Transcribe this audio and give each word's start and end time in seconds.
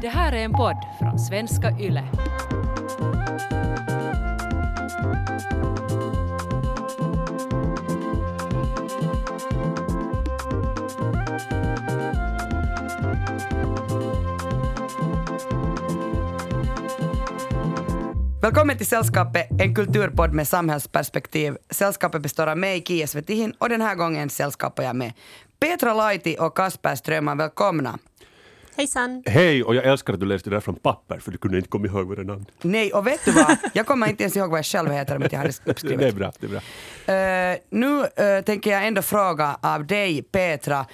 Det 0.00 0.08
här 0.08 0.32
är 0.32 0.44
en 0.44 0.52
podd 0.52 0.76
från 0.98 1.18
svenska 1.18 1.70
YLE. 1.70 2.04
Välkommen 18.42 18.76
till 18.76 18.86
Sällskapet, 18.86 19.48
en 19.60 19.74
kulturpodd 19.74 20.32
med 20.32 20.48
samhällsperspektiv. 20.48 21.56
Sällskapet 21.70 22.22
består 22.22 22.46
av 22.46 22.58
mig, 22.58 22.82
Kia 22.86 23.06
Svetihin, 23.06 23.52
och 23.58 23.68
den 23.68 23.80
här 23.80 23.94
gången 23.94 24.30
sällskapar 24.30 24.82
jag 24.82 24.96
med 24.96 25.12
Petra 25.60 25.94
Laiti 25.94 26.36
och 26.40 26.56
Kasper 26.56 26.94
Strömman. 26.94 27.38
Välkomna. 27.38 27.98
Hejsan! 28.76 29.22
Hej, 29.26 29.64
och 29.64 29.74
jag 29.74 29.84
älskar 29.84 30.12
att 30.14 30.20
du 30.20 30.26
läste 30.26 30.50
det 30.50 30.56
där 30.56 30.60
från 30.60 30.74
papper 30.74 31.18
för 31.18 31.30
du 31.32 31.38
kunde 31.38 31.56
inte 31.56 31.68
komma 31.68 31.86
ihåg 31.86 32.06
våra 32.06 32.22
namn. 32.22 32.46
Nej, 32.62 32.92
och 32.92 33.06
vet 33.06 33.24
du 33.24 33.32
vad? 33.32 33.56
Jag 33.72 33.86
kommer 33.86 34.08
inte 34.08 34.22
ens 34.22 34.36
ihåg 34.36 34.50
vad 34.50 34.58
jag 34.58 34.66
själv 34.66 34.90
heter 34.90 35.16
om 35.16 35.22
jag 35.30 35.38
hade 35.38 35.52
uppskrivet. 35.64 35.98
Det 36.00 36.08
är 36.08 36.12
bra, 36.12 36.32
det 36.40 36.46
är 36.46 36.50
bra. 36.50 37.52
Uh, 37.52 37.58
nu 37.70 38.00
uh, 38.00 38.44
tänker 38.44 38.70
jag 38.70 38.86
ändå 38.86 39.02
fråga 39.02 39.58
av 39.60 39.86
dig, 39.86 40.22
Petra, 40.22 40.86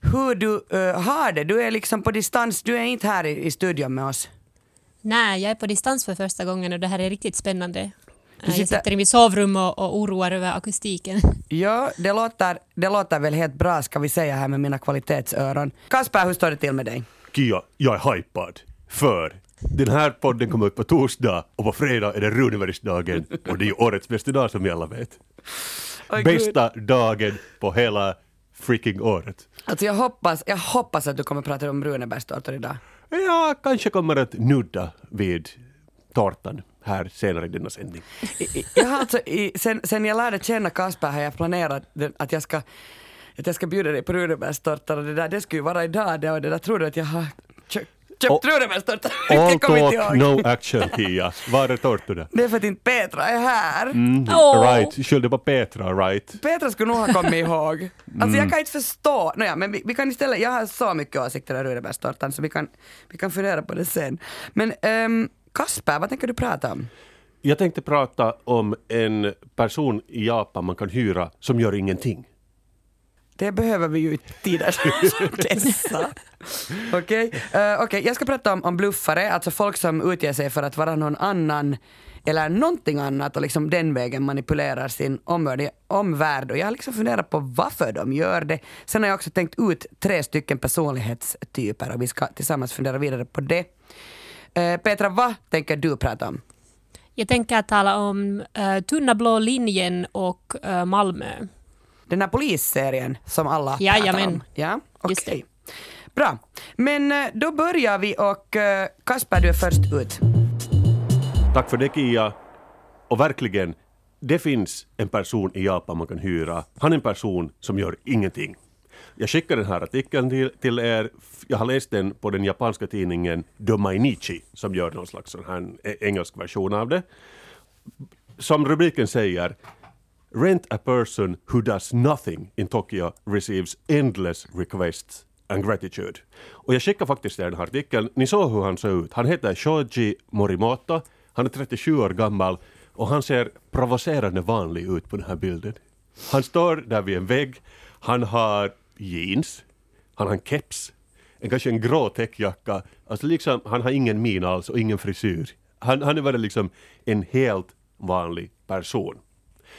hur 0.00 0.34
du 0.34 0.48
uh, 0.48 1.00
har 1.00 1.32
det. 1.32 1.44
Du 1.44 1.62
är 1.62 1.70
liksom 1.70 2.02
på 2.02 2.10
distans, 2.10 2.62
du 2.62 2.76
är 2.76 2.82
inte 2.84 3.06
här 3.06 3.24
i, 3.26 3.46
i 3.46 3.50
studion 3.50 3.94
med 3.94 4.04
oss. 4.04 4.28
Nej, 5.00 5.42
jag 5.42 5.50
är 5.50 5.54
på 5.54 5.66
distans 5.66 6.04
för 6.04 6.14
första 6.14 6.44
gången 6.44 6.72
och 6.72 6.80
det 6.80 6.86
här 6.86 6.98
är 6.98 7.10
riktigt 7.10 7.36
spännande. 7.36 7.90
Sitter- 8.40 8.58
Jag 8.58 8.68
sitter 8.68 8.92
i 8.92 8.96
mitt 8.96 9.08
sovrum 9.08 9.56
och, 9.56 9.78
och 9.78 9.98
oroar 9.98 10.30
över 10.30 10.52
akustiken. 10.56 11.20
Ja, 11.52 11.90
det 11.96 12.12
låter, 12.12 12.58
det 12.74 12.88
låter 12.88 13.18
väl 13.20 13.34
helt 13.34 13.54
bra 13.54 13.82
ska 13.82 13.98
vi 13.98 14.08
säga 14.08 14.36
här 14.36 14.48
med 14.48 14.60
mina 14.60 14.78
kvalitetsöron. 14.78 15.70
Kasper, 15.88 16.26
hur 16.26 16.34
står 16.34 16.50
det 16.50 16.56
till 16.56 16.72
med 16.72 16.86
dig? 16.86 17.02
Kia, 17.32 17.62
jag 17.76 17.94
är 17.94 18.14
hypad. 18.14 18.60
För 18.88 19.32
den 19.60 19.88
här 19.88 20.10
podden 20.10 20.50
kommer 20.50 20.66
ut 20.66 20.74
på 20.74 20.84
torsdag 20.84 21.44
och 21.56 21.64
på 21.64 21.72
fredag 21.72 22.14
är 22.14 22.20
det 22.20 22.30
Runebergsdagen 22.30 23.26
och 23.48 23.58
det 23.58 23.64
är 23.64 23.66
ju 23.66 23.72
årets 23.72 24.08
bästa 24.08 24.32
dag 24.32 24.50
som 24.50 24.62
vi 24.62 24.70
alla 24.70 24.86
vet. 24.86 25.18
Gud. 26.10 26.24
Bästa 26.24 26.68
dagen 26.68 27.38
på 27.60 27.72
hela 27.72 28.14
freaking 28.54 29.00
året. 29.00 29.48
Alltså 29.64 29.84
jag 29.84 29.94
hoppas, 29.94 30.42
jag 30.46 30.56
hoppas 30.56 31.06
att 31.06 31.16
du 31.16 31.22
kommer 31.22 31.42
prata 31.42 31.70
om 31.70 31.84
Runebergstårtor 31.84 32.54
idag. 32.54 32.76
Jag 33.10 33.62
kanske 33.62 33.90
kommer 33.90 34.16
att 34.16 34.32
nudda 34.32 34.90
vid 35.10 35.48
tårtan 36.14 36.62
här 36.84 37.10
senare 37.12 37.46
i 37.46 37.48
denna 37.48 37.70
sändning. 37.70 38.02
Jag 38.74 38.86
har 38.86 38.98
alltså, 38.98 39.18
i, 39.18 39.52
sen, 39.54 39.80
sen 39.84 40.04
jag 40.04 40.16
lärde 40.16 40.38
känna 40.38 40.70
Kasper 40.70 41.10
har 41.10 41.20
jag 41.20 41.36
planerat 41.36 41.82
att 42.16 42.32
jag 42.32 42.42
ska 42.42 42.62
att 43.38 43.46
jag 43.46 43.54
ska 43.54 43.66
bjuda 43.66 43.90
dig 43.92 44.02
på 44.02 44.12
Runebergstårtan 44.12 44.98
och 44.98 45.04
det 45.04 45.14
där, 45.14 45.28
det 45.28 45.40
skulle 45.40 45.58
ju 45.58 45.64
vara 45.64 45.84
idag 45.84 46.20
det 46.20 46.30
och 46.30 46.40
det 46.42 46.50
där 46.50 46.58
tror 46.58 46.78
du 46.78 46.86
att 46.86 46.96
jag 46.96 47.04
har 47.04 47.24
köpt, 47.68 47.86
köpt 48.22 48.44
Runebergstårtan? 48.44 49.10
All 49.30 49.58
talk, 49.60 49.92
ihåg. 49.92 50.16
no 50.16 50.46
action 50.48 50.82
Kia. 50.96 51.32
Var 51.52 51.68
är 51.68 51.76
tårtorna? 51.76 52.26
Det 52.32 52.44
är 52.44 52.48
för 52.48 52.56
att 52.56 52.64
inte 52.64 52.82
Petra 52.90 53.24
är 53.26 53.38
här. 53.38 53.86
Mm, 53.86 54.26
Åh. 54.30 54.62
Right, 54.62 55.06
skyllde 55.06 55.28
på 55.30 55.38
Petra, 55.38 55.92
right? 56.08 56.42
Petra 56.42 56.70
skulle 56.70 56.88
nog 56.88 56.96
ha 56.96 57.12
kommit 57.12 57.32
ihåg. 57.34 57.90
Alltså 58.20 58.26
Mm. 58.28 58.34
jag 58.34 58.50
kan 58.50 58.58
inte 58.58 58.70
förstå. 58.72 59.32
Nåja, 59.36 59.56
men 59.56 59.72
vi, 59.72 59.82
vi 59.84 59.94
kan 59.94 60.08
istället, 60.08 60.40
jag 60.40 60.50
har 60.50 60.66
så 60.66 60.94
mycket 60.94 61.20
åsikter 61.22 61.54
om 61.54 61.64
Runebergstårtan 61.64 62.32
så 62.32 62.42
vi 62.42 62.48
kan, 62.48 62.68
vi 63.10 63.18
kan 63.18 63.30
fundera 63.30 63.62
på 63.62 63.74
det 63.74 63.84
sen. 63.84 64.18
Men 64.52 64.72
ehm, 64.82 65.28
Kasper, 65.54 65.98
vad 65.98 66.08
tänker 66.08 66.26
du 66.26 66.34
prata 66.34 66.72
om? 66.72 66.88
Jag 67.42 67.58
tänkte 67.58 67.82
prata 67.82 68.34
om 68.44 68.74
en 68.88 69.34
person 69.56 70.00
i 70.08 70.26
Japan 70.26 70.64
man 70.64 70.76
kan 70.76 70.88
hyra 70.88 71.30
som 71.40 71.60
gör 71.60 71.74
ingenting. 71.74 72.24
Det 73.40 73.52
behöver 73.52 73.88
vi 73.88 74.00
ju 74.00 74.14
i 74.14 74.18
tider 74.42 74.70
som 74.70 75.28
dessa. 75.36 76.10
Okej, 76.92 77.30
eh, 77.52 77.82
okej, 77.82 78.06
jag 78.06 78.16
ska 78.16 78.24
prata 78.24 78.52
om, 78.52 78.64
om 78.64 78.76
bluffare, 78.76 79.32
alltså 79.32 79.50
folk 79.50 79.76
som 79.76 80.12
utger 80.12 80.32
sig 80.32 80.50
för 80.50 80.62
att 80.62 80.76
vara 80.76 80.96
någon 80.96 81.16
annan 81.16 81.76
eller 82.26 82.48
någonting 82.48 82.98
annat 82.98 83.36
och 83.36 83.42
liksom 83.42 83.70
den 83.70 83.94
vägen 83.94 84.22
manipulerar 84.22 84.88
sin 84.88 85.18
omvärld, 85.24 85.70
omvärld. 85.86 86.50
Och 86.50 86.58
jag 86.58 86.66
har 86.66 86.70
liksom 86.70 86.92
funderat 86.94 87.30
på 87.30 87.38
varför 87.38 87.92
de 87.92 88.12
gör 88.12 88.44
det. 88.44 88.58
Sen 88.84 89.02
har 89.02 89.08
jag 89.08 89.14
också 89.14 89.30
tänkt 89.30 89.54
ut 89.58 89.86
tre 89.98 90.22
stycken 90.22 90.58
personlighetstyper 90.58 91.94
och 91.94 92.02
vi 92.02 92.06
ska 92.06 92.26
tillsammans 92.26 92.72
fundera 92.72 92.98
vidare 92.98 93.24
på 93.24 93.40
det. 93.40 93.64
Eh, 94.54 94.76
Petra, 94.76 95.08
vad 95.08 95.34
tänker 95.50 95.76
du 95.76 95.96
prata 95.96 96.28
om? 96.28 96.40
Jag 97.14 97.28
tänker 97.28 97.62
tala 97.62 97.96
om 97.96 98.42
uh, 98.58 98.80
Tunna 98.80 99.14
blå 99.14 99.38
linjen 99.38 100.06
och 100.12 100.52
eh, 100.62 100.84
Malmö. 100.84 101.46
Den 102.10 102.20
här 102.20 102.28
polisserien 102.28 103.18
som 103.24 103.46
alla 103.46 103.70
pratar 103.70 103.84
Jajamän. 103.84 104.28
om. 104.28 104.42
Ja, 104.54 104.80
okej. 104.98 105.10
Just 105.10 105.26
det. 105.26 105.42
Bra. 106.14 106.38
Men 106.76 107.12
eh, 107.12 107.26
då 107.34 107.52
börjar 107.52 107.98
vi 107.98 108.14
och 108.18 108.56
eh, 108.56 108.88
Kasper, 109.04 109.40
du 109.40 109.48
är 109.48 109.52
först 109.52 109.92
ut. 109.92 110.20
Tack 111.54 111.70
för 111.70 111.76
det 111.76 111.94
Kia. 111.94 112.32
Och 113.08 113.20
verkligen, 113.20 113.74
det 114.20 114.38
finns 114.38 114.86
en 114.96 115.08
person 115.08 115.50
i 115.54 115.64
Japan 115.64 115.98
man 115.98 116.06
kan 116.06 116.18
hyra. 116.18 116.64
Han 116.78 116.92
är 116.92 116.96
en 116.96 117.02
person 117.02 117.52
som 117.60 117.78
gör 117.78 117.96
ingenting. 118.04 118.54
Jag 119.14 119.30
skickar 119.30 119.56
den 119.56 119.66
här 119.66 119.80
artikeln 119.80 120.30
till, 120.30 120.50
till 120.60 120.78
er. 120.78 121.10
Jag 121.46 121.58
har 121.58 121.66
läst 121.66 121.90
den 121.90 122.14
på 122.14 122.30
den 122.30 122.44
japanska 122.44 122.86
tidningen 122.86 123.44
Domainichi 123.56 124.42
som 124.52 124.74
gör 124.74 124.90
någon 124.90 125.06
slags 125.06 125.30
sån 125.30 125.44
här 125.46 125.96
engelsk 126.00 126.36
version 126.36 126.74
av 126.74 126.88
det. 126.88 127.02
Som 128.38 128.66
rubriken 128.66 129.06
säger 129.06 129.56
Rent 130.34 130.66
a 130.70 130.78
person 130.78 131.36
who 131.46 131.60
does 131.60 131.92
nothing 131.92 132.52
in 132.56 132.68
Tokyo 132.68 133.12
receives 133.24 133.76
endless 133.88 134.46
requests 134.54 135.24
and 135.48 135.64
gratitude. 135.64 136.20
Och 136.48 136.74
jag 136.74 136.82
skickade 136.82 137.06
faktiskt 137.06 137.36
den 137.36 137.54
här 137.54 137.62
artikeln. 137.62 138.08
Ni 138.14 138.26
såg 138.26 138.50
hur 138.50 138.62
han 138.62 138.76
såg 138.76 139.04
ut. 139.04 139.12
Han 139.12 139.26
heter 139.26 139.54
Shoji 139.54 140.14
Morimoto. 140.30 141.00
Han 141.32 141.46
är 141.46 141.50
37 141.50 141.98
år 141.98 142.10
gammal 142.10 142.58
och 142.92 143.08
han 143.08 143.22
ser 143.22 143.50
provocerande 143.70 144.40
vanlig 144.40 144.82
ut 144.82 145.08
på 145.08 145.16
den 145.16 145.26
här 145.26 145.36
bilden. 145.36 145.72
Han 146.32 146.42
står 146.42 146.76
där 146.76 147.02
vid 147.02 147.16
en 147.16 147.26
vägg. 147.26 147.62
Han 148.00 148.22
har 148.22 148.72
jeans. 148.96 149.64
Han 150.14 150.26
har 150.26 150.34
en 150.34 150.42
keps. 150.44 150.92
En, 151.38 151.50
kanske 151.50 151.70
en 151.70 151.80
grå 151.80 152.08
täckjacka. 152.08 152.82
Alltså 153.06 153.26
liksom, 153.26 153.60
han 153.64 153.82
har 153.82 153.90
ingen 153.90 154.22
min 154.22 154.44
alls 154.44 154.68
och 154.68 154.78
ingen 154.78 154.98
frisyr. 154.98 155.50
Han, 155.78 156.02
han 156.02 156.18
är 156.18 156.22
bara 156.22 156.36
liksom 156.36 156.70
en 157.04 157.22
helt 157.30 157.68
vanlig 157.96 158.50
person. 158.66 159.18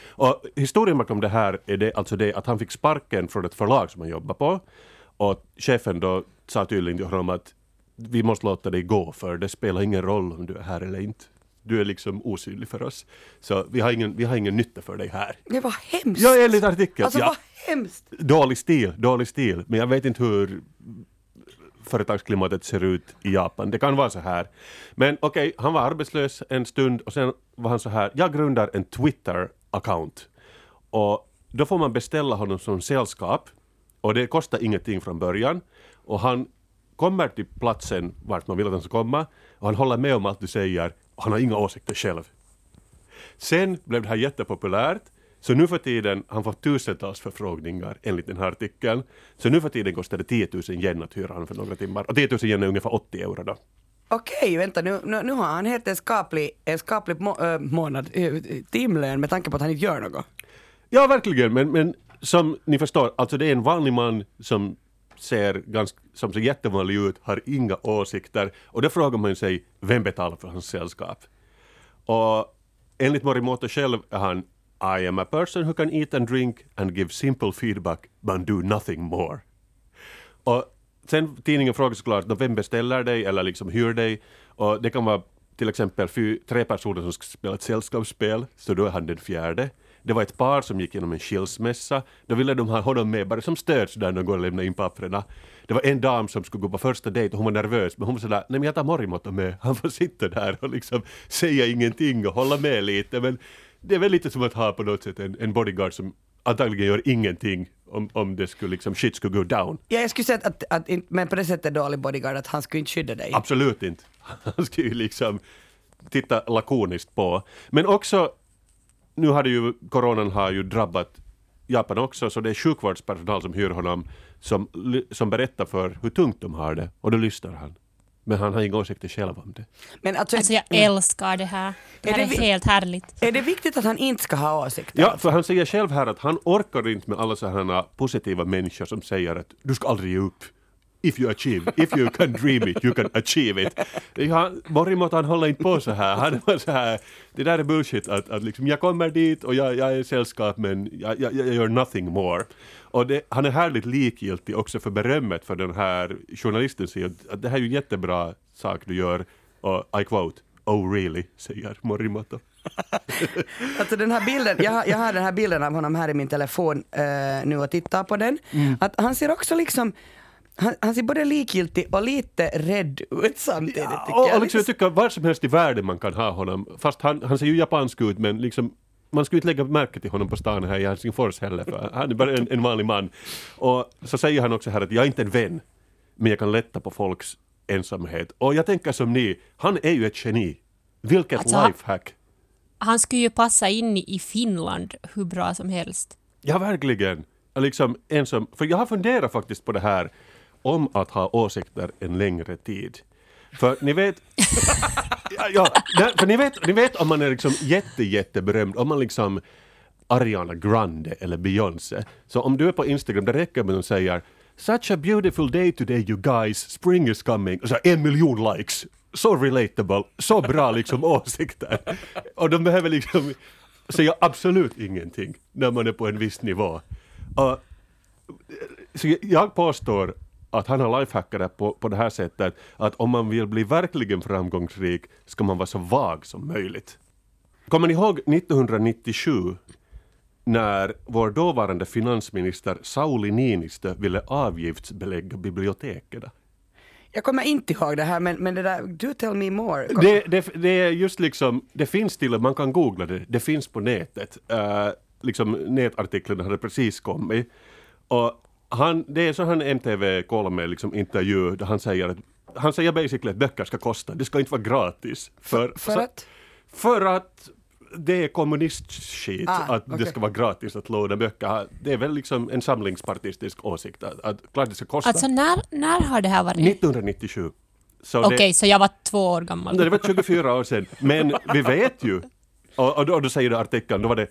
Och 0.04 0.44
historien 0.56 0.98
bakom 0.98 1.20
det 1.20 1.28
här 1.28 1.60
är 1.66 1.76
det, 1.76 1.94
alltså 1.94 2.16
det 2.16 2.34
att 2.34 2.46
han 2.46 2.58
fick 2.58 2.70
sparken 2.70 3.28
från 3.28 3.44
ett 3.44 3.54
förlag 3.54 3.90
som 3.90 4.00
han 4.00 4.10
jobbar 4.10 4.34
på. 4.34 4.60
Och 5.16 5.44
chefen 5.56 6.00
då 6.00 6.24
sa 6.46 6.64
tydligen 6.64 6.96
till 6.96 7.06
honom 7.06 7.28
att 7.28 7.54
vi 7.96 8.22
måste 8.22 8.46
låta 8.46 8.70
dig 8.70 8.82
gå 8.82 9.12
för 9.12 9.36
det 9.36 9.48
spelar 9.48 9.82
ingen 9.82 10.02
roll 10.02 10.32
om 10.32 10.46
du 10.46 10.54
är 10.54 10.62
här 10.62 10.80
eller 10.80 11.00
inte. 11.00 11.24
Du 11.62 11.80
är 11.80 11.84
liksom 11.84 12.22
osynlig 12.24 12.68
för 12.68 12.82
oss. 12.82 13.06
Så 13.40 13.66
vi 13.70 13.80
har 13.80 13.92
ingen, 13.92 14.16
vi 14.16 14.24
har 14.24 14.36
ingen 14.36 14.56
nytta 14.56 14.82
för 14.82 14.96
dig 14.96 15.08
här. 15.08 15.36
Det 15.44 15.60
var 15.60 15.74
hemskt. 15.90 16.22
Ja, 16.22 16.44
enligt 16.44 16.64
artikeln. 16.64 17.04
Alltså 17.04 17.18
ja. 17.18 17.26
vad 17.26 17.36
hemskt. 17.66 18.10
Dålig 18.10 18.58
stil, 18.58 18.94
dålig 18.96 19.28
stil. 19.28 19.64
Men 19.66 19.80
jag 19.80 19.86
vet 19.86 20.04
inte 20.04 20.22
hur 20.24 20.60
företagsklimatet 21.84 22.64
ser 22.64 22.84
ut 22.84 23.16
i 23.22 23.34
Japan. 23.34 23.70
Det 23.70 23.78
kan 23.78 23.96
vara 23.96 24.10
så 24.10 24.18
här. 24.18 24.48
Men 24.94 25.18
okej, 25.20 25.52
han 25.58 25.72
var 25.72 25.80
arbetslös 25.80 26.42
en 26.48 26.66
stund 26.66 27.00
och 27.00 27.12
sen 27.12 27.32
var 27.56 27.70
han 27.70 27.78
så 27.78 27.88
här, 27.88 28.10
jag 28.14 28.32
grundar 28.32 28.70
en 28.72 28.84
account. 29.72 30.28
Och 30.90 31.28
då 31.50 31.66
får 31.66 31.78
man 31.78 31.92
beställa 31.92 32.36
honom 32.36 32.58
som 32.58 32.80
sällskap 32.80 33.48
och 34.00 34.14
det 34.14 34.26
kostar 34.26 34.64
ingenting 34.64 35.00
från 35.00 35.18
början. 35.18 35.60
Och 35.94 36.20
han 36.20 36.48
kommer 36.96 37.28
till 37.28 37.46
platsen 37.46 38.14
vart 38.24 38.46
man 38.46 38.56
vill 38.56 38.66
att 38.66 38.72
han 38.72 38.80
ska 38.80 38.90
komma 38.90 39.26
och 39.58 39.66
han 39.66 39.74
håller 39.74 39.96
med 39.96 40.14
om 40.14 40.26
allt 40.26 40.40
du 40.40 40.46
säger 40.46 40.94
och 41.14 41.22
han 41.22 41.32
har 41.32 41.38
inga 41.38 41.56
åsikter 41.56 41.94
själv. 41.94 42.28
Sen 43.36 43.78
blev 43.84 44.02
det 44.02 44.08
här 44.08 44.16
jättepopulärt. 44.16 45.02
Så 45.40 45.54
nu 45.54 45.66
för 45.66 45.78
tiden, 45.78 46.24
han 46.28 46.44
får 46.44 46.52
tusentals 46.52 47.20
förfrågningar 47.20 47.98
enligt 48.02 48.26
den 48.26 48.36
här 48.36 48.48
artikeln. 48.48 49.02
Så 49.36 49.48
nu 49.48 49.60
för 49.60 49.68
tiden 49.68 49.94
kostar 49.94 50.18
det 50.18 50.24
10 50.24 50.48
000 50.52 50.62
yen 50.68 51.02
att 51.02 51.16
hyra 51.16 51.32
honom 51.32 51.46
för 51.46 51.54
några 51.54 51.76
timmar. 51.76 52.04
Och 52.08 52.14
10 52.14 52.28
000 52.30 52.38
yen 52.44 52.62
är 52.62 52.66
ungefär 52.66 52.94
80 52.94 53.20
euro 53.22 53.42
då. 53.42 53.56
Okej, 54.14 54.56
vänta 54.56 54.82
nu, 54.82 55.00
nu, 55.04 55.22
nu 55.22 55.32
har 55.32 55.44
han 55.44 55.66
helt 55.66 55.88
en 55.88 55.96
skaplig, 55.96 56.50
en 56.64 56.78
skaplig 56.78 57.20
må, 57.20 57.36
äh, 57.40 57.58
månad, 57.58 58.10
äh, 58.12 58.42
timlön 58.70 59.20
med 59.20 59.30
tanke 59.30 59.50
på 59.50 59.56
att 59.56 59.62
han 59.62 59.70
inte 59.70 59.84
gör 59.84 60.00
något. 60.00 60.26
Ja, 60.90 61.06
verkligen. 61.06 61.52
Men, 61.52 61.72
men 61.72 61.94
som 62.20 62.58
ni 62.64 62.78
förstår, 62.78 63.14
alltså 63.16 63.38
det 63.38 63.46
är 63.46 63.52
en 63.52 63.62
vanlig 63.62 63.92
man 63.92 64.24
som 64.40 64.76
ser, 65.18 65.62
ganska, 65.66 65.98
som 66.14 66.32
ser 66.32 66.40
jättevanlig 66.40 66.94
ut, 66.94 67.16
har 67.22 67.40
inga 67.46 67.76
åsikter. 67.82 68.52
Och 68.66 68.82
då 68.82 68.90
frågar 68.90 69.18
man 69.18 69.36
sig, 69.36 69.64
vem 69.80 70.02
betalar 70.02 70.36
för 70.36 70.48
hans 70.48 70.66
sällskap? 70.66 71.18
Och 72.06 72.56
enligt 72.98 73.22
Morimoto 73.22 73.68
själv 73.68 73.98
är 74.10 74.18
han 74.18 74.38
I 75.00 75.06
am 75.06 75.18
a 75.18 75.24
person 75.24 75.64
who 75.64 75.72
can 75.74 75.90
eat 75.90 76.14
and 76.14 76.28
drink 76.28 76.56
and 76.74 76.96
give 76.96 77.10
simple 77.10 77.52
feedback 77.52 78.06
but 78.20 78.46
do 78.46 78.62
nothing 78.62 79.02
more. 79.02 79.38
Och 80.44 80.64
sen 81.12 81.36
tidningen 81.42 81.74
frågar 81.74 81.94
såklart 81.94 82.26
"Nå, 82.26 82.34
vem 82.34 82.54
beställer 82.54 83.04
dig 83.04 83.24
eller 83.24 83.42
liksom 83.42 83.68
hyr 83.70 83.92
dig. 83.92 84.20
Och 84.46 84.82
det 84.82 84.90
kan 84.90 85.04
vara 85.04 85.22
till 85.56 85.68
exempel 85.68 86.08
fy, 86.08 86.38
tre 86.38 86.64
personer 86.64 87.02
som 87.02 87.12
ska 87.12 87.24
spela 87.24 87.54
ett 87.54 87.62
sällskapsspel, 87.62 88.46
så 88.56 88.74
då 88.74 88.86
är 88.86 88.90
han 88.90 89.06
den 89.06 89.16
fjärde. 89.18 89.70
Det 90.02 90.12
var 90.12 90.22
ett 90.22 90.36
par 90.36 90.62
som 90.62 90.80
gick 90.80 90.94
igenom 90.94 91.12
en 91.12 91.18
skilsmässa. 91.18 92.02
Då 92.26 92.34
ville 92.34 92.54
de 92.54 92.68
ha 92.68 92.80
honom 92.80 93.10
med 93.10 93.28
bara 93.28 93.40
som 93.40 93.56
stöd 93.56 93.90
sådär 93.90 94.12
någon 94.12 94.24
går 94.24 94.38
och 94.38 94.42
lämnar 94.42 94.62
in 94.62 94.74
papperna. 94.74 95.24
Det 95.66 95.74
var 95.74 95.86
en 95.86 96.00
dam 96.00 96.28
som 96.28 96.44
skulle 96.44 96.62
gå 96.62 96.68
på 96.68 96.78
första 96.78 97.10
dejt 97.10 97.36
och 97.36 97.44
hon 97.44 97.54
var 97.54 97.62
nervös 97.62 97.98
men 97.98 98.06
hon 98.06 98.14
var 98.14 98.20
sådär, 98.20 98.44
nej 98.48 98.60
men 98.60 98.62
jag 98.62 98.74
tar 98.74 98.84
Morimoto 98.84 99.30
med. 99.30 99.54
Han 99.62 99.74
får 99.74 99.88
sitta 99.88 100.28
där 100.28 100.56
och 100.60 100.70
liksom 100.70 101.02
säga 101.28 101.66
ingenting 101.66 102.26
och 102.26 102.34
hålla 102.34 102.56
med 102.56 102.84
lite 102.84 103.20
men 103.20 103.38
det 103.80 103.94
är 103.94 103.98
väl 103.98 104.12
lite 104.12 104.30
som 104.30 104.42
att 104.42 104.54
ha 104.54 104.72
på 104.72 104.82
något 104.82 105.02
sätt 105.02 105.20
en, 105.20 105.36
en 105.40 105.52
bodyguard 105.52 105.92
som 105.92 106.14
antagligen 106.42 106.86
gör 106.86 107.02
ingenting 107.04 107.70
om, 107.86 108.08
om 108.12 108.36
det 108.36 108.46
skulle 108.46 108.70
liksom 108.70 108.94
shit 108.94 109.16
skulle 109.16 109.38
go 109.38 109.44
down. 109.44 109.78
Ja, 109.88 110.00
jag 110.00 110.10
skulle 110.10 110.24
säga 110.24 110.38
att, 110.38 110.64
att, 110.70 110.88
att 110.88 110.88
men 111.08 111.28
på 111.28 111.36
det 111.36 111.44
sättet 111.44 111.74
dålig 111.74 111.98
bodyguard 111.98 112.36
att 112.36 112.46
han 112.46 112.62
skulle 112.62 112.78
inte 112.78 112.90
skydda 112.90 113.14
dig. 113.14 113.30
Absolut 113.34 113.82
inte. 113.82 114.04
Han 114.56 114.66
skulle 114.66 114.88
ju 114.88 114.94
liksom 114.94 115.38
titta 116.10 116.42
lakoniskt 116.46 117.14
på. 117.14 117.42
Men 117.70 117.86
också, 117.86 118.32
nu 119.14 119.28
har 119.28 119.42
det 119.42 119.50
ju, 119.50 119.72
coronan 119.88 120.30
har 120.30 120.52
ju 120.52 120.62
drabbat 120.62 121.20
Japan 121.66 121.98
också, 121.98 122.30
så 122.30 122.40
det 122.40 122.50
är 122.50 122.54
sjukvårdspersonal 122.54 123.42
som 123.42 123.52
hyr 123.52 123.70
honom 123.70 124.04
som, 124.40 124.68
som 125.10 125.30
berättar 125.30 125.64
för 125.64 125.98
hur 126.02 126.10
tungt 126.10 126.40
de 126.40 126.54
har 126.54 126.74
det, 126.74 126.90
och 127.00 127.10
då 127.10 127.18
lyssnar 127.18 127.52
han. 127.52 127.74
Men 128.24 128.38
han 128.38 128.54
har 128.54 128.60
inga 128.62 128.76
åsikter 128.76 129.08
själv 129.08 129.38
om 129.38 129.52
det. 129.56 129.64
Men 130.00 130.16
alltså, 130.16 130.36
Alltså 130.36 130.52
jag 130.52 130.62
älskar 130.70 131.36
det 131.36 131.44
här. 131.44 131.74
Det 132.00 132.08
Är 132.10 132.12
här 132.14 132.26
det 132.26 132.36
är 132.36 132.40
helt 132.40 132.64
härligt. 132.64 133.22
är 133.22 133.32
det 133.32 133.40
viktigt 133.40 133.76
att 133.76 133.84
han 133.84 133.98
inte 133.98 134.22
ska 134.22 134.36
ha 134.36 134.66
åsikter? 134.66 135.00
Ja, 135.00 135.16
för 135.18 135.30
han 135.30 135.44
säger 135.44 135.66
själv 135.66 135.90
här 135.90 136.06
att 136.06 136.18
han 136.18 136.38
orkar 136.44 136.88
inte 136.88 137.10
med 137.10 137.18
alla 137.18 137.36
sådana 137.36 137.82
positiva 137.82 138.44
människor 138.44 138.84
som 138.84 139.02
säger 139.02 139.36
att 139.36 139.46
du 139.62 139.74
ska 139.74 139.88
aldrig 139.88 140.12
ge 140.12 140.18
upp. 140.18 140.44
If 141.02 141.20
you 141.20 141.30
achieve, 141.30 141.72
if 141.76 141.96
you 141.96 142.10
can 142.10 142.32
dream 142.32 142.68
it, 142.68 142.84
you 142.84 142.94
can 142.94 143.10
achieve 143.14 143.62
it. 143.62 143.78
Han 144.30 145.24
håller 145.24 145.46
inte 145.46 145.62
på 145.62 145.80
så 145.80 145.90
här. 145.90 146.16
Han 146.16 146.40
var 146.46 146.58
så 146.58 146.70
här, 146.72 146.98
det 147.34 147.44
där 147.44 147.58
är 147.58 147.62
bullshit 147.62 148.08
att, 148.08 148.30
att 148.30 148.42
liksom, 148.42 148.66
jag 148.66 148.80
kommer 148.80 149.10
dit 149.10 149.44
och 149.44 149.54
jag, 149.54 149.74
jag 149.76 149.92
är 149.92 150.02
sällskap 150.02 150.56
men 150.56 150.88
jag, 150.92 151.20
jag, 151.20 151.32
jag 151.34 151.46
gör 151.54 151.68
nothing 151.68 152.04
more. 152.04 152.42
Och 152.80 153.06
det, 153.06 153.20
han 153.28 153.44
är 153.44 153.50
härligt 153.50 153.86
likgiltig 153.86 154.56
också 154.58 154.80
för 154.80 154.90
berömmet 154.90 155.44
för 155.44 155.56
den 155.56 155.74
här 155.74 156.16
journalisten 156.36 156.88
säger 156.88 157.06
att- 157.30 157.42
det 157.42 157.48
här 157.48 157.56
är 157.56 157.60
ju 157.60 157.68
jättebra 157.68 158.34
sak 158.54 158.80
du 158.84 158.94
gör 158.96 159.24
och 159.60 160.00
I 160.00 160.04
quote, 160.04 160.40
oh 160.64 160.92
really, 160.92 161.24
säger 161.36 161.78
Morimoto. 161.82 162.38
Alltså 163.78 163.96
den 163.96 164.10
här 164.10 164.26
bilden, 164.26 164.56
jag, 164.60 164.72
har- 164.72 164.84
jag 164.86 164.98
har 164.98 165.12
den 165.12 165.22
här 165.22 165.32
bilden 165.32 165.62
av 165.62 165.72
honom 165.74 165.94
här 165.94 166.08
i 166.08 166.14
min 166.14 166.28
telefon 166.28 166.84
eh, 166.90 167.02
nu 167.44 167.56
och 167.58 167.70
tittar 167.70 168.04
på 168.04 168.16
den. 168.16 168.38
Mm. 168.50 168.76
Att 168.80 168.94
han 169.00 169.14
ser 169.14 169.30
också 169.30 169.54
liksom, 169.54 169.92
han, 170.62 170.74
han 170.80 170.94
ser 170.94 171.02
både 171.02 171.24
likgiltig 171.24 171.94
och 171.94 172.02
lite 172.02 172.46
rädd 172.48 173.00
ut 173.10 173.38
samtidigt 173.38 173.74
tycker 173.74 174.18
och, 174.18 174.28
jag. 174.28 174.36
och 174.36 174.42
liksom, 174.42 174.58
jag 174.58 174.66
tycker 174.66 174.90
var 174.90 175.08
som 175.08 175.24
helst 175.24 175.44
i 175.44 175.46
världen 175.46 175.86
man 175.86 175.98
kan 175.98 176.14
ha 176.14 176.30
honom, 176.30 176.66
fast 176.78 177.02
han, 177.02 177.22
han 177.22 177.38
ser 177.38 177.46
ju 177.46 177.56
japansk 177.56 178.00
ut 178.00 178.18
men 178.18 178.38
liksom 178.38 178.74
man 179.10 179.24
skulle 179.24 179.38
inte 179.38 179.46
lägga 179.46 179.64
märke 179.64 180.00
till 180.00 180.10
honom 180.10 180.28
på 180.28 180.36
stan 180.36 180.64
här 180.64 180.78
i 180.78 180.86
Helsingfors 180.86 181.40
heller, 181.40 181.64
för 181.64 181.90
han 181.94 182.10
är 182.10 182.14
bara 182.14 182.36
en, 182.36 182.48
en 182.50 182.62
vanlig 182.62 182.86
man. 182.86 183.10
Och 183.56 183.90
så 184.02 184.18
säger 184.18 184.40
han 184.42 184.52
också 184.52 184.70
här 184.70 184.80
att 184.80 184.92
jag 184.92 185.02
är 185.02 185.06
inte 185.06 185.22
en 185.22 185.30
vän, 185.30 185.60
men 186.16 186.30
jag 186.30 186.38
kan 186.38 186.52
lätta 186.52 186.80
på 186.80 186.90
folks 186.90 187.36
ensamhet. 187.66 188.32
Och 188.38 188.54
jag 188.54 188.66
tänker 188.66 188.92
som 188.92 189.12
ni, 189.12 189.40
han 189.56 189.78
är 189.82 189.90
ju 189.90 190.06
ett 190.06 190.24
geni. 190.24 190.60
Vilket 191.00 191.38
Alltså, 191.38 191.66
lifehack! 191.66 192.14
Han 192.78 192.98
skulle 192.98 193.22
ju 193.22 193.30
passa 193.30 193.68
in 193.68 193.96
i 193.96 194.18
Finland 194.18 194.94
hur 195.14 195.24
bra 195.24 195.54
som 195.54 195.68
helst. 195.68 196.18
Ja, 196.40 196.58
verkligen. 196.58 197.24
Liksom 197.54 197.96
en 198.08 198.26
som, 198.26 198.46
för 198.56 198.64
jag 198.64 198.76
har 198.76 198.86
funderat 198.86 199.32
faktiskt 199.32 199.64
på 199.64 199.72
det 199.72 199.80
här 199.80 200.12
om 200.62 200.88
att 200.94 201.10
ha 201.10 201.30
åsikter 201.32 201.90
en 202.00 202.18
längre 202.18 202.56
tid. 202.56 202.98
För 203.52 203.76
ni 203.80 203.92
vet, 203.92 204.22
ja, 205.54 205.68
för 206.18 206.26
ni 206.26 206.36
vet, 206.36 206.66
ni 206.66 206.72
vet 206.72 206.96
om 206.96 207.08
man 207.08 207.22
är 207.22 207.30
liksom 207.30 207.52
jätte, 207.60 208.04
jätteberömd, 208.04 208.76
om 208.76 208.88
man 208.88 209.00
liksom 209.00 209.40
Ariana 210.06 210.54
Grande 210.54 211.10
eller 211.10 211.36
Beyoncé. 211.36 212.02
Så 212.26 212.40
om 212.40 212.56
du 212.56 212.68
är 212.68 212.72
på 212.72 212.86
Instagram, 212.86 213.24
det 213.24 213.32
räcker 213.32 213.64
med 213.64 213.74
att 213.74 213.82
de 213.82 213.86
säger 213.86 214.22
Such 214.56 214.90
a 214.90 214.96
beautiful 214.96 215.50
day 215.50 215.72
today 215.72 216.04
you 216.08 216.18
guys, 216.18 216.58
spring 216.58 217.08
is 217.08 217.22
coming. 217.22 217.60
Och 217.62 217.68
så 217.68 217.76
en 217.84 218.02
miljon 218.02 218.52
likes. 218.52 218.86
Så 219.14 219.36
relatable, 219.36 220.02
så 220.18 220.40
bra 220.40 220.70
liksom 220.70 221.04
åsikter. 221.18 221.78
Och 222.34 222.50
de 222.50 222.64
behöver 222.64 222.88
liksom 222.88 223.34
säga 223.88 224.14
absolut 224.20 224.78
ingenting 224.78 225.34
när 225.52 225.70
man 225.70 225.86
är 225.86 225.92
på 225.92 226.08
en 226.08 226.18
viss 226.18 226.42
nivå. 226.42 226.80
Och, 227.36 227.58
så 228.94 229.14
jag 229.22 229.54
påstår 229.54 230.14
att 230.52 230.66
han 230.66 230.80
har 230.80 231.00
lifehackare 231.00 231.48
på, 231.48 231.72
på 231.72 231.88
det 231.88 231.96
här 231.96 232.10
sättet 232.10 232.54
att 232.76 232.94
om 232.94 233.10
man 233.10 233.28
vill 233.28 233.46
bli 233.46 233.64
verkligen 233.64 234.22
framgångsrik 234.22 235.04
ska 235.26 235.44
man 235.44 235.58
vara 235.58 235.66
så 235.66 235.78
vag 235.78 236.26
som 236.26 236.46
möjligt. 236.46 236.98
Kommer 237.68 237.88
ni 237.88 237.94
ihåg 237.94 238.18
1997 238.18 239.32
när 240.44 240.94
vår 241.06 241.30
dåvarande 241.30 241.84
finansminister 241.84 242.78
Sauli 242.82 243.30
Niinistö 243.30 243.94
ville 243.98 244.20
avgiftsbelägga 244.26 245.36
biblioteken? 245.36 246.22
Jag 247.12 247.24
kommer 247.24 247.42
inte 247.42 247.72
ihåg 247.72 247.96
det 247.96 248.02
här 248.02 248.20
men, 248.20 248.36
men 248.36 248.54
det 248.54 248.62
där, 248.62 248.82
do 248.82 249.14
tell 249.14 249.34
me 249.34 249.50
more. 249.50 249.86
Det, 249.86 250.24
det, 250.26 250.50
det 250.54 250.68
är 250.68 250.90
just 250.90 251.20
liksom, 251.20 251.66
det 251.72 251.86
finns 251.86 252.16
till 252.16 252.30
man 252.30 252.54
kan 252.54 252.72
googla 252.72 253.06
det, 253.06 253.24
det 253.28 253.40
finns 253.40 253.68
på 253.68 253.80
nätet. 253.80 254.38
Uh, 254.52 254.88
liksom 255.20 255.52
nätartiklarna 255.52 256.44
hade 256.44 256.58
precis 256.58 257.00
kommit. 257.00 257.50
Och 258.08 258.42
han, 258.76 259.04
det 259.08 259.28
är 259.28 259.32
så 259.32 259.44
han 259.44 259.62
MTV 259.62 260.22
Kolme 260.22 260.66
liksom 260.66 260.94
intervju 260.94 261.56
där 261.56 261.66
han 261.66 261.78
säger 261.78 262.08
att 262.08 262.18
han 262.56 262.72
säger 262.72 262.92
basically 262.92 263.30
att 263.30 263.36
böcker 263.36 263.64
ska 263.64 263.78
kosta, 263.78 264.14
det 264.14 264.24
ska 264.24 264.38
inte 264.38 264.50
vara 264.50 264.62
gratis. 264.62 265.30
För, 265.40 265.72
för 265.76 265.92
så- 265.92 266.00
att? 266.00 266.26
För 266.72 267.00
att 267.00 267.48
det 267.96 268.24
är 268.24 268.28
kommunistskit 268.28 269.48
Ah, 269.48 269.74
att 269.74 269.86
det 269.86 269.94
okej. 269.94 270.06
ska 270.06 270.20
vara 270.20 270.30
gratis 270.30 270.76
att 270.76 270.88
låna 270.88 271.16
böcker. 271.16 271.66
Det 271.82 271.92
är 271.92 271.96
väl 271.96 272.14
liksom 272.14 272.50
en 272.52 272.62
samlingspartistisk 272.62 273.64
åsikt 273.64 274.02
att, 274.02 274.20
att 274.20 274.38
klart 274.52 274.68
det 274.68 274.74
ska 274.74 274.84
kosta. 274.84 275.08
Alltså 275.10 275.26
när, 275.28 275.62
när 275.70 276.00
har 276.00 276.20
det 276.20 276.28
här 276.28 276.44
varit? 276.44 276.56
1997. 276.68 277.50
Så 278.02 278.24
Okej, 278.24 278.48
det, 278.48 278.54
så 278.54 278.66
jag 278.66 278.78
var 278.78 278.88
två 279.02 279.26
år 279.30 279.40
gammal. 279.40 279.76
det 279.76 279.90
var 279.90 280.00
24 280.06 280.54
år 280.54 280.64
sedan. 280.64 280.86
Men 280.98 281.32
vi 281.52 281.62
vet 281.62 282.04
ju, 282.04 282.20
och, 282.76 282.96
och, 282.98 283.06
då, 283.06 283.14
och 283.14 283.22
då 283.22 283.28
säger 283.28 283.50
du 283.50 283.56
artikeln, 283.56 284.02
då 284.02 284.08
var 284.08 284.16
det 284.16 284.26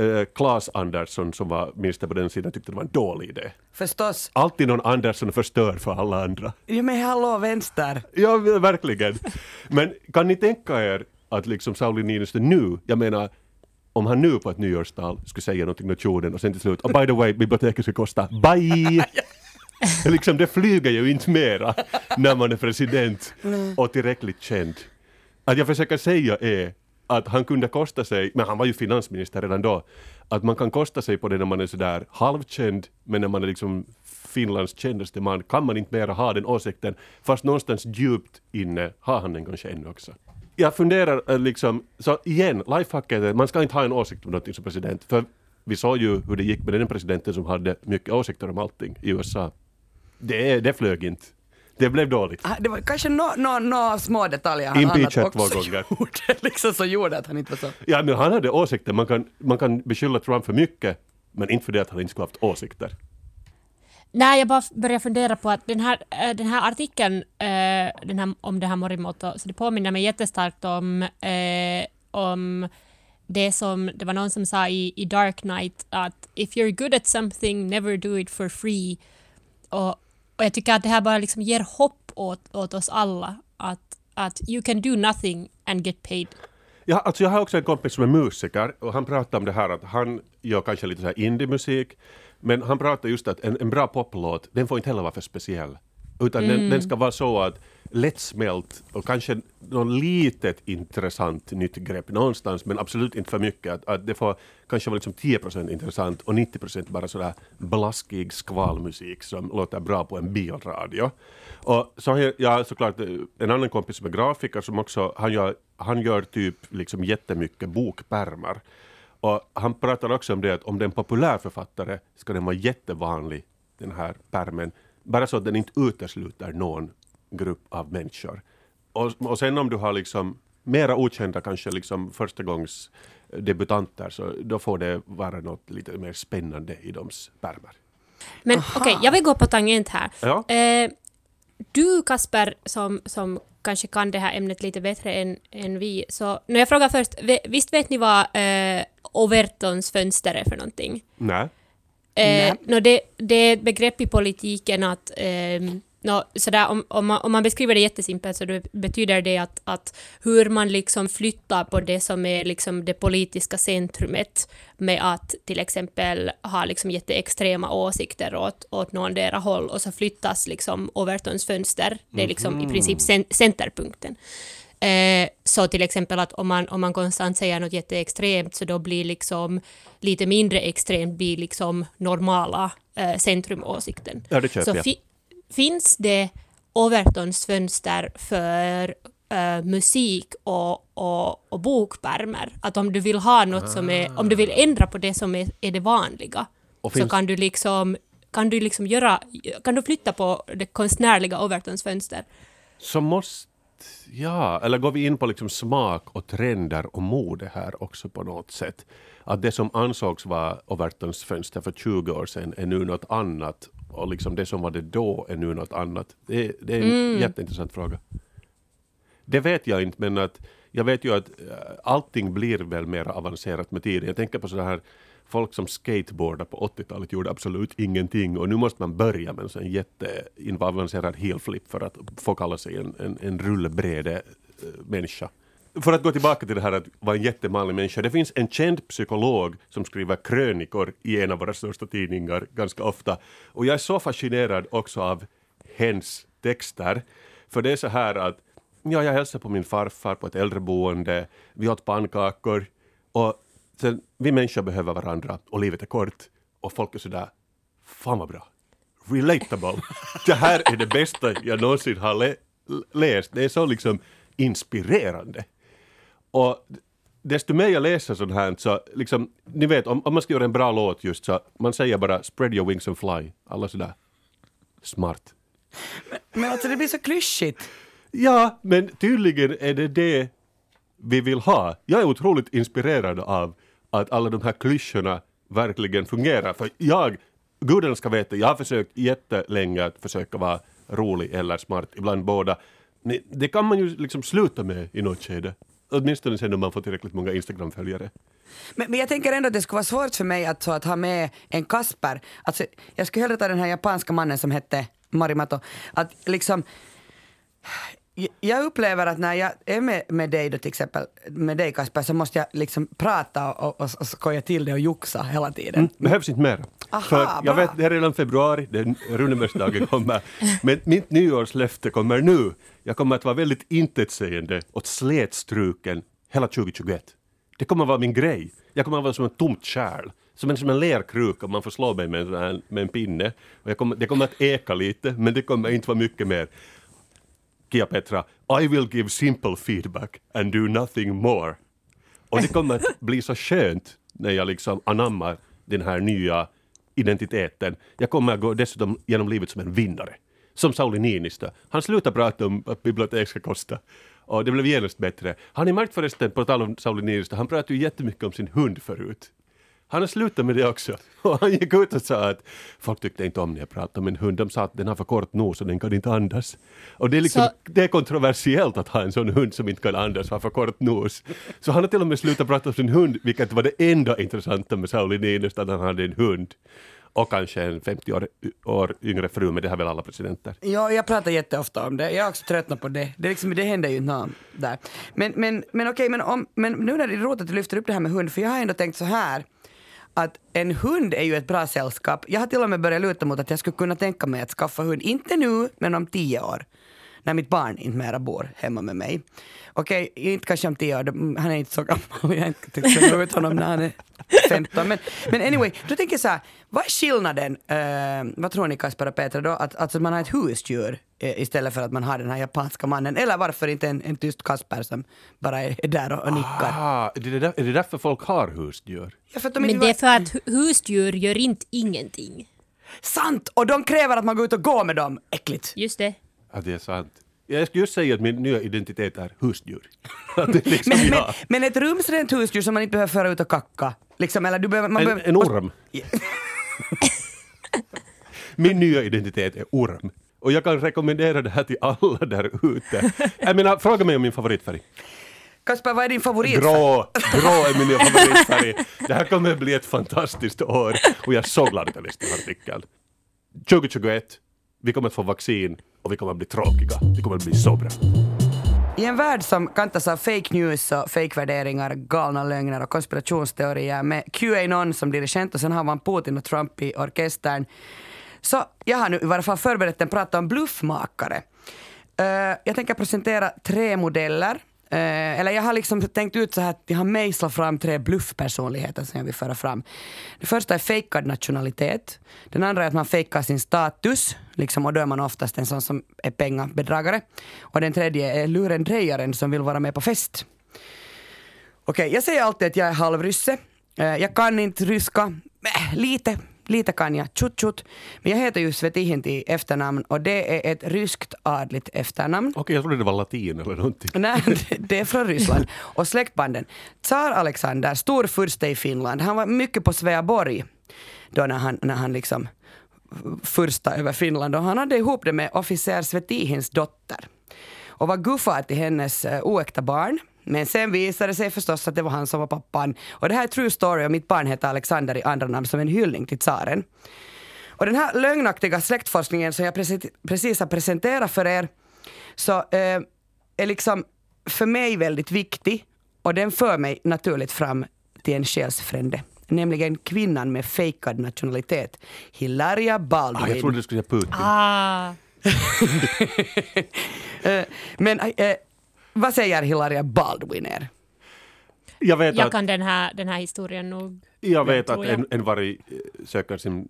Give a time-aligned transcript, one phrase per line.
[0.00, 3.50] eh, Claes Andersson som var minister på den sidan tyckte det var en dålig idé.
[3.72, 4.30] Förstås.
[4.32, 6.52] Alltid någon Andersson förstör för alla andra.
[6.66, 8.02] Ja men hallå vänster.
[8.14, 9.18] Ja, verkligen.
[9.68, 13.28] Men kan ni tänka er att liksom Sauli Niinistö nu, jag menar
[13.92, 16.80] om han nu på ett nyårstal skulle säga någonting med nationen och sen till slut,
[16.82, 19.04] oh, by the way, biblioteket ska kosta, bye!
[20.04, 21.74] liksom det flyger ju inte mera
[22.16, 23.34] när man är president
[23.76, 24.74] och tillräckligt känd.
[25.44, 26.74] Att jag försöker säga är
[27.10, 29.82] att han kunde kosta sig, men han var ju finansminister redan då,
[30.28, 33.42] att man kan kosta sig på det när man är sådär halvkänd, men när man
[33.42, 38.42] är liksom Finlands kändaste man kan man inte mera ha den åsikten, fast någonstans djupt
[38.52, 40.12] inne har han den kanske ännu också.
[40.56, 44.30] Jag funderar eh, liksom, så igen, lifehacket är man ska inte ha en åsikt om
[44.30, 45.24] någonting som president, för
[45.64, 48.96] vi såg ju hur det gick med den presidenten som hade mycket åsikter om allting
[49.02, 49.50] i USA.
[50.18, 51.26] Det, det flög inte.
[51.80, 52.40] Det blev dåligt.
[52.44, 55.84] Ah, Det var kanske några no, no, små detaljer han Impeachat annat två också gånger.
[55.90, 57.70] gjorde, liksom så gjorde att han inte var så.
[57.86, 58.92] Ja, men han hade åsikter.
[58.92, 61.00] Man kan, man kan beskylla Trump för mycket,
[61.32, 62.96] men inte för det att han inte skulle haft åsikter.
[64.12, 68.18] Nej, jag bara börjar fundera på att den här, eh, den här artikeln eh, den
[68.18, 72.68] här, om det här Morimoto, så det påminner mig jättestarkt om, eh, om
[73.26, 76.94] det som, det var någon som sa i, i Dark Knight att if you're good
[76.94, 78.98] at something, never do it for free.
[79.68, 79.94] Och,
[80.40, 83.36] och jag tycker att det här bara liksom ger hopp åt, åt oss alla.
[83.56, 86.28] Att, att you can do nothing and get paid.
[86.84, 89.52] Ja, alltså jag har också en kompis som är musiker och han pratar om det
[89.52, 91.88] här att han gör kanske lite så här indie-musik
[92.40, 95.20] men han pratar just att en, en bra poplåt den får inte heller vara för
[95.20, 95.78] speciell.
[96.20, 97.58] Utan den, den ska vara så att
[97.90, 103.72] lättsmält och kanske något litet intressant nytt grepp någonstans, men absolut inte för mycket.
[103.72, 104.36] Att, att det får
[104.68, 109.80] kanske vara liksom 10 procent intressant och 90 procent bara sådär blaskig skvalmusik som låter
[109.80, 111.10] bra på en bilradio.
[111.64, 115.12] Och så har jag, jag såklart eh, en annan kompis som är grafiker som också,
[115.16, 118.60] han gör, han gör typ liksom jättemycket bokpärmar.
[119.20, 122.44] Och han pratar också om det att om det är en populär författare ska den
[122.44, 123.44] vara jättevanlig,
[123.78, 126.90] den här pärmen, bara så att den inte utesluter någon
[127.30, 128.42] grupp av människor.
[128.92, 132.90] Och, och sen om du har liksom mera okända kanske liksom förstagångs
[133.38, 137.72] debutanter så då får det vara något lite mer spännande i deras pärmar.
[138.42, 140.10] Men okej, okay, jag vill gå på tangent här.
[140.22, 140.54] Ja.
[140.54, 140.90] Eh,
[141.72, 146.40] du Kasper, som, som kanske kan det här ämnet lite bättre än, än vi, så
[146.46, 151.04] när jag frågar först, visst vet ni vad eh, Overtons fönster är för någonting?
[151.16, 151.48] Nej.
[152.14, 155.60] Eh, no, det, det är ett begrepp i politiken att eh,
[156.02, 159.60] No, sådär, om, om, man, om man beskriver det jättesimpelt så det betyder det att,
[159.64, 165.34] att hur man liksom flyttar på det som är liksom det politiska centrumet med att
[165.44, 171.46] till exempel ha liksom jätteextrema åsikter åt, åt någondera håll och så flyttas liksom Overtons
[171.46, 172.66] fönster, det är liksom mm.
[172.66, 173.24] i princip mhm.
[173.30, 174.16] centerpunkten.
[174.80, 178.78] Eh, så till exempel att om man, om man konstant säger något jätteextremt så då
[178.78, 179.60] blir liksom
[180.00, 184.24] lite mindre extremt blir liksom normala eh, centrumåsikten.
[184.28, 184.84] Ja, det köper så jag
[185.50, 186.28] finns det
[186.72, 188.94] Overtons fönster för
[189.34, 192.52] uh, musik och, och, och bokpärmer.
[192.62, 193.66] Att om du vill ha något ah.
[193.66, 196.46] som är, om du vill ändra på det som är, är det vanliga,
[196.80, 197.10] och så finns...
[197.10, 197.96] kan du liksom
[198.32, 199.20] kan du liksom göra,
[199.64, 202.24] kan du flytta på det konstnärliga Overtons fönster?
[202.78, 203.48] Så måste,
[204.12, 208.22] ja, eller går vi in på liksom smak och trender och mode här också på
[208.22, 208.86] något sätt?
[209.24, 213.68] Att det som ansågs vara Overtons fönster för 20 år sedan är nu något annat
[213.92, 216.16] och liksom det som var det då är nu något annat?
[216.26, 217.20] Det, det är en mm.
[217.20, 217.98] jätteintressant fråga.
[219.24, 223.08] Det vet jag inte, men att jag vet ju att äh, allting blir väl mer
[223.08, 224.06] avancerat med tiden.
[224.06, 224.80] Jag tänker på sådana här
[225.26, 229.48] folk som skateboardar på 80-talet gjorde absolut ingenting och nu måste man börja med en
[229.48, 234.22] sån jätteavancerad helflip för att få kalla sig en, en, en rullbräde
[234.62, 235.30] äh, människa
[235.74, 238.02] för att gå tillbaka till det här att vara en jättemanlig människa.
[238.02, 242.84] Det finns en känd psykolog som skriver krönikor i en av våra största tidningar ganska
[242.84, 243.18] ofta.
[243.46, 245.26] Och jag är så fascinerad också av
[245.76, 247.02] hens texter.
[247.48, 248.38] För det är så här att
[248.82, 252.66] ja, jag hälsade på min farfar på ett äldreboende, vi åt pannkakor
[253.12, 253.34] och
[253.80, 256.24] sen, vi människor behöver varandra och livet är kort
[256.60, 257.28] och folk är sådär,
[257.84, 258.48] fan vad bra,
[259.04, 259.82] relatable.
[260.26, 262.36] det här är det bästa jag någonsin har
[262.92, 263.30] läst.
[263.32, 263.98] Det är så liksom
[264.36, 265.44] inspirerande.
[266.30, 266.66] Och
[267.22, 270.44] desto mer jag läser sånt här så liksom, ni vet om, om man ska göra
[270.44, 273.32] en bra låt just så man säger bara spread your wings and fly.
[273.46, 273.94] Alla sådär
[274.82, 275.34] smart.
[276.10, 277.68] Men, men alltså det blir så klyschigt.
[278.10, 280.28] Ja, men tydligen är det det
[280.96, 281.76] vi vill ha.
[281.86, 283.54] Jag är otroligt inspirerad av
[283.90, 286.52] att alla de här klyschorna verkligen fungerar.
[286.52, 287.16] För jag,
[287.60, 292.58] gudarna ska veta, jag har försökt jättelänge att försöka vara rolig eller smart, ibland båda.
[293.30, 295.54] Det kan man ju liksom sluta med i något skede.
[295.90, 298.10] Åtminstone sen om man får tillräckligt många Instagram-följare.
[298.74, 300.84] Men, men, jag tänker ändå att det skulle vara svårt för mig att, så att
[300.84, 302.20] ha med en Kasper.
[302.42, 305.60] Alltså, jag skulle hellre ta den här japanska mannen som hette Marimato.
[305.92, 306.62] Att liksom,
[308.40, 312.02] jag upplever att när jag är med, med dig då till exempel, med dig Kasper,
[312.02, 315.74] så måste jag liksom prata och, och, och skoja till det och joxa hela tiden.
[315.74, 316.64] Mm, behövs inte mer.
[316.90, 317.54] Aha, För jag bra.
[317.54, 318.94] vet, det är redan februari, den
[319.86, 320.20] kommer.
[320.62, 322.52] Men mitt nyårslöfte kommer nu.
[322.82, 327.04] Jag kommer att vara väldigt intetsägande och slätstruken hela 2021.
[327.58, 328.52] Det kommer att vara min grej.
[328.72, 330.10] Jag kommer att vara som ett tomt kärl.
[330.34, 333.32] Som en, som en lerkruka, man får slå mig med en, med en pinne.
[333.62, 336.48] Och kommer, det kommer att eka lite, men det kommer inte vara mycket mer.
[337.70, 338.24] Kia Petra,
[338.60, 341.54] I will give simple feedback and do nothing more.
[342.28, 346.48] Och det kommer att bli så skönt när jag liksom anammar den här nya
[346.94, 347.76] identiteten.
[347.98, 350.14] Jag kommer att gå dessutom genom livet som en vinnare.
[350.54, 351.50] Som Sauli Niinistö.
[351.68, 353.78] Han slutade prata om att bibliotek ska kosta.
[354.24, 355.34] Och det blev genast bättre.
[355.40, 358.48] Har ni märkt förresten, på tal om Sauli Niinistö, han pratade ju jättemycket om sin
[358.48, 359.32] hund förut.
[359.90, 360.96] Han har slutat med det också.
[361.22, 362.42] Och han gick ut och sa att
[362.78, 364.36] folk tyckte inte om när jag pratade om en hund.
[364.36, 366.56] De sa att den har för kort nos och den kan inte andas.
[366.92, 367.72] Och det är, liksom, så...
[367.72, 370.50] det är kontroversiellt att ha en sån hund som inte kan andas och har för
[370.50, 371.22] kort nos.
[371.60, 374.20] Så han har till och med slutat prata om sin hund, vilket var det enda
[374.20, 376.54] intressanta med Sauli Niinistö, att han hade en hund
[377.12, 378.28] och kanske en 50 år,
[378.64, 380.54] år yngre fru, men det har väl alla presidenter.
[380.60, 382.10] Ja, jag pratar jätteofta om det.
[382.10, 383.12] Jag har också tröttnat på det.
[383.16, 384.78] Det, liksom, det händer ju inte där.
[385.14, 387.76] Men, men, men okej, men, om, men nu när det är roligt att du lyfter
[387.76, 389.44] upp det här med hund, för jag har ändå tänkt så här
[390.14, 392.24] att en hund är ju ett bra sällskap.
[392.28, 394.50] Jag har till och med börjat luta mot att jag skulle kunna tänka mig att
[394.50, 396.64] skaffa hund, inte nu, men om tio år.
[397.22, 399.20] när mitt barn inte mera bor hemma med mig.
[399.72, 402.90] Okej, inte kanske om tio år, han är inte så gammal, jag har inte tyckt
[402.98, 403.92] slänga ut honom när han är
[404.48, 404.88] 15.
[404.88, 404.98] Men,
[405.30, 409.06] men anyway, då tänker jag så här, vad är skillnaden, uh, vad tror ni Kasper
[409.06, 412.30] och Petra då, att alltså man har ett husdjur istället för att man har den
[412.30, 415.04] här japanska mannen, eller varför inte en, en tyst Kasper som
[415.38, 416.72] bara är där och, och nickar?
[416.78, 419.16] Ah, är, det där, är det därför folk har husdjur?
[419.32, 422.48] Ja, för att de Men inte det är för att hu- husdjur gör inte ingenting.
[423.00, 423.48] Sant!
[423.54, 425.20] Och de kräver att man går ut och går med dem.
[425.30, 425.72] Äckligt.
[425.76, 426.14] Just det.
[426.52, 427.12] Ja, det är sant.
[427.46, 429.90] Jag skulle just säga att min nya identitet är husdjur.
[430.36, 433.28] Att det är liksom Men, men, men ett rumsrent husdjur som man inte behöver föra
[433.30, 433.94] ut och kacka.
[434.18, 435.70] Liksom, eller du behöver, man En, behöver, en orm.
[438.56, 440.10] Min nya identitet är orm.
[440.40, 443.12] Och jag kan rekommendera det här till alla där ute.
[443.38, 444.80] Jag menar, fråga mig om min favoritfärg.
[445.64, 446.60] Kasper, vad är din favorit?
[446.60, 447.10] Grå!
[447.32, 448.74] Grå är min favoritfärg.
[449.08, 450.94] Det här kommer bli ett fantastiskt år
[451.26, 452.82] och jag är så glad att jag läste den här artikeln.
[453.68, 454.24] 2021,
[454.82, 456.98] vi kommer att få vaccin och vi kommer att bli tråkiga.
[457.16, 457.88] Det kommer att bli så bra.
[458.96, 464.24] I en värld som kantas av fake news och fake-värderingar, galna lögner och konspirationsteorier med
[464.32, 467.66] Qanon som dirigent och sen har man Putin och Trump i orkestern.
[468.40, 471.42] Så jag har nu i varje fall förberett en prat om bluffmakare.
[472.20, 474.54] Uh, jag tänker presentera tre modeller.
[474.92, 477.98] Uh, eller jag har liksom tänkt ut så här att jag har mejslat fram tre
[477.98, 479.82] bluffpersonligheter som jag vill föra fram.
[480.40, 482.20] Det första är fejkad nationalitet.
[482.48, 485.66] Den andra är att man fejkar sin status, liksom, och då är man oftast en
[485.66, 487.20] sån som är pengabedragare.
[487.60, 490.46] Och den tredje är lurendrejaren som vill vara med på fest.
[491.84, 493.58] Okej, jag säger alltid att jag är halvrysse.
[494.00, 495.32] Uh, Jag kan inte ryska.
[495.64, 496.38] Äh, lite,
[496.70, 497.28] lite kan jag.
[497.34, 497.84] Tjut tjut.
[498.22, 502.52] Men jag heter ju Svetihin till efternamn och det är ett ryskt adligt efternamn.
[502.56, 504.10] Okej, jag trodde det var latin eller någonting.
[504.14, 504.42] Nej,
[504.78, 505.66] det- är från Ryssland.
[505.74, 506.64] Och släktbanden.
[507.02, 510.64] Tsar Alexander, stor furste i Finland, han var mycket på Sveaborg
[511.30, 512.48] då när han, när han liksom
[513.42, 517.18] fursta över Finland och han hade ihop det med officer Svetihins dotter
[517.88, 520.18] och var gudfar till hennes uh, oäkta barn.
[520.44, 522.94] Men sen visade det sig förstås att det var han som var pappan.
[523.10, 525.80] Och det här är true story och mitt barn heter Alexander i andra namn som
[525.80, 526.84] en hyllning till tsaren.
[527.68, 529.74] Och den här lögnaktiga släktforskningen som jag
[530.28, 531.68] precis, har presenterat för er
[532.34, 533.00] så eh,
[533.56, 534.04] är liksom
[534.46, 535.84] för mig väldigt viktig
[536.22, 537.84] och den för mig naturligt fram
[538.22, 539.22] till en själsfrände.
[539.48, 541.98] Nämligen kvinnan med fejkad nationalitet,
[542.32, 543.44] Hilaria Baldwin.
[543.44, 544.32] Ah, jag trodde du skulle säga Putin.
[544.32, 545.12] Ah.
[547.42, 547.64] Eh,
[547.98, 548.54] men eh,
[549.12, 550.88] vad säger Hilaria Baldwin er?
[551.98, 554.20] Jag vet Jag att, kan den här, den här historien nog.
[554.40, 555.14] jag vet att jag.
[555.14, 555.78] en, en varg
[556.26, 556.88] söker sin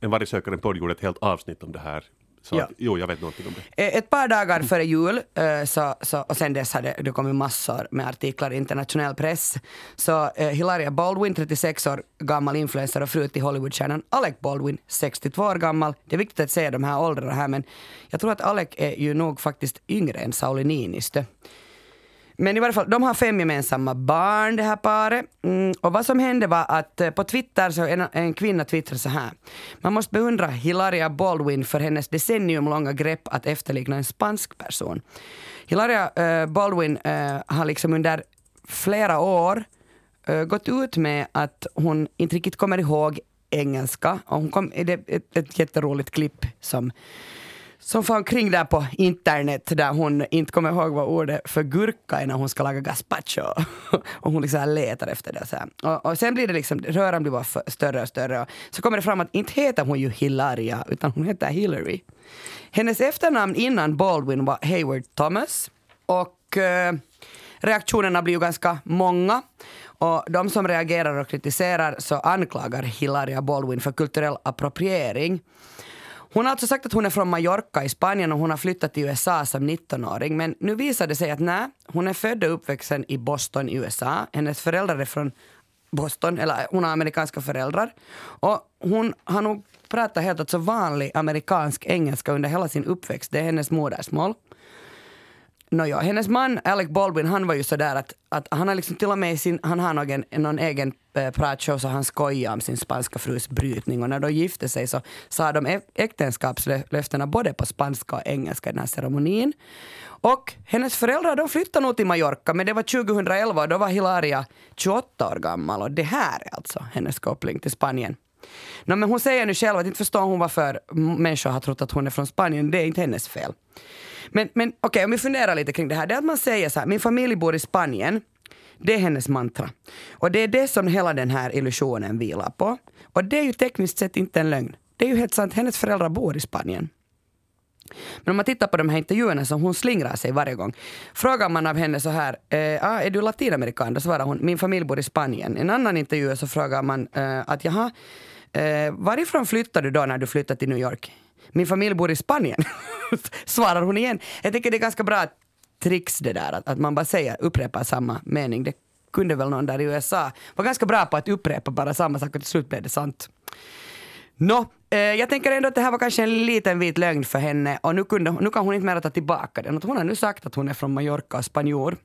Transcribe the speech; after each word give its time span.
en 0.00 0.10
vargsökare 0.10 0.58
podd 0.58 0.76
gjorde 0.76 0.92
ett 0.92 1.00
helt 1.00 1.18
avsnitt 1.18 1.62
om 1.62 1.72
det 1.72 1.78
här. 1.78 2.04
Så 2.48 2.56
Ja. 2.56 2.64
att, 2.64 2.70
jo, 2.78 2.98
jag 2.98 3.06
vet 3.06 3.20
någonting 3.20 3.46
om 3.46 3.54
det. 3.76 3.82
Eh, 3.88 3.96
Ett 3.96 4.10
par 4.10 4.28
dagar 4.28 4.62
före 4.62 4.84
jul, 4.84 5.20
eh, 5.34 5.64
så, 5.64 5.94
så, 6.00 6.20
och 6.20 6.36
sen 6.36 6.52
dess 6.52 6.72
hade 6.72 6.94
det 7.00 7.10
kommit 7.12 7.34
massor 7.34 7.88
med 7.90 8.08
artiklar 8.08 8.50
i 8.52 8.56
internationell 8.56 9.14
press. 9.14 9.54
Så 9.96 10.30
eh, 10.36 10.48
Hilaria 10.48 10.90
Baldwin, 10.90 11.34
36 11.34 11.86
år 11.86 12.02
gammal 12.18 12.56
influencer 12.56 13.00
och 13.02 13.10
fru 13.10 13.28
till 13.28 13.42
Hollywoodstjärnan 13.42 14.02
Alec 14.10 14.34
Baldwin, 14.40 14.78
62 14.86 15.42
år 15.42 15.54
gammal. 15.54 15.94
Det 16.04 16.16
är 16.16 16.18
viktigt 16.18 16.40
att 16.40 16.50
säga 16.50 16.70
de 16.70 16.84
här 16.84 17.00
åldrarna 17.00 17.32
här, 17.32 17.48
men 17.48 17.62
jag 18.10 18.20
tror 18.20 18.32
att 18.32 18.40
Alec 18.40 18.68
är 18.76 18.96
ju 19.00 19.14
nog 19.14 19.40
faktiskt 19.40 19.80
yngre 19.88 20.18
än 20.18 20.32
Sauli 20.32 20.64
Niinistö. 20.64 21.24
Men 22.40 22.56
i 22.56 22.60
varje 22.60 22.72
fall, 22.72 22.90
de 22.90 23.02
har 23.02 23.14
fem 23.14 23.40
gemensamma 23.40 23.94
barn 23.94 24.56
det 24.56 24.62
här 24.62 24.76
paret. 24.76 25.26
Mm, 25.42 25.74
och 25.80 25.92
vad 25.92 26.06
som 26.06 26.18
hände 26.18 26.46
var 26.46 26.66
att 26.68 27.00
eh, 27.00 27.10
på 27.10 27.24
Twitter 27.24 27.70
så 27.70 27.86
en, 27.86 28.04
en 28.12 28.34
kvinna 28.34 28.64
twittrade 28.64 28.98
så 28.98 29.08
här. 29.08 29.30
Man 29.80 29.92
måste 29.92 30.12
beundra 30.12 30.46
Hilaria 30.46 31.10
Baldwin 31.10 31.64
för 31.64 31.80
hennes 31.80 32.08
decenniumlånga 32.08 32.92
grepp 32.92 33.20
att 33.24 33.46
efterlikna 33.46 33.96
en 33.96 34.04
spansk 34.04 34.58
person. 34.58 35.00
Hilaria 35.66 36.10
eh, 36.16 36.46
Baldwin 36.46 36.96
eh, 36.96 37.36
har 37.46 37.64
liksom 37.64 37.92
under 37.92 38.22
flera 38.68 39.20
år 39.20 39.64
eh, 40.26 40.44
gått 40.44 40.68
ut 40.68 40.96
med 40.96 41.26
att 41.32 41.66
hon 41.74 42.08
inte 42.16 42.36
riktigt 42.36 42.56
kommer 42.56 42.78
ihåg 42.78 43.20
engelska. 43.50 44.18
Och 44.26 44.36
hon 44.36 44.50
kom, 44.50 44.72
det 44.84 44.92
är 44.92 45.00
ett, 45.06 45.36
ett 45.36 45.58
jätteroligt 45.58 46.10
klipp 46.10 46.46
som 46.60 46.92
som 47.80 48.04
far 48.04 48.16
omkring 48.16 48.50
där 48.50 48.64
på 48.64 48.86
internet 48.92 49.62
där 49.66 49.92
hon 49.92 50.26
inte 50.30 50.52
kommer 50.52 50.70
ihåg 50.70 50.92
vad 50.92 51.06
ordet 51.06 51.40
för 51.50 51.62
gurka 51.62 52.20
är 52.20 52.26
när 52.26 52.34
hon 52.34 52.48
ska 52.48 52.62
laga 52.62 52.80
gazpacho. 52.80 53.42
och 54.10 54.32
hon 54.32 54.42
liksom 54.42 54.68
letar 54.68 55.06
efter 55.06 55.32
det. 55.32 55.46
Så 55.46 55.56
här. 55.56 55.68
Och, 55.82 56.06
och 56.06 56.18
sen 56.18 56.34
blir 56.34 56.46
det 56.46 56.52
liksom, 56.52 56.78
röran 56.78 57.22
blir 57.22 57.32
bara 57.32 57.44
för, 57.44 57.62
större 57.66 58.02
och 58.02 58.08
större. 58.08 58.40
Och 58.40 58.48
så 58.70 58.82
kommer 58.82 58.96
det 58.96 59.02
fram 59.02 59.20
att 59.20 59.28
inte 59.32 59.52
heter 59.52 59.84
hon 59.84 60.00
ju 60.00 60.10
Hilaria 60.10 60.84
utan 60.88 61.10
hon 61.10 61.24
heter 61.24 61.46
Hillary. 61.46 62.00
Hennes 62.70 63.00
efternamn 63.00 63.54
innan 63.54 63.96
Baldwin 63.96 64.44
var 64.44 64.58
Hayward 64.62 65.02
Thomas. 65.14 65.70
Och 66.06 66.56
eh, 66.56 66.94
reaktionerna 67.58 68.22
blir 68.22 68.34
ju 68.34 68.40
ganska 68.40 68.78
många. 68.84 69.42
Och 69.98 70.24
de 70.28 70.50
som 70.50 70.68
reagerar 70.68 71.14
och 71.14 71.28
kritiserar 71.28 71.96
så 71.98 72.14
anklagar 72.14 72.82
Hilaria 72.82 73.42
Baldwin 73.42 73.80
för 73.80 73.92
kulturell 73.92 74.36
appropriering. 74.42 75.40
Hon 76.32 76.44
har 76.44 76.50
alltså 76.50 76.66
sagt 76.66 76.86
att 76.86 76.92
hon 76.92 77.06
är 77.06 77.10
från 77.10 77.28
Mallorca 77.28 77.84
i 77.84 77.88
Spanien 77.88 78.32
och 78.32 78.38
hon 78.38 78.50
har 78.50 78.56
flyttat 78.56 78.94
till 78.94 79.04
USA 79.04 79.46
som 79.46 79.70
19-åring. 79.70 80.36
Men 80.36 80.54
nu 80.60 80.74
visar 80.74 81.06
det 81.06 81.16
sig 81.16 81.30
att 81.30 81.38
nej, 81.38 81.66
hon 81.86 82.08
är 82.08 82.12
född 82.12 82.44
och 82.44 82.54
uppvuxen 82.54 83.04
i 83.08 83.18
Boston 83.18 83.68
i 83.68 83.74
USA. 83.74 84.26
Hennes 84.32 84.60
föräldrar 84.60 84.98
är 84.98 85.04
från 85.04 85.32
Boston, 85.92 86.38
eller 86.38 86.66
hon 86.70 86.84
har 86.84 86.90
amerikanska 86.90 87.40
föräldrar. 87.40 87.94
Och 88.18 88.60
hon 88.80 89.14
har 89.24 89.42
nog 89.42 89.64
pratat 89.88 90.22
helt 90.22 90.40
alltså 90.40 90.58
vanlig 90.58 91.10
amerikansk 91.14 91.86
engelska 91.86 92.32
under 92.32 92.48
hela 92.48 92.68
sin 92.68 92.84
uppväxt. 92.84 93.32
Det 93.32 93.38
är 93.38 93.42
hennes 93.42 93.70
modersmål. 93.70 94.34
Nåja, 95.70 95.98
hennes 95.98 96.28
man 96.28 96.60
Alec 96.64 96.88
Baldwin 96.88 97.26
han 97.26 97.46
var 97.46 97.54
ju 97.54 97.62
sådär 97.62 97.96
att, 97.96 98.12
att 98.28 98.48
han 98.50 98.68
har 98.68 98.74
liksom 98.74 98.96
till 98.96 99.08
och 99.08 99.18
med 99.18 99.40
sin, 99.40 99.58
han 99.62 99.80
har 99.80 99.94
någon, 99.94 100.24
någon 100.30 100.58
egen 100.58 100.92
eh, 101.14 101.30
pratshow 101.30 101.78
så 101.78 101.88
han 101.88 102.04
skojar 102.04 102.52
om 102.52 102.60
sin 102.60 102.76
spanska 102.76 103.18
frus 103.18 103.48
brytning 103.48 104.02
och 104.02 104.08
när 104.08 104.20
de 104.20 104.32
gifte 104.32 104.68
sig 104.68 104.86
så 104.86 105.00
sa 105.28 105.52
de 105.52 105.80
äktenskapslöftena 105.94 107.26
både 107.26 107.52
på 107.52 107.66
spanska 107.66 108.16
och 108.16 108.22
engelska 108.24 108.70
i 108.70 108.72
den 108.72 108.80
här 108.80 108.86
ceremonin. 108.86 109.52
Och 110.20 110.54
hennes 110.64 110.96
föräldrar 110.96 111.36
de 111.36 111.48
flyttade 111.48 111.86
nog 111.86 111.96
till 111.96 112.06
Mallorca 112.06 112.54
men 112.54 112.66
det 112.66 112.72
var 112.72 112.82
2011 112.82 113.62
och 113.62 113.68
då 113.68 113.78
var 113.78 113.88
Hilaria 113.88 114.46
28 114.76 115.28
år 115.28 115.38
gammal 115.38 115.82
och 115.82 115.90
det 115.90 116.02
här 116.02 116.42
är 116.44 116.54
alltså 116.54 116.84
hennes 116.92 117.18
koppling 117.18 117.58
till 117.58 117.70
Spanien. 117.70 118.16
No, 118.84 118.96
men 118.96 119.08
hon 119.08 119.20
säger 119.20 119.46
nu 119.46 119.54
själv 119.54 119.78
att 119.78 119.86
inte 119.86 119.98
förstår 119.98 120.20
hon 120.20 120.38
varför 120.38 120.80
människor 120.94 121.50
har 121.50 121.60
trott 121.60 121.82
att 121.82 121.92
hon 121.92 122.06
är 122.06 122.10
från 122.10 122.26
Spanien. 122.26 122.70
Det 122.70 122.78
är 122.78 122.86
inte 122.86 123.00
hennes 123.00 123.28
fel. 123.28 123.52
Men, 124.32 124.48
men 124.54 124.72
okej, 124.80 125.04
om 125.04 125.10
vi 125.10 125.18
funderar 125.18 125.54
lite 125.54 125.72
kring 125.72 125.88
det 125.88 125.94
här. 125.94 126.06
Det 126.06 126.14
är 126.14 126.18
att 126.18 126.24
man 126.24 126.38
säger 126.38 126.68
så 126.68 126.80
här, 126.80 126.86
min 126.86 127.00
familj 127.00 127.36
bor 127.36 127.54
i 127.54 127.58
Spanien. 127.58 128.20
Det 128.78 128.94
är 128.94 128.98
hennes 128.98 129.28
mantra. 129.28 129.70
Och 130.12 130.30
det 130.30 130.38
är 130.38 130.48
det 130.48 130.68
som 130.68 130.88
hela 130.88 131.14
den 131.14 131.30
här 131.30 131.56
illusionen 131.56 132.18
vilar 132.18 132.50
på. 132.50 132.78
Och 133.12 133.24
det 133.24 133.38
är 133.38 133.44
ju 133.44 133.52
tekniskt 133.52 133.98
sett 133.98 134.16
inte 134.16 134.40
en 134.40 134.50
lögn. 134.50 134.76
Det 134.96 135.04
är 135.04 135.08
ju 135.08 135.16
helt 135.16 135.34
sant, 135.34 135.54
hennes 135.54 135.78
föräldrar 135.78 136.08
bor 136.08 136.36
i 136.36 136.40
Spanien. 136.40 136.88
Men 138.24 138.30
om 138.30 138.36
man 138.36 138.44
tittar 138.44 138.66
på 138.66 138.76
de 138.76 138.88
här 138.88 138.98
intervjuerna 138.98 139.44
som 139.44 139.62
hon 139.62 139.74
slingrar 139.74 140.16
sig 140.16 140.32
varje 140.32 140.54
gång. 140.54 140.72
Frågar 141.14 141.48
man 141.48 141.66
av 141.66 141.76
henne 141.76 142.00
så 142.00 142.10
här, 142.10 142.36
eh, 142.48 142.90
ah, 142.90 143.00
är 143.00 143.10
du 143.10 143.20
latinamerikan? 143.20 143.94
Då 143.94 144.00
svarar 144.00 144.24
hon, 144.24 144.38
min 144.42 144.58
familj 144.58 144.84
bor 144.84 144.98
i 144.98 145.02
Spanien. 145.02 145.56
En 145.56 145.70
annan 145.70 145.96
intervju 145.96 146.36
så 146.36 146.46
frågar 146.46 146.82
man 146.82 147.08
eh, 147.12 147.40
att 147.46 147.64
jaha, 147.64 147.90
eh, 148.52 148.92
varifrån 148.92 149.46
flyttar 149.46 149.82
du 149.82 149.90
då 149.90 150.06
när 150.06 150.18
du 150.18 150.26
flyttar 150.26 150.54
till 150.54 150.68
New 150.68 150.78
York? 150.78 151.12
Min 151.52 151.66
familj 151.66 151.94
bor 151.94 152.10
i 152.10 152.16
Spanien, 152.16 152.58
svarar 153.44 153.82
hon 153.82 153.96
igen. 153.96 154.18
Jag 154.42 154.52
tycker 154.52 154.70
det 154.70 154.76
är 154.76 154.80
ganska 154.80 155.04
bra 155.04 155.26
tricks 155.82 156.18
det 156.18 156.32
där, 156.32 156.52
att, 156.52 156.68
att 156.68 156.78
man 156.78 156.94
bara 156.94 157.04
säger, 157.04 157.36
upprepar 157.40 157.84
samma 157.84 158.20
mening. 158.24 158.62
Det 158.64 158.72
kunde 159.12 159.34
väl 159.34 159.50
någon 159.50 159.66
där 159.66 159.80
i 159.80 159.84
USA 159.84 160.30
Var 160.56 160.64
ganska 160.64 160.86
bra 160.86 161.06
på 161.06 161.16
att 161.16 161.28
upprepa 161.28 161.70
bara 161.70 161.94
samma 161.94 162.18
sak 162.18 162.28
och 162.28 162.40
till 162.40 162.50
slut 162.50 162.68
blev 162.68 162.82
det 162.82 162.88
sant. 162.88 163.30
Nå, 164.36 164.66
eh, 164.90 164.98
jag 164.98 165.28
tänker 165.28 165.52
ändå 165.52 165.68
att 165.68 165.74
det 165.74 165.80
här 165.80 165.90
var 165.90 165.98
kanske 165.98 166.22
en 166.22 166.46
liten 166.46 166.78
vit 166.78 166.98
lögn 166.98 167.24
för 167.24 167.38
henne 167.38 167.78
och 167.82 167.94
nu, 167.94 168.04
kunde, 168.04 168.30
nu 168.30 168.50
kan 168.50 168.64
hon 168.64 168.74
inte 168.74 168.86
mer 168.86 169.00
ta 169.00 169.10
tillbaka 169.10 169.62
den. 169.62 169.80
Hon 169.82 169.96
har 169.96 170.04
nu 170.04 170.16
sagt 170.16 170.46
att 170.46 170.54
hon 170.54 170.68
är 170.68 170.74
från 170.74 170.94
Mallorca 170.94 171.38
och 171.38 171.44
spanjor. 171.44 171.96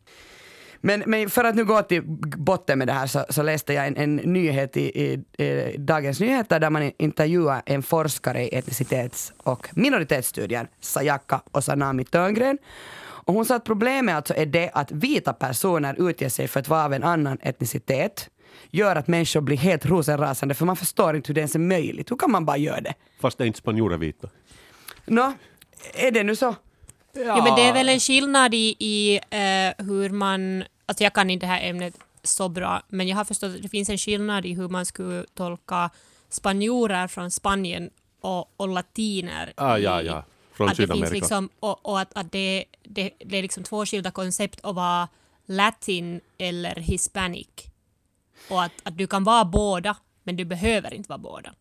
Men, 0.85 1.03
men 1.05 1.29
för 1.29 1.43
att 1.43 1.55
nu 1.55 1.65
gå 1.65 1.81
till 1.81 2.01
botten 2.37 2.79
med 2.79 2.87
det 2.87 2.93
här 2.93 3.07
så, 3.07 3.25
så 3.29 3.43
läste 3.43 3.73
jag 3.73 3.87
en, 3.87 3.97
en 3.97 4.15
nyhet 4.15 4.77
i, 4.77 5.01
i, 5.01 5.43
i, 5.43 5.77
Dagens 5.77 6.19
Nyheter 6.19 6.59
där 6.59 6.69
man 6.69 6.91
intervjuar 6.97 7.61
en 7.65 7.83
forskare 7.83 8.43
i 8.43 8.55
etnicitets 8.55 9.33
och 9.37 9.69
minoritetsstudier, 9.71 10.67
Sayaka 10.79 11.41
Osanami 11.51 12.05
Törngren. 12.05 12.57
Och 13.25 13.33
hon 13.33 13.45
sa 13.45 13.55
att 13.55 13.63
problemet 13.63 14.15
alltså 14.15 14.33
är 14.33 14.45
det 14.45 14.71
att 14.73 14.91
vita 14.91 15.33
personer 15.33 16.09
utger 16.09 16.29
sig 16.29 16.47
för 16.47 16.59
att 16.59 16.67
vara 16.67 16.85
av 16.85 16.93
en 16.93 17.03
annan 17.03 17.37
etnicitet 17.41 18.29
gör 18.71 18.95
att 18.95 19.07
människor 19.07 19.41
blir 19.41 19.57
helt 19.57 19.85
rosenrasande 19.85 20.55
för 20.55 20.65
man 20.65 20.75
förstår 20.75 21.15
inte 21.15 21.27
hur 21.27 21.33
det 21.33 21.41
ens 21.41 21.55
är 21.55 21.59
möjligt. 21.59 22.11
Hur 22.11 22.17
kan 22.17 22.31
man 22.31 22.45
bara 22.45 22.57
göra 22.57 22.81
det? 22.81 22.93
Fast 23.21 23.41
är 23.41 23.45
inte 23.45 23.59
spanjorer 23.59 23.97
vita? 23.97 24.27
Nå, 25.05 25.33
är 25.93 26.11
det 26.11 26.23
nu 26.23 26.35
så? 26.35 26.55
Ja. 27.15 27.35
Jo, 27.37 27.43
men 27.43 27.55
det 27.55 27.61
är 27.61 27.73
väl 27.73 27.89
en 27.89 27.99
skillnad 27.99 28.53
i, 28.53 28.75
i 28.79 29.19
uh, 29.33 29.85
hur 29.85 30.09
man... 30.09 30.63
Alltså 30.85 31.03
jag 31.03 31.13
kan 31.13 31.29
inte 31.29 31.45
det 31.45 31.49
här 31.49 31.69
ämnet 31.69 31.97
så 32.23 32.49
bra, 32.49 32.81
men 32.87 33.07
jag 33.07 33.17
har 33.17 33.25
förstått 33.25 33.55
att 33.55 33.61
det 33.61 33.69
finns 33.69 33.89
en 33.89 33.97
skillnad 33.97 34.45
i 34.45 34.53
hur 34.53 34.69
man 34.69 34.85
skulle 34.85 35.25
tolka 35.33 35.89
spanjorer 36.29 37.07
från 37.07 37.31
Spanien 37.31 37.89
och, 38.21 38.53
och 38.57 38.67
latiner. 38.67 39.53
Ah, 39.57 39.77
ja, 39.77 40.01
ja. 40.01 40.25
Från 40.53 40.69
att 40.69 40.75
Sydamerika. 40.75 41.05
Det 41.05 41.11
finns 41.11 41.21
liksom, 41.21 41.49
och, 41.59 41.85
och 41.85 41.99
att, 41.99 42.17
att 42.17 42.31
det, 42.31 42.65
det, 42.83 43.11
det 43.19 43.37
är 43.37 43.41
liksom 43.41 43.63
två 43.63 43.85
skilda 43.85 44.11
koncept 44.11 44.59
att 44.63 44.75
vara 44.75 45.07
latin 45.45 46.21
eller 46.37 46.75
hispanic. 46.75 47.47
Och 48.49 48.63
att, 48.63 48.71
att 48.83 48.97
du 48.97 49.07
kan 49.07 49.23
vara 49.23 49.45
båda, 49.45 49.97
men 50.23 50.35
du 50.35 50.45
behöver 50.45 50.93
inte 50.93 51.09
vara 51.09 51.17
båda. 51.17 51.53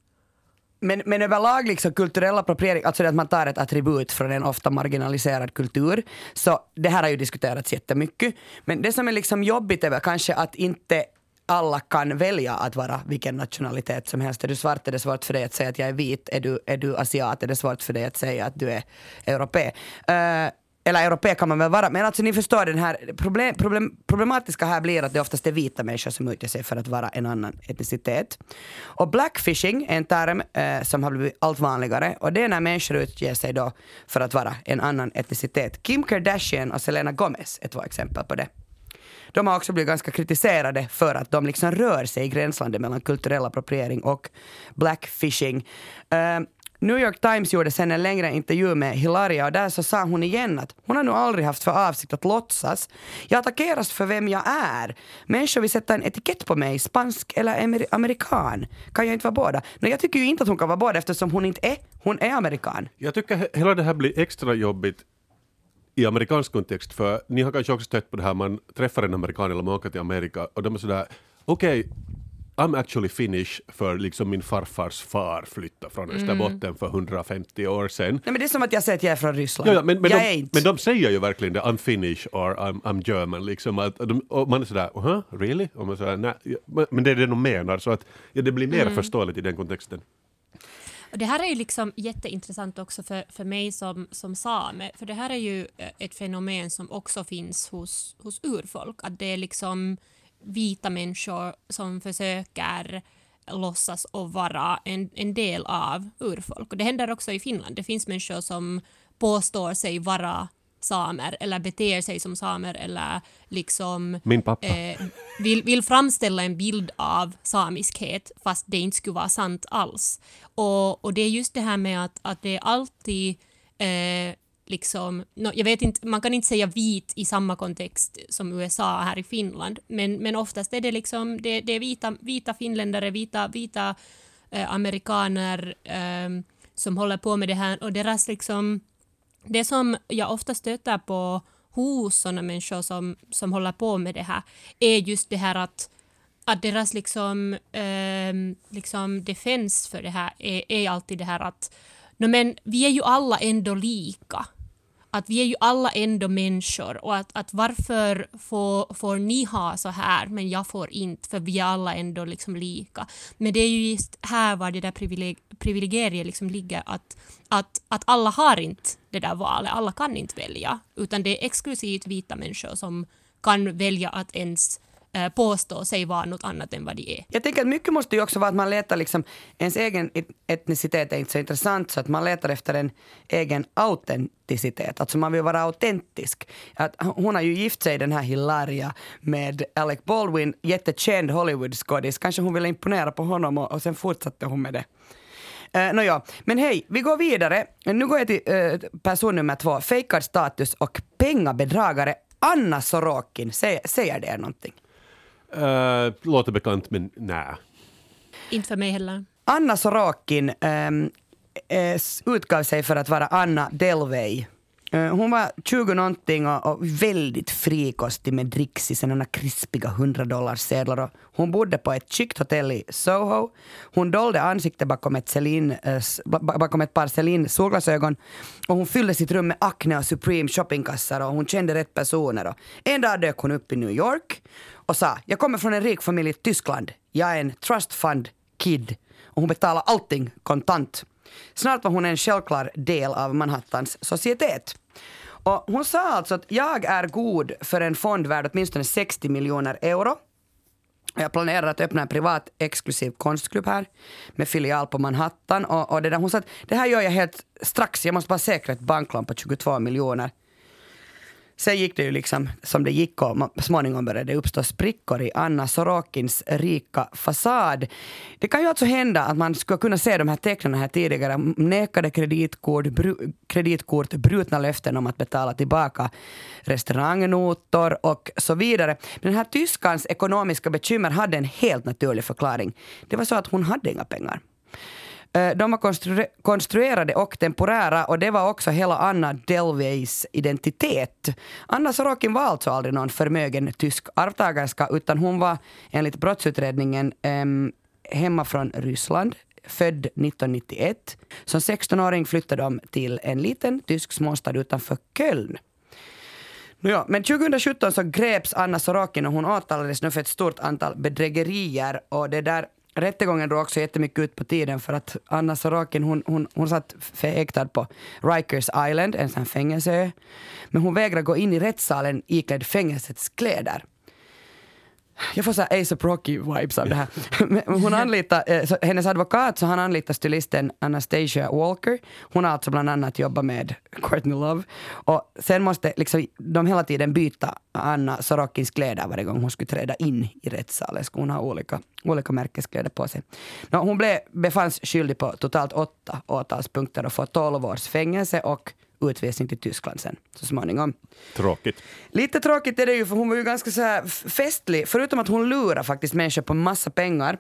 Men, 0.83 1.03
men 1.07 1.23
överlag 1.23 1.69
liksom 1.69 1.93
kulturell 1.93 2.39
appropriering, 2.39 2.85
alltså 2.85 3.03
det 3.03 3.09
att 3.09 3.15
man 3.15 3.29
tar 3.29 3.47
ett 3.47 3.59
attribut 3.59 4.13
från 4.13 4.33
en 4.33 4.43
ofta 4.43 4.71
marginaliserad 4.71 5.55
kultur, 5.55 6.03
så 6.35 6.61
det 6.77 6.89
här 6.89 7.03
har 7.03 7.11
ju 7.11 7.17
diskuterats 7.17 7.73
jättemycket. 7.73 8.35
Men 8.65 8.83
det 8.83 8.93
som 8.93 9.09
är 9.09 9.13
liksom 9.13 9.43
jobbigt 9.43 9.85
är 9.85 9.91
väl 9.91 10.01
kanske 10.01 10.35
att 10.35 10.55
inte 10.55 11.05
alla 11.47 11.81
kan 11.81 12.17
välja 12.17 12.55
att 12.55 12.77
vara 12.77 13.01
vilken 13.07 13.37
nationalitet 13.37 14.09
som 14.09 14.21
helst. 14.21 14.45
Är 14.45 14.49
du 14.49 14.57
svart 14.57 14.89
är 14.89 14.93
det 14.93 14.99
svårt 14.99 15.25
för 15.25 15.33
dig 15.33 15.45
att 15.45 15.55
säga 15.55 15.69
att 15.69 15.79
jag 15.79 15.89
är 15.89 15.93
vit. 15.93 16.29
Är 16.33 16.41
du, 16.41 16.61
är 16.67 16.77
du 16.77 16.97
asiat 16.97 17.43
är 17.43 17.47
det 17.47 17.57
svårt 17.57 17.83
för 17.83 17.93
dig 17.93 18.05
att 18.05 18.17
säga 18.17 18.47
att 18.47 18.59
du 18.59 18.71
är 18.71 18.83
europé. 19.27 19.71
Uh, 20.11 20.17
eh, 20.17 20.51
eller 20.85 21.07
europé 21.07 21.35
kan 21.35 21.49
man 21.49 21.59
väl 21.59 21.71
vara, 21.71 21.91
men 21.91 22.07
alltså 22.07 22.23
ni 22.23 22.33
förstår 22.33 22.67
den 22.67 22.79
här 22.79 22.97
problem, 23.17 23.55
problem, 23.55 23.97
problematiska 24.07 24.67
här 24.67 24.81
blir 24.81 25.03
att 25.03 25.13
det 25.13 25.21
oftast 25.21 25.47
är 25.47 25.53
vita 25.53 25.85
människor 25.85 26.11
som 26.11 26.29
utger 26.29 26.49
sig 26.49 26.63
för 26.63 26.77
att 26.77 26.89
vara 26.89 27.09
en 27.09 27.27
annan 27.27 27.57
etnicitet. 27.69 28.39
Och 28.81 29.09
blackfishing 29.09 29.87
är 29.89 29.97
en 29.97 30.05
term 30.05 30.43
eh, 30.53 30.83
som 30.83 31.03
har 31.03 31.11
blivit 31.11 31.37
allt 31.41 31.61
vanligare 31.61 32.17
och 32.21 32.33
det 32.33 32.43
är 32.43 32.49
när 32.49 32.61
människor 32.61 32.97
utger 32.97 33.35
sig 33.35 33.53
då 33.53 33.73
för 34.07 34.21
att 34.21 34.35
vara 34.35 34.55
en 34.65 34.81
annan 34.81 35.13
etnicitet. 35.15 35.83
Kim 35.83 36.03
Kardashian 36.03 36.73
och 36.73 36.83
Selena 36.83 37.13
Gomez 37.13 37.59
är 37.63 37.69
två 37.69 37.83
exempel 37.83 38.25
på 38.25 38.35
det. 38.35 38.49
De 39.33 39.47
har 39.47 39.57
också 39.57 39.73
blivit 39.73 39.89
ganska 39.89 40.11
kritiserade 40.11 40.89
för 40.89 41.15
att 41.15 41.31
de 41.31 41.47
liksom 41.47 41.71
rör 41.73 42.05
sig 42.05 42.25
i 42.25 42.29
gränslandet 42.29 42.81
mellan 42.81 43.01
kulturell 43.01 43.45
appropriering 43.45 44.03
och 44.03 44.31
blackfishing. 44.75 45.57
Uh, 46.15 46.47
New 46.83 46.99
York 46.99 47.21
Times 47.21 47.53
gjorde 47.53 47.71
sen 47.71 47.91
en 47.91 48.03
längre 48.03 48.31
intervju 48.33 48.75
med 48.75 48.97
Hilaria 48.97 49.47
och 49.47 49.53
där 49.53 49.69
så 49.69 49.83
sa 49.83 50.05
hon 50.05 50.23
igen 50.23 50.59
att 50.59 50.75
hon 50.87 50.97
har 50.97 51.05
nog 51.05 51.15
aldrig 51.15 51.45
haft 51.45 51.65
för 51.65 51.89
avsikt 51.89 52.13
att 52.13 52.25
låtsas. 52.25 52.89
Jag 53.29 53.39
attackeras 53.39 53.93
för 53.93 54.07
vem 54.07 54.29
jag 54.29 54.43
är. 54.47 54.97
Människor 55.27 55.61
vill 55.61 55.71
sätta 55.71 55.95
en 55.95 56.03
etikett 56.03 56.47
på 56.47 56.57
mig, 56.57 56.79
spansk 56.79 57.33
eller 57.37 57.65
amer 57.65 57.87
amerikan. 57.91 58.67
Kan 58.93 59.07
jag 59.07 59.15
inte 59.15 59.25
vara 59.25 59.33
båda? 59.33 59.63
Nej 59.79 59.91
jag 59.91 60.01
tycker 60.01 60.19
ju 60.19 60.27
inte 60.27 60.43
att 60.43 60.49
hon 60.49 60.59
kan 60.59 60.69
vara 60.69 60.77
båda 60.77 60.99
eftersom 60.99 61.31
hon 61.31 61.45
inte 61.45 61.67
är. 61.67 61.77
Hon 61.99 62.19
är 62.19 62.31
amerikan. 62.31 62.89
Jag 62.99 63.15
tycker 63.15 63.49
hela 63.55 63.75
det 63.75 63.83
här 63.83 63.95
blir 63.95 64.19
extra 64.19 64.55
jobbigt 64.55 64.97
i 65.95 66.07
amerikansk 66.07 66.53
kontext, 66.53 66.93
för 66.93 67.21
ni 67.29 67.43
har 67.43 67.53
kanske 67.53 67.73
också 67.73 67.85
stött 67.85 68.11
på 68.11 68.17
det 68.17 68.23
här, 68.23 68.35
man 68.35 68.59
träffar 68.77 69.03
en 69.03 69.15
amerikan 69.15 69.51
eller 69.51 69.63
man 69.63 69.75
åker 69.75 69.91
till 69.91 70.01
Amerika 70.01 70.49
och 70.55 70.63
de 70.63 70.75
är 70.75 70.79
sådär, 70.79 71.07
okej, 71.45 71.81
okay, 71.81 71.93
I'm 72.63 72.79
actually 72.79 73.09
Finnish 73.09 73.61
för 73.69 73.99
liksom 73.99 74.31
min 74.31 74.43
farfars 74.43 75.03
far 75.03 75.45
flyttade 75.47 75.95
från 75.95 76.11
Österbotten 76.11 76.63
mm. 76.63 76.77
för 76.77 76.87
150 76.87 77.67
år 77.67 77.89
sedan. 77.89 78.15
Nej, 78.15 78.23
men 78.25 78.35
det 78.35 78.45
är 78.45 78.49
som 78.49 78.63
att 78.63 78.73
jag 78.73 78.83
säger 78.83 78.99
att 78.99 79.03
jag 79.03 79.13
är 79.13 79.17
från 79.17 79.35
Ryssland. 79.35 79.71
Ja, 79.71 79.75
ja, 79.75 79.83
men, 79.83 80.01
men, 80.01 80.11
jag 80.11 80.21
de, 80.21 80.27
är 80.27 80.33
inte. 80.33 80.51
men 80.53 80.63
de 80.63 80.79
säger 80.79 81.11
ju 81.11 81.19
verkligen 81.19 81.53
det, 81.53 81.61
I'm 81.61 81.77
Finnish 81.77 82.27
or 82.33 82.55
I'm, 82.55 82.81
I'm 82.81 83.03
German. 83.07 83.45
Liksom, 83.45 83.79
att, 83.79 83.97
de, 83.99 84.21
och 84.29 84.49
man 84.49 84.63
är 84.63 84.67
sådär, 84.67 84.91
huh, 84.95 85.21
really? 85.31 85.69
Och 85.75 85.87
man 85.87 85.97
sådär, 85.97 86.17
nej, 86.17 86.35
men 86.91 87.05
det 87.05 87.11
är 87.11 87.15
det 87.15 87.27
de 87.27 87.43
menar, 87.43 87.79
så 87.79 87.91
att 87.91 88.07
ja, 88.33 88.43
det 88.43 88.53
blir 88.53 88.67
mer 88.67 88.83
mm. 88.83 88.95
förståeligt 88.95 89.39
i 89.39 89.41
den 89.41 89.57
kontexten. 89.57 90.01
Och 91.13 91.19
det 91.19 91.25
här 91.25 91.43
är 91.43 91.47
ju 91.47 91.55
liksom 91.55 91.93
jätteintressant 91.97 92.79
också 92.79 93.03
för, 93.03 93.25
för 93.29 93.45
mig 93.45 93.73
som, 93.73 94.09
som 94.11 94.35
same, 94.35 94.91
för 94.95 95.07
det 95.07 95.15
här 95.15 95.31
är 95.31 95.37
ju 95.37 95.67
eh, 95.77 95.89
ett 95.99 96.15
fenomen 96.15 96.71
som 96.71 96.91
också 96.91 97.25
finns 97.25 97.69
hos, 97.69 98.17
hos 98.23 98.41
urfolk, 98.43 98.97
att 99.03 99.19
det 99.19 99.27
är 99.27 99.37
liksom 99.37 99.97
vita 100.45 100.91
människor 100.91 101.55
som 101.69 102.01
försöker 102.01 103.03
låtsas 103.51 104.05
och 104.05 104.33
vara 104.33 104.81
en, 104.85 105.11
en 105.15 105.35
del 105.35 105.67
av 105.67 106.11
urfolk. 106.19 106.73
Och 106.73 106.77
det 106.77 106.85
händer 106.85 107.11
också 107.11 107.33
i 107.33 107.41
Finland. 107.41 107.77
Det 107.77 107.83
finns 107.83 108.07
människor 108.07 108.41
som 108.41 108.81
påstår 109.19 109.75
sig 109.75 109.99
vara 109.99 110.49
samer 110.81 111.37
eller 111.41 111.59
beter 111.59 112.01
sig 112.01 112.21
som 112.21 112.37
samer 112.37 112.75
eller 112.75 113.21
liksom 113.49 114.21
Min 114.23 114.43
pappa. 114.43 114.67
Eh, 114.67 115.01
vill, 115.39 115.63
vill 115.63 115.83
framställa 115.83 116.43
en 116.43 116.57
bild 116.57 116.91
av 116.97 117.33
samiskhet 117.43 118.31
fast 118.45 118.65
det 118.69 118.79
inte 118.79 118.97
skulle 118.97 119.15
vara 119.15 119.29
sant 119.29 119.67
alls. 119.71 120.21
Och, 120.55 121.05
och 121.05 121.15
det 121.15 121.21
är 121.21 121.29
just 121.29 121.55
det 121.55 121.61
här 121.61 121.77
med 121.77 122.05
att, 122.05 122.19
att 122.23 122.43
det 122.43 122.57
är 122.57 122.61
alltid 122.61 123.37
eh, 123.79 124.35
liksom, 124.67 125.25
no, 125.35 125.51
jag 125.55 125.65
vet 125.65 125.83
inte, 125.83 126.07
man 126.07 126.21
kan 126.21 126.35
inte 126.35 126.49
säga 126.49 126.67
vit 126.67 127.13
i 127.17 127.25
samma 127.25 127.57
kontext 127.57 128.19
som 128.29 128.61
USA 128.61 129.01
här 129.01 129.19
i 129.19 129.23
Finland, 129.23 129.79
men, 129.87 130.17
men 130.17 130.37
oftast 130.37 130.73
är 130.73 130.81
det 130.81 130.93
liksom, 130.93 131.43
det, 131.43 131.61
det 131.61 131.73
är 131.73 131.81
vita, 131.81 132.17
vita 132.21 132.55
finländare, 132.55 133.11
vita, 133.11 133.49
vita 133.49 133.95
eh, 134.51 134.73
amerikaner 134.73 135.75
eh, 135.85 136.43
som 136.75 136.97
håller 136.97 137.17
på 137.17 137.37
med 137.37 137.49
det 137.49 137.55
här 137.55 137.83
och 137.83 137.93
deras 137.93 138.29
liksom, 138.29 138.81
det 139.45 139.65
som 139.65 139.97
jag 140.09 140.33
ofta 140.33 140.55
stöter 140.55 140.99
på 140.99 141.41
hos 141.71 142.17
sådana 142.17 142.43
människor 142.43 142.83
som, 142.83 143.17
som 143.31 143.53
håller 143.53 143.73
på 143.73 143.99
med 143.99 144.15
det 144.15 144.23
här 144.23 144.43
är 144.81 144.99
just 144.99 145.31
det 145.31 145.37
här 145.37 145.55
att 145.55 145.89
att 146.45 146.63
deras 146.63 146.95
liksom, 146.95 147.55
eh, 147.73 148.35
liksom 148.69 149.25
defens 149.25 149.89
för 149.89 150.03
det 150.03 150.11
här 150.11 150.33
är, 150.39 150.63
är 150.69 150.91
alltid 150.91 151.19
det 151.19 151.25
här 151.25 151.41
att 151.41 151.75
no, 152.23 152.29
men 152.29 152.57
vi 152.65 152.87
är 152.87 152.91
ju 152.91 153.03
alla 153.03 153.39
ändå 153.39 153.75
lika 153.75 154.47
att 155.15 155.31
vi 155.31 155.41
är 155.41 155.45
ju 155.45 155.55
alla 155.61 155.89
ändå 155.91 156.29
människor 156.29 157.05
och 157.05 157.17
att, 157.17 157.31
att 157.33 157.55
varför 157.55 158.27
får, 158.39 158.95
får 158.95 159.17
ni 159.17 159.45
ha 159.45 159.77
så 159.77 159.89
här 159.89 160.27
men 160.27 160.49
jag 160.49 160.67
får 160.67 160.91
inte 160.93 161.29
för 161.29 161.41
vi 161.41 161.59
är 161.59 161.65
alla 161.65 161.95
ändå 161.95 162.25
liksom 162.25 162.57
lika. 162.57 163.07
Men 163.39 163.53
det 163.53 163.61
är 163.61 163.69
ju 163.69 163.91
just 163.91 164.19
här 164.21 164.57
var 164.57 164.71
det 164.71 164.81
där 164.81 164.91
privileg 164.91 165.39
privilegiet 165.59 166.27
liksom 166.27 166.51
ligger 166.51 166.83
att, 166.87 167.17
att, 167.49 167.83
att 167.89 168.03
alla 168.07 168.31
har 168.31 168.61
inte 168.61 168.91
det 169.11 169.21
där 169.21 169.35
valet, 169.35 169.73
alla 169.73 169.93
kan 169.93 170.17
inte 170.17 170.41
välja 170.41 170.79
utan 170.97 171.23
det 171.23 171.39
är 171.39 171.47
exklusivt 171.47 172.07
vita 172.07 172.37
människor 172.37 172.75
som 172.75 173.07
kan 173.43 173.77
välja 173.77 174.09
att 174.09 174.37
ens 174.37 174.81
Eh, 175.17 175.29
påstå 175.29 175.85
sig 175.85 176.05
vara 176.05 176.25
något 176.25 176.45
annat 176.45 176.75
än 176.75 176.85
vad 176.85 176.97
de 176.97 177.19
är. 177.19 177.25
Jag 177.29 177.43
tänker 177.43 177.61
att 177.61 177.69
mycket 177.69 177.93
måste 177.93 178.17
ju 178.17 178.23
också 178.23 178.39
vara 178.39 178.49
att 178.49 178.55
man 178.55 178.71
letar 178.71 178.97
liksom, 178.97 179.25
ens 179.59 179.77
egen 179.77 180.11
etnicitet 180.47 181.13
är 181.13 181.17
inte 181.17 181.33
så 181.33 181.39
intressant 181.39 181.91
så 181.91 182.01
att 182.01 182.09
man 182.09 182.25
letar 182.25 182.49
efter 182.49 182.75
en 182.75 182.91
egen 183.29 183.65
autenticitet, 183.75 185.01
alltså 185.01 185.19
man 185.19 185.33
vill 185.33 185.43
vara 185.43 185.61
autentisk. 185.61 186.49
Att 186.75 186.95
hon 186.99 187.35
har 187.35 187.43
ju 187.43 187.55
gift 187.55 187.83
sig 187.83 187.99
den 187.99 188.13
här 188.13 188.23
Hilaria 188.23 188.95
med 189.21 189.63
Alec 189.75 190.05
Baldwin, 190.05 190.55
jättekänd 190.63 191.31
Hollywoodskådis. 191.31 192.19
kanske 192.19 192.43
hon 192.43 192.55
ville 192.55 192.69
imponera 192.69 193.13
på 193.13 193.23
honom 193.25 193.59
och, 193.59 193.73
och 193.73 193.83
sen 193.83 193.95
fortsatte 193.95 194.47
hon 194.47 194.63
med 194.63 194.73
det. 194.73 194.85
Eh, 195.73 195.89
uh, 195.89 195.95
no, 195.95 196.03
ja. 196.03 196.25
Men 196.41 196.59
hej, 196.59 196.87
vi 196.89 197.01
går 197.01 197.17
vidare. 197.17 197.67
Nu 197.85 198.07
går 198.07 198.19
jag 198.19 198.27
till 198.27 198.53
uh, 198.53 198.79
person 199.03 199.37
nummer 199.37 199.55
två, 199.55 199.81
fejkad 199.81 200.25
status 200.25 200.75
och 200.75 201.03
pengabedragare. 201.19 202.15
Anna 202.39 202.81
Sorokin, 202.81 203.53
säger, 203.53 203.81
säger 203.85 204.21
det 204.21 204.37
någonting? 204.37 204.73
Uh, 205.57 206.13
låter 206.23 206.53
bekant, 206.53 206.91
men 206.91 207.11
nej. 207.17 207.55
Inte 208.51 208.69
för 208.69 208.77
mig 208.77 208.91
heller. 208.91 209.25
Anna 209.45 209.77
Sorokin, 209.77 210.53
um, 210.61 211.11
eh, 211.69 212.01
utgav 212.27 212.63
sig 212.63 212.83
för 212.83 212.97
att 212.97 213.09
vara 213.09 213.27
Anna 213.27 213.69
Delvey. 213.73 214.47
Eh, 214.93 215.17
Hon 215.17 215.31
var 215.31 215.53
20 215.65 215.95
någonting 215.95 216.47
och, 216.47 216.67
och 216.67 216.79
väldigt 216.87 217.51
frikostig 217.51 218.33
med 218.33 218.47
dricks 218.47 218.91
i 218.91 218.95
sina 218.95 219.25
krispiga 219.25 219.89
100 219.89 220.25
dollars 220.25 220.61
sedlar. 220.61 221.01
Och 221.01 221.11
Hon 221.37 221.51
bodde 221.51 221.79
på 221.79 221.93
ett 221.93 222.13
chict 222.13 222.39
hotell 222.39 222.73
i 222.73 222.85
Soho. 222.89 223.51
Hon 223.95 224.11
dolde 224.11 224.43
ansiktet 224.43 224.89
bakom 224.89 225.17
ett, 225.17 225.29
Celine, 225.29 225.71
eh, 225.83 226.03
bakom 226.41 226.81
ett 226.81 226.95
par 226.95 227.07
Celine 227.07 227.49
solglasögon. 227.49 228.17
Och 228.69 228.77
hon 228.77 228.87
fyllde 228.87 229.15
sitt 229.15 229.31
rum 229.31 229.47
med 229.49 229.57
Acne 229.61 229.99
och 229.99 230.05
Supreme 230.05 230.49
shoppingkassar 230.49 231.21
och 231.21 231.33
hon 231.33 231.47
kände 231.47 231.75
rätt 231.75 231.95
personer. 231.95 232.47
Och 232.47 232.55
en 232.85 233.01
dag 233.01 233.21
dök 233.21 233.39
hon 233.39 233.51
upp 233.51 233.73
i 233.73 233.77
New 233.77 233.91
York 233.91 234.43
och 234.93 234.97
sa 234.97 235.19
jag 235.27 235.39
kommer 235.39 235.59
från 235.59 235.75
en 235.75 235.83
rik 235.83 236.03
familj 236.03 236.31
i 236.31 236.33
Tyskland. 236.33 236.93
Jag 237.13 237.37
är 237.37 237.41
en 237.41 237.53
trust 237.53 237.95
fund 237.95 238.29
kid. 238.57 238.97
Och 239.25 239.43
hon 239.43 239.49
betalar 239.49 239.83
allting 239.87 240.31
kontant. 240.43 241.05
Snart 241.55 241.85
var 241.85 241.91
hon 241.91 242.05
en 242.05 242.17
självklar 242.17 242.71
del 242.75 243.13
av 243.13 243.35
Manhattans 243.35 243.99
societet. 244.05 244.75
Och 245.23 245.65
hon 245.67 245.85
sa 245.85 246.13
alltså 246.13 246.35
att 246.35 246.45
jag 246.49 246.85
är 246.85 247.07
god 247.07 247.53
för 247.61 247.81
en 247.81 247.95
fond 247.95 248.27
värd 248.27 248.51
åtminstone 248.53 248.85
60 248.85 249.29
miljoner 249.29 249.79
euro. 249.83 250.17
Jag 251.15 251.33
planerar 251.33 251.67
att 251.67 251.81
öppna 251.81 252.03
en 252.03 252.09
privat 252.09 252.49
exklusiv 252.59 253.11
konstklubb 253.11 253.67
här 253.67 253.87
med 254.31 254.49
filial 254.49 254.87
på 254.87 254.99
Manhattan. 254.99 255.65
Och, 255.65 255.93
och 255.93 256.03
det 256.03 256.11
där, 256.11 256.17
hon 256.17 256.31
sa 256.31 256.39
att 256.39 256.49
det 256.69 256.77
här 256.77 256.87
gör 256.87 257.01
jag 257.01 257.11
helt 257.11 257.47
strax, 257.63 258.07
jag 258.07 258.15
måste 258.15 258.29
bara 258.29 258.39
säkra 258.39 258.73
ett 258.73 258.81
banklån 258.81 259.25
på 259.25 259.35
22 259.35 259.79
miljoner. 259.79 260.31
Sen 261.57 261.77
gick 261.77 261.97
det 261.97 262.03
ju 262.03 262.11
liksom 262.11 262.49
som 262.63 262.85
det 262.85 262.91
gick 262.91 263.23
och 263.23 263.51
småningom 263.63 264.05
började 264.05 264.33
det 264.33 264.39
uppstå 264.39 264.63
sprickor 264.63 265.23
i 265.23 265.31
Anna 265.35 265.69
Sorokins 265.69 266.43
rika 266.47 267.09
fasad. 267.13 267.87
Det 268.39 268.49
kan 268.49 268.61
ju 268.61 268.69
alltså 268.69 268.85
hända 268.85 269.23
att 269.23 269.37
man 269.37 269.55
skulle 269.55 269.79
kunna 269.79 269.99
se 269.99 270.19
de 270.19 270.29
här 270.29 270.37
tecknen 270.37 270.75
här 270.75 270.89
tidigare. 270.89 271.37
Nekade 271.57 272.11
kreditkort, 272.11 272.87
bru, 272.87 273.17
kreditkort 273.47 274.15
brutna 274.15 274.59
löften 274.59 274.97
om 274.97 275.07
att 275.07 275.17
betala 275.17 275.55
tillbaka 275.55 276.11
restaurangnotor 276.61 278.07
och 278.07 278.31
så 278.37 278.55
vidare. 278.55 278.97
Men 279.21 279.33
Den 279.33 279.35
här 279.35 279.45
tyskans 279.45 280.07
ekonomiska 280.07 280.71
bekymmer 280.71 281.11
hade 281.11 281.37
en 281.37 281.45
helt 281.45 281.85
naturlig 281.85 282.25
förklaring. 282.25 282.73
Det 283.09 283.17
var 283.17 283.25
så 283.25 283.35
att 283.35 283.47
hon 283.47 283.63
hade 283.63 283.91
inga 283.91 284.05
pengar. 284.05 284.41
Eh, 285.35 285.57
de 285.57 285.71
var 285.71 285.79
konstru- 285.79 286.27
konstruerade 286.43 287.15
och 287.15 287.39
temporära 287.39 288.05
och 288.05 288.19
det 288.19 288.31
var 288.31 288.51
också 288.51 288.71
hela 288.71 288.97
Anna 288.97 289.33
Delveys 289.33 290.27
identitet. 290.33 291.29
Anna 291.67 291.93
Sorokin 291.93 292.33
var 292.33 292.43
alltså 292.43 292.71
aldrig 292.71 292.95
någon 292.95 293.09
förmögen 293.09 293.73
tysk 293.73 294.07
arvtagerska 294.15 294.89
utan 294.91 295.19
hon 295.19 295.39
var 295.39 295.59
enligt 295.91 296.17
brottsutredningen 296.17 297.13
hemma 298.11 298.45
från 298.45 298.71
Ryssland, 298.75 299.37
född 299.67 300.07
1991. 300.07 301.17
Som 301.45 301.61
16-åring 301.61 302.27
flyttade 302.27 302.63
de 302.63 302.81
till 302.91 303.21
en 303.23 303.43
liten 303.43 303.81
tysk 303.81 304.13
småstad 304.13 304.59
utanför 304.59 304.97
Köln. 305.19 305.59
Ja, 306.81 307.05
men 307.09 307.23
2017 307.23 307.93
så 307.93 308.03
greps 308.03 308.55
Anna 308.55 308.79
Sorokin 308.79 309.27
och 309.27 309.33
hon 309.33 309.45
åtalades 309.45 310.03
nu 310.03 310.11
för 310.11 310.21
ett 310.21 310.29
stort 310.29 310.59
antal 310.59 310.97
bedrägerier 310.97 312.01
och 312.09 312.31
det 312.31 312.41
där 312.41 312.67
Rättegången 312.95 313.49
drog 313.49 313.61
också 313.61 313.81
jättemycket 313.81 314.19
ut 314.19 314.37
på 314.37 314.45
tiden 314.45 314.81
för 314.81 314.93
att 314.93 315.17
Anna 315.27 315.57
Sorokin 315.57 316.03
hon, 316.03 316.23
hon, 316.27 316.49
hon 316.55 316.69
satt 316.69 316.95
häktad 317.23 317.69
på 317.69 317.87
Rikers 318.23 318.69
Island, 318.89 319.15
en 319.15 319.29
sån 319.29 319.47
fängelseö. 319.47 320.11
Men 320.71 320.83
hon 320.83 320.95
vägrade 320.95 321.23
gå 321.23 321.37
in 321.37 321.53
i 321.53 321.61
rättssalen 321.61 322.23
iklädd 322.27 322.67
fängelsets 322.67 323.29
kläder. 323.29 323.85
Jag 325.35 325.45
får 325.45 325.53
så 325.53 325.63
här 325.63 325.81
ASAP 325.81 326.05
Rocky-vibes 326.05 326.79
av 326.79 326.89
det 326.89 326.95
här. 326.95 327.07
Hon 327.67 327.95
anlitar, 327.95 328.45
eh, 328.47 328.65
så 328.65 328.77
hennes 328.83 329.07
advokat, 329.07 329.59
så 329.59 329.67
han 329.67 329.79
anlitar 329.79 330.15
stylisten 330.15 330.73
Anastasia 330.79 331.51
Walker. 331.51 331.99
Hon 332.21 332.45
har 332.45 332.51
alltså 332.51 332.71
bland 332.71 332.91
annat 332.91 333.19
jobbat 333.19 333.45
med 333.45 333.75
Courtney 334.03 334.35
Love. 334.35 334.63
Och 334.89 335.33
sen 335.39 335.63
måste 335.63 335.93
liksom, 335.97 336.27
de 336.39 336.67
hela 336.67 336.85
tiden 336.85 337.13
byta 337.13 337.59
Anna 337.73 338.23
Sorokins 338.23 338.71
kläder 338.71 339.07
varje 339.09 339.25
gång 339.25 339.41
hon 339.41 339.51
skulle 339.51 339.67
träda 339.67 339.95
in 339.95 340.29
i 340.43 340.49
rättssalen. 340.49 341.05
Skulle 341.05 341.23
hon 341.23 341.31
ha 341.31 341.41
olika, 341.41 341.81
olika 342.05 342.33
märkeskläder 342.33 342.91
på 342.91 343.09
sig. 343.09 343.23
Nå, 343.71 343.79
hon 343.79 343.99
blev, 343.99 344.19
befanns 344.33 344.81
skyldig 344.83 345.19
på 345.19 345.33
totalt 345.33 345.73
åtta 345.73 346.23
åtalspunkter 346.27 347.07
och 347.07 347.13
får 347.13 347.27
12 347.27 347.67
års 347.67 347.89
fängelse 347.89 348.41
och 348.41 348.73
utvisning 349.11 349.49
till 349.49 349.59
Tyskland 349.59 350.01
sen 350.01 350.17
så 350.37 350.47
småningom. 350.47 350.93
Tråkigt. 351.37 351.83
Lite 352.09 352.41
tråkigt 352.41 352.79
är 352.79 352.87
det 352.87 352.95
ju 352.95 353.07
för 353.07 353.17
hon 353.17 353.29
var 353.29 353.37
ju 353.37 353.43
ganska 353.43 353.71
så 353.71 353.81
här 353.81 354.07
festlig, 354.29 354.89
förutom 354.89 355.19
att 355.19 355.29
hon 355.29 355.49
lurar 355.49 355.83
faktiskt 355.83 356.15
människor 356.15 356.43
på 356.43 356.55
massa 356.55 356.91
pengar. 356.91 357.39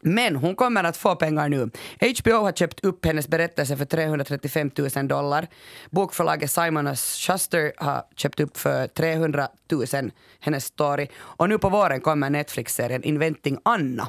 Men 0.00 0.36
hon 0.36 0.54
kommer 0.54 0.84
att 0.84 0.96
få 0.96 1.16
pengar 1.16 1.48
nu. 1.48 1.70
HBO 2.20 2.32
har 2.32 2.52
köpt 2.52 2.84
upp 2.84 3.04
hennes 3.04 3.28
berättelse 3.28 3.76
för 3.76 3.84
335 3.84 4.70
000 4.96 5.08
dollar. 5.08 5.46
Bokförlaget 5.90 6.50
Simon 6.50 6.96
Schuster 6.96 7.72
har 7.76 8.04
köpt 8.16 8.40
upp 8.40 8.56
för 8.56 8.86
300 8.86 9.48
000 9.70 10.10
hennes 10.40 10.64
story. 10.64 11.08
Och 11.16 11.48
nu 11.48 11.58
på 11.58 11.68
våren 11.68 12.00
kommer 12.00 12.30
Netflix-serien 12.30 13.02
Inventing 13.02 13.58
Anna. 13.62 14.08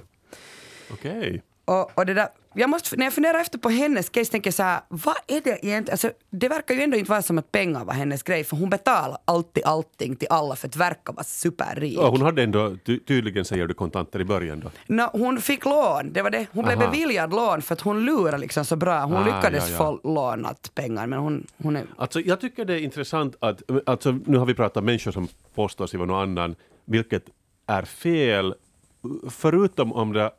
Okej. 0.92 1.42
Och, 1.66 1.98
och 1.98 2.06
det 2.06 2.14
där, 2.14 2.28
jag 2.60 2.70
måste, 2.70 2.96
när 2.98 3.06
jag 3.06 3.14
funderar 3.14 3.40
efter 3.40 3.58
på 3.58 3.70
hennes 3.70 4.10
case 4.10 4.32
tänker 4.32 4.48
jag 4.48 4.54
så 4.54 4.64
här, 4.64 4.80
vad 4.88 5.16
är 5.28 5.42
det 5.42 5.50
egentligen? 5.50 5.88
Alltså, 5.92 6.12
det 6.30 6.50
verkar 6.50 6.76
ju 6.76 6.82
ändå 6.82 6.98
inte 6.98 7.10
vara 7.12 7.22
som 7.22 7.38
att 7.38 7.52
pengar 7.52 7.86
var 7.86 7.94
hennes 7.94 8.24
grej, 8.24 8.44
för 8.44 8.58
hon 8.58 8.70
betalar 8.70 9.18
alltid 9.26 9.64
allting 9.66 10.16
till 10.16 10.28
alla 10.32 10.56
för 10.56 10.68
att 10.68 10.76
verka 10.76 11.12
vara 11.12 11.24
superrik. 11.24 11.98
Ja, 11.98 12.10
hon 12.10 12.22
hade 12.22 12.44
ändå 12.44 12.76
ty- 12.86 13.00
tydligen 13.00 13.46
säger 13.46 13.68
du 13.68 13.74
kontanter 13.74 14.20
i 14.22 14.26
början 14.26 14.60
då. 14.60 14.72
Nå, 14.88 15.10
hon 15.14 15.42
fick 15.42 15.66
lån, 15.66 16.14
det 16.14 16.22
var 16.22 16.30
det. 16.30 16.46
Hon 16.52 16.66
blev 16.66 16.82
Aha. 16.82 16.92
beviljad 16.92 17.32
lån 17.34 17.62
för 17.62 17.74
att 17.74 17.82
hon 17.82 18.06
lurade 18.06 18.38
liksom 18.38 18.66
så 18.66 18.76
bra. 18.76 19.00
Hon 19.04 19.16
Ah, 19.18 19.26
lyckades 19.26 19.70
ja, 19.70 19.72
ja. 19.72 19.78
få 20.02 20.10
lånat 20.14 20.72
pengar, 20.76 21.08
men 21.08 21.20
hon, 21.20 21.48
hon 21.64 21.76
är... 21.76 21.84
Alltså, 21.98 22.20
jag 22.20 22.42
tycker 22.42 22.66
det 22.66 22.74
är 22.74 22.80
intressant 22.84 23.36
att, 23.40 23.62
alltså, 23.86 24.20
nu 24.26 24.38
har 24.38 24.46
vi 24.46 24.54
pratat 24.54 24.78
om 24.78 24.86
människor 24.86 25.12
som 25.12 25.28
påstår 25.56 25.88
sig 25.88 25.98
vara 26.00 26.08
någon 26.08 26.22
annan, 26.38 26.56
vilket 26.86 27.24
är 27.68 27.84
fel, 27.84 28.54
förutom 29.30 29.94
om 29.94 30.14
det 30.14 30.32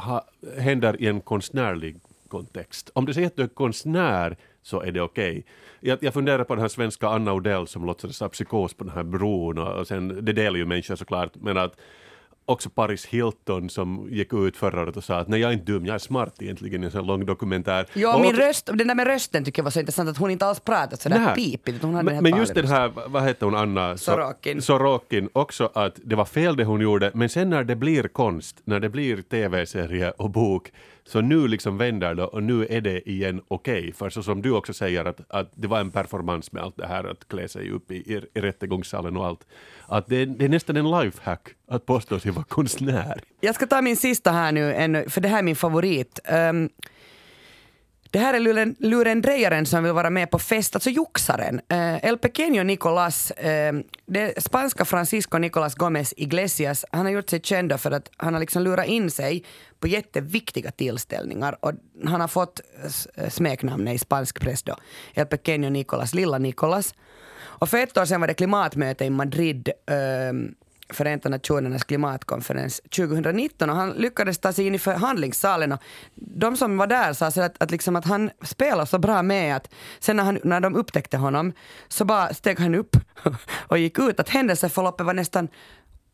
ha, 0.00 0.24
händer 0.58 1.02
i 1.02 1.06
en 1.06 1.20
konstnärlig 1.20 1.96
kontext. 2.28 2.90
Om 2.94 3.06
du 3.06 3.14
säger 3.14 3.26
att 3.26 3.36
du 3.36 3.42
är 3.42 3.48
konstnär 3.48 4.36
så 4.62 4.80
är 4.80 4.92
det 4.92 5.00
okej. 5.00 5.44
Jag, 5.80 5.98
jag 6.02 6.14
funderar 6.14 6.44
på 6.44 6.54
den 6.54 6.62
här 6.62 6.68
svenska 6.68 7.08
Anna 7.08 7.32
Odell 7.32 7.66
som 7.66 7.84
låtsades 7.84 8.20
ha 8.20 8.28
psykos 8.28 8.74
på 8.74 8.84
den 8.84 8.92
här 8.92 9.02
bron 9.02 9.58
och, 9.58 9.78
och 9.78 9.86
sen, 9.86 10.24
det 10.24 10.32
delar 10.32 10.58
ju 10.58 10.66
människor 10.66 10.96
såklart, 10.96 11.32
men 11.34 11.58
att 11.58 11.76
också 12.44 12.70
Paris 12.70 13.06
Hilton 13.06 13.70
som 13.70 14.08
gick 14.10 14.32
ut 14.32 14.56
förra 14.56 14.82
året 14.82 14.96
och 14.96 15.04
sa 15.04 15.16
att 15.16 15.28
nej 15.28 15.40
jag 15.40 15.48
är 15.48 15.52
inte 15.52 15.72
dum, 15.72 15.86
jag 15.86 15.94
är 15.94 15.98
smart 15.98 16.34
egentligen 16.42 16.82
i 16.82 16.86
en 16.86 16.92
sån 16.92 17.06
lång 17.06 17.26
dokumentär. 17.26 17.86
Ja, 17.94 18.14
Och 18.14 18.20
min 18.20 18.36
röst, 18.36 18.66
den 18.66 18.88
där 18.88 18.94
med 18.94 19.06
rösten 19.06 19.44
tycker 19.44 19.60
jag 19.60 19.64
var 19.64 19.70
så 19.70 19.80
intressant 19.80 20.08
att 20.08 20.16
hon 20.16 20.30
inte 20.30 20.46
alls 20.46 20.60
pratade 20.60 20.96
sådär 20.96 21.18
Nej. 21.18 21.34
pipigt. 21.34 21.82
Hon 21.82 21.94
hade 21.94 22.04
men, 22.04 22.16
en 22.16 22.22
men 22.22 22.36
just 22.36 22.54
den 22.54 22.66
här, 22.66 22.92
vad 23.06 23.22
hette 23.22 23.44
hon, 23.44 23.54
Anna? 23.54 23.94
So- 23.94 23.96
Sorokin. 23.96 24.62
Sorokin, 24.62 25.28
också 25.32 25.70
att 25.74 25.98
det 26.04 26.16
var 26.16 26.24
fel 26.24 26.56
det 26.56 26.64
hon 26.64 26.80
gjorde, 26.80 27.10
men 27.14 27.28
sen 27.28 27.50
när 27.50 27.64
det 27.64 27.76
blir 27.76 28.02
konst, 28.02 28.56
när 28.64 28.80
det 28.80 28.88
blir 28.88 29.22
tv-serie 29.22 30.10
och 30.10 30.30
bok, 30.30 30.72
så 31.04 31.20
nu 31.20 31.48
liksom 31.48 31.78
vänder 31.78 32.14
det 32.14 32.24
och 32.24 32.42
nu 32.42 32.66
är 32.66 32.80
det 32.80 33.10
igen 33.10 33.40
okej. 33.48 33.92
För 33.92 34.10
så 34.10 34.22
som 34.22 34.42
du 34.42 34.50
också 34.50 34.72
säger 34.72 35.04
att, 35.04 35.20
att 35.28 35.50
det 35.54 35.68
var 35.68 35.80
en 35.80 35.90
performance 35.90 36.50
med 36.52 36.62
allt 36.62 36.76
det 36.76 36.86
här 36.86 37.04
att 37.04 37.28
klä 37.28 37.48
sig 37.48 37.70
upp 37.70 37.90
i, 37.90 37.94
i, 37.94 38.20
i 38.34 38.40
rättegångssalen 38.40 39.16
och 39.16 39.26
allt. 39.26 39.46
Att 39.86 40.06
det, 40.06 40.24
det 40.24 40.44
är 40.44 40.48
nästan 40.48 40.76
en 40.76 40.90
lifehack 40.90 41.48
att 41.70 41.86
påstå 41.86 42.20
sig 42.20 42.30
vara 42.30 42.44
konstnär. 42.44 43.22
Jag 43.40 43.54
ska 43.54 43.66
ta 43.66 43.82
min 43.82 43.96
sista 43.96 44.30
här 44.30 44.52
nu, 44.52 44.74
en, 44.74 45.10
för 45.10 45.20
det 45.20 45.28
här 45.28 45.38
är 45.38 45.42
min 45.42 45.56
favorit. 45.56 46.20
Um, 46.28 46.70
det 48.12 48.18
här 48.18 48.34
är 48.34 48.40
luren, 48.40 48.76
lurendrejaren 48.78 49.66
som 49.66 49.84
vill 49.84 49.92
vara 49.92 50.10
med 50.10 50.30
på 50.30 50.38
fest, 50.38 50.76
alltså 50.76 50.90
joxaren. 50.90 51.60
Uh, 51.72 52.04
El 52.04 52.16
Pequeño 52.16 52.64
Nicolas, 52.64 53.32
uh, 53.44 53.80
det 54.06 54.42
spanska 54.42 54.84
Francisco 54.84 55.38
Nicolas 55.38 55.74
Gomez 55.74 56.14
Iglesias, 56.16 56.84
han 56.92 57.06
har 57.06 57.12
gjort 57.12 57.30
sig 57.30 57.40
känd 57.40 57.80
för 57.80 57.90
att 57.90 58.10
han 58.16 58.32
har 58.32 58.40
liksom 58.40 58.62
lurat 58.62 58.86
in 58.86 59.10
sig 59.10 59.44
på 59.80 59.88
jätteviktiga 59.88 60.70
tillställningar 60.70 61.58
och 61.60 61.72
han 62.04 62.20
har 62.20 62.28
fått 62.28 62.60
eh, 63.14 63.28
smeknamnet 63.28 63.94
i 63.94 63.98
spansk 63.98 64.40
press 64.40 64.62
då, 64.62 64.76
El 65.14 65.26
Pequeño 65.26 65.70
Nicolas, 65.70 66.14
Lilla 66.14 66.38
Nicolas. 66.38 66.94
Och 67.40 67.68
för 67.68 67.78
ett 67.78 67.98
år 67.98 68.04
sedan 68.04 68.20
var 68.20 68.28
det 68.28 68.34
klimatmöte 68.34 69.04
i 69.04 69.10
Madrid 69.10 69.68
uh, 69.90 70.50
Förenta 70.92 71.28
Nationernas 71.28 71.84
klimatkonferens 71.84 72.80
2019 72.96 73.70
och 73.70 73.76
han 73.76 73.90
lyckades 73.90 74.38
ta 74.38 74.52
sig 74.52 74.66
in 74.66 74.74
i 74.74 74.78
förhandlingssalen 74.78 75.72
och 75.72 75.82
de 76.14 76.56
som 76.56 76.76
var 76.76 76.86
där 76.86 77.12
sa 77.12 77.30
så 77.30 77.42
att, 77.42 77.62
att, 77.62 77.70
liksom 77.70 77.96
att 77.96 78.04
han 78.04 78.30
spelade 78.42 78.86
så 78.86 78.98
bra 78.98 79.22
med 79.22 79.56
att 79.56 79.68
sen 79.98 80.16
när, 80.16 80.24
han, 80.24 80.38
när 80.44 80.60
de 80.60 80.76
upptäckte 80.76 81.16
honom 81.16 81.52
så 81.88 82.04
bara 82.04 82.34
steg 82.34 82.58
han 82.58 82.74
upp 82.74 82.96
och 83.68 83.78
gick 83.78 83.98
ut. 83.98 84.20
Att 84.20 84.28
händelseförloppet 84.28 85.06
var 85.06 85.14
nästan 85.14 85.48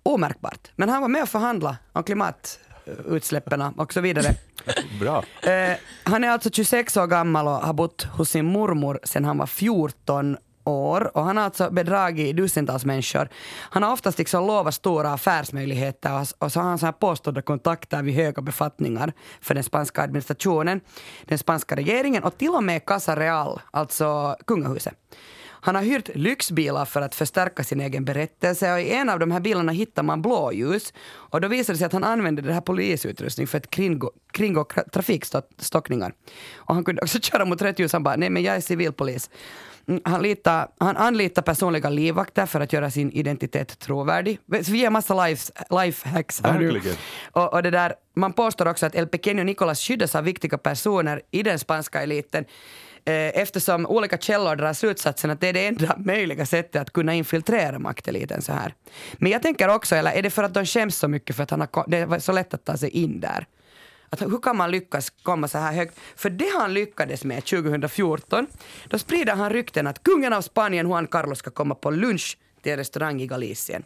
omärkbart. 0.03 0.71
Men 0.77 0.89
han 0.89 1.03
var 1.03 1.09
med 1.09 1.23
och 1.23 1.29
förhandla 1.29 1.77
om 1.93 2.03
klimatutsläppen 2.03 3.63
och 3.63 3.93
så 3.93 4.01
vidare. 4.01 4.35
Bra. 5.01 5.25
Eh, 5.53 5.77
han 6.05 6.25
är 6.25 6.29
alltså 6.29 6.51
26 6.51 6.97
år 6.97 7.07
gammal 7.07 7.47
och 7.47 7.53
har 7.53 7.73
bott 7.73 8.03
hos 8.03 8.31
sin 8.31 8.45
mormor 8.45 9.01
sedan 9.05 9.25
han 9.25 9.39
var 9.39 9.47
14 9.47 10.37
år 10.69 11.17
och 11.17 11.25
han 11.25 11.37
har 11.37 11.45
alltså 11.45 11.71
bedragit 11.71 12.37
dussintals 12.37 12.85
människor. 12.85 13.29
Han 13.59 13.83
har 13.83 13.93
oftast 13.93 14.19
liksom 14.19 14.47
lovat 14.47 14.75
stora 14.75 15.13
affärsmöjligheter 15.13 16.21
och, 16.21 16.27
och 16.39 16.53
så 16.53 16.61
har 16.61 16.69
han 16.69 16.79
så 16.79 16.87
här 16.87 16.93
påstådda 16.93 17.43
kontakter 17.43 18.03
vid 18.03 18.15
höga 18.15 18.43
befattningar 18.43 19.13
för 19.41 19.55
den 19.55 19.65
spanska 19.65 20.03
administrationen, 20.03 20.81
den 21.25 21.39
spanska 21.39 21.77
regeringen 21.77 22.23
och 22.23 22.39
till 22.39 22.51
och 22.51 22.65
med 22.65 22.85
Casa 22.85 23.17
Real, 23.17 23.61
alltså 23.71 24.37
kungahuset. 24.47 24.95
Han 25.67 25.75
har 25.75 25.83
hyrt 25.83 26.11
lyxbilar 26.15 26.85
för 26.85 27.01
att 27.01 27.15
förstärka 27.15 27.65
sin 27.65 27.81
egen 27.81 28.05
berättelse 28.05 28.73
och 28.73 28.81
i 28.81 28.91
en 28.91 29.09
av 29.09 29.19
de 29.19 29.31
här 29.31 29.41
bilarna 29.41 29.73
hittar 29.73 30.03
man 30.03 30.23
blåljus. 30.23 30.93
Och 31.07 31.41
då 31.41 31.49
visar 31.49 31.73
det 31.73 31.79
sig 31.79 31.87
att 31.87 31.93
han 31.93 32.05
använde 32.05 32.43
det 32.43 32.53
här 32.53 32.61
polisutrustning 32.61 33.47
för 33.47 33.59
att 33.59 33.71
kringgå, 33.71 34.11
kringgå 34.33 34.67
trafikstockningar. 34.93 36.13
Och 36.55 36.75
han 36.75 36.85
kunde 36.85 37.03
också 37.03 37.19
köra 37.23 37.45
mot 37.45 37.63
rätt 37.63 37.79
ljus. 37.79 37.93
Han 37.93 38.03
bara, 38.03 38.17
nej 38.17 38.31
men 38.31 38.43
jag 38.43 38.57
är 38.57 38.61
civilpolis. 38.61 39.31
Mm, 39.89 40.03
Han, 40.05 40.23
litar, 40.23 40.69
han 40.79 40.97
anlitar 40.97 41.43
personliga 41.43 41.89
livvakter 41.91 42.47
för 42.47 42.61
att 42.61 42.73
göra 42.73 42.91
sin 42.91 43.13
identitet 43.13 43.79
trovärdig. 43.79 44.41
Så 44.63 44.73
vi 44.73 44.79
ger 44.79 44.91
massa 44.91 45.27
life, 45.27 45.53
life 45.71 46.09
hacks 46.09 46.41
här 46.45 46.59
nu. 46.59 46.81
Och, 47.33 47.53
och 47.53 47.63
det 47.63 47.71
där, 47.71 47.95
man 48.15 48.33
påstår 48.33 48.69
också 48.69 48.87
att 48.87 48.95
El 48.95 49.07
Pequeño 49.07 49.45
Nicolas 49.45 49.81
skyddas 49.81 50.15
av 50.15 50.25
viktiga 50.25 50.59
personer 50.59 51.23
i 51.31 51.43
den 51.43 51.59
spanska 51.59 52.03
eliten 52.03 52.45
eh, 53.05 53.15
eftersom 53.15 53.87
olika 53.87 54.19
källor 54.19 54.57
drar 54.57 54.73
slutsatsen 54.73 55.31
att 55.31 55.41
det 55.41 55.49
är 55.49 55.53
det 55.53 55.67
enda 55.67 55.97
möjliga 55.99 56.47
sättet 56.47 56.83
att 56.83 56.93
kunna 56.93 57.15
infiltrera 57.15 57.79
makteliten 57.79 58.43
så 58.43 58.53
här. 58.53 58.75
Men 59.13 59.33
jag 59.33 59.43
tänker 59.43 59.69
också, 59.69 59.97
eller 59.97 60.13
är 60.13 60.23
det 60.23 60.31
för 60.31 60.43
att 60.43 60.55
de 60.55 60.67
skäms 60.67 60.97
så 60.97 61.09
mycket 61.09 61.37
för 61.37 61.43
att 61.43 61.51
han 61.51 61.61
har, 61.61 61.85
det 61.87 62.07
var 62.07 62.19
så 62.19 62.33
lätt 62.33 62.55
att 62.55 62.65
ta 62.65 62.77
sig 62.77 62.91
in 62.91 63.21
där? 63.21 63.47
Att 64.11 64.23
hur 64.23 64.41
kan 64.41 64.57
man 64.57 64.71
lyckas 64.71 65.11
komma 65.11 65.49
så 65.49 65.59
här 65.59 65.73
högt? 65.73 66.01
För 66.17 66.31
det 66.31 66.53
han 66.59 66.75
lyckades 66.75 67.25
med 67.25 67.45
2014, 67.45 68.47
då 68.89 68.99
sprider 68.99 69.35
han 69.35 69.51
rykten 69.51 69.87
att 69.87 70.03
kungen 70.03 70.33
av 70.33 70.43
Spanien 70.43 70.89
Juan 70.89 71.07
Carlos 71.07 71.39
ska 71.39 71.51
komma 71.51 71.75
på 71.75 71.91
lunch 71.91 72.39
till 72.63 72.73
en 72.73 72.79
restaurang 72.79 73.21
i 73.21 73.27
Galicien. 73.27 73.83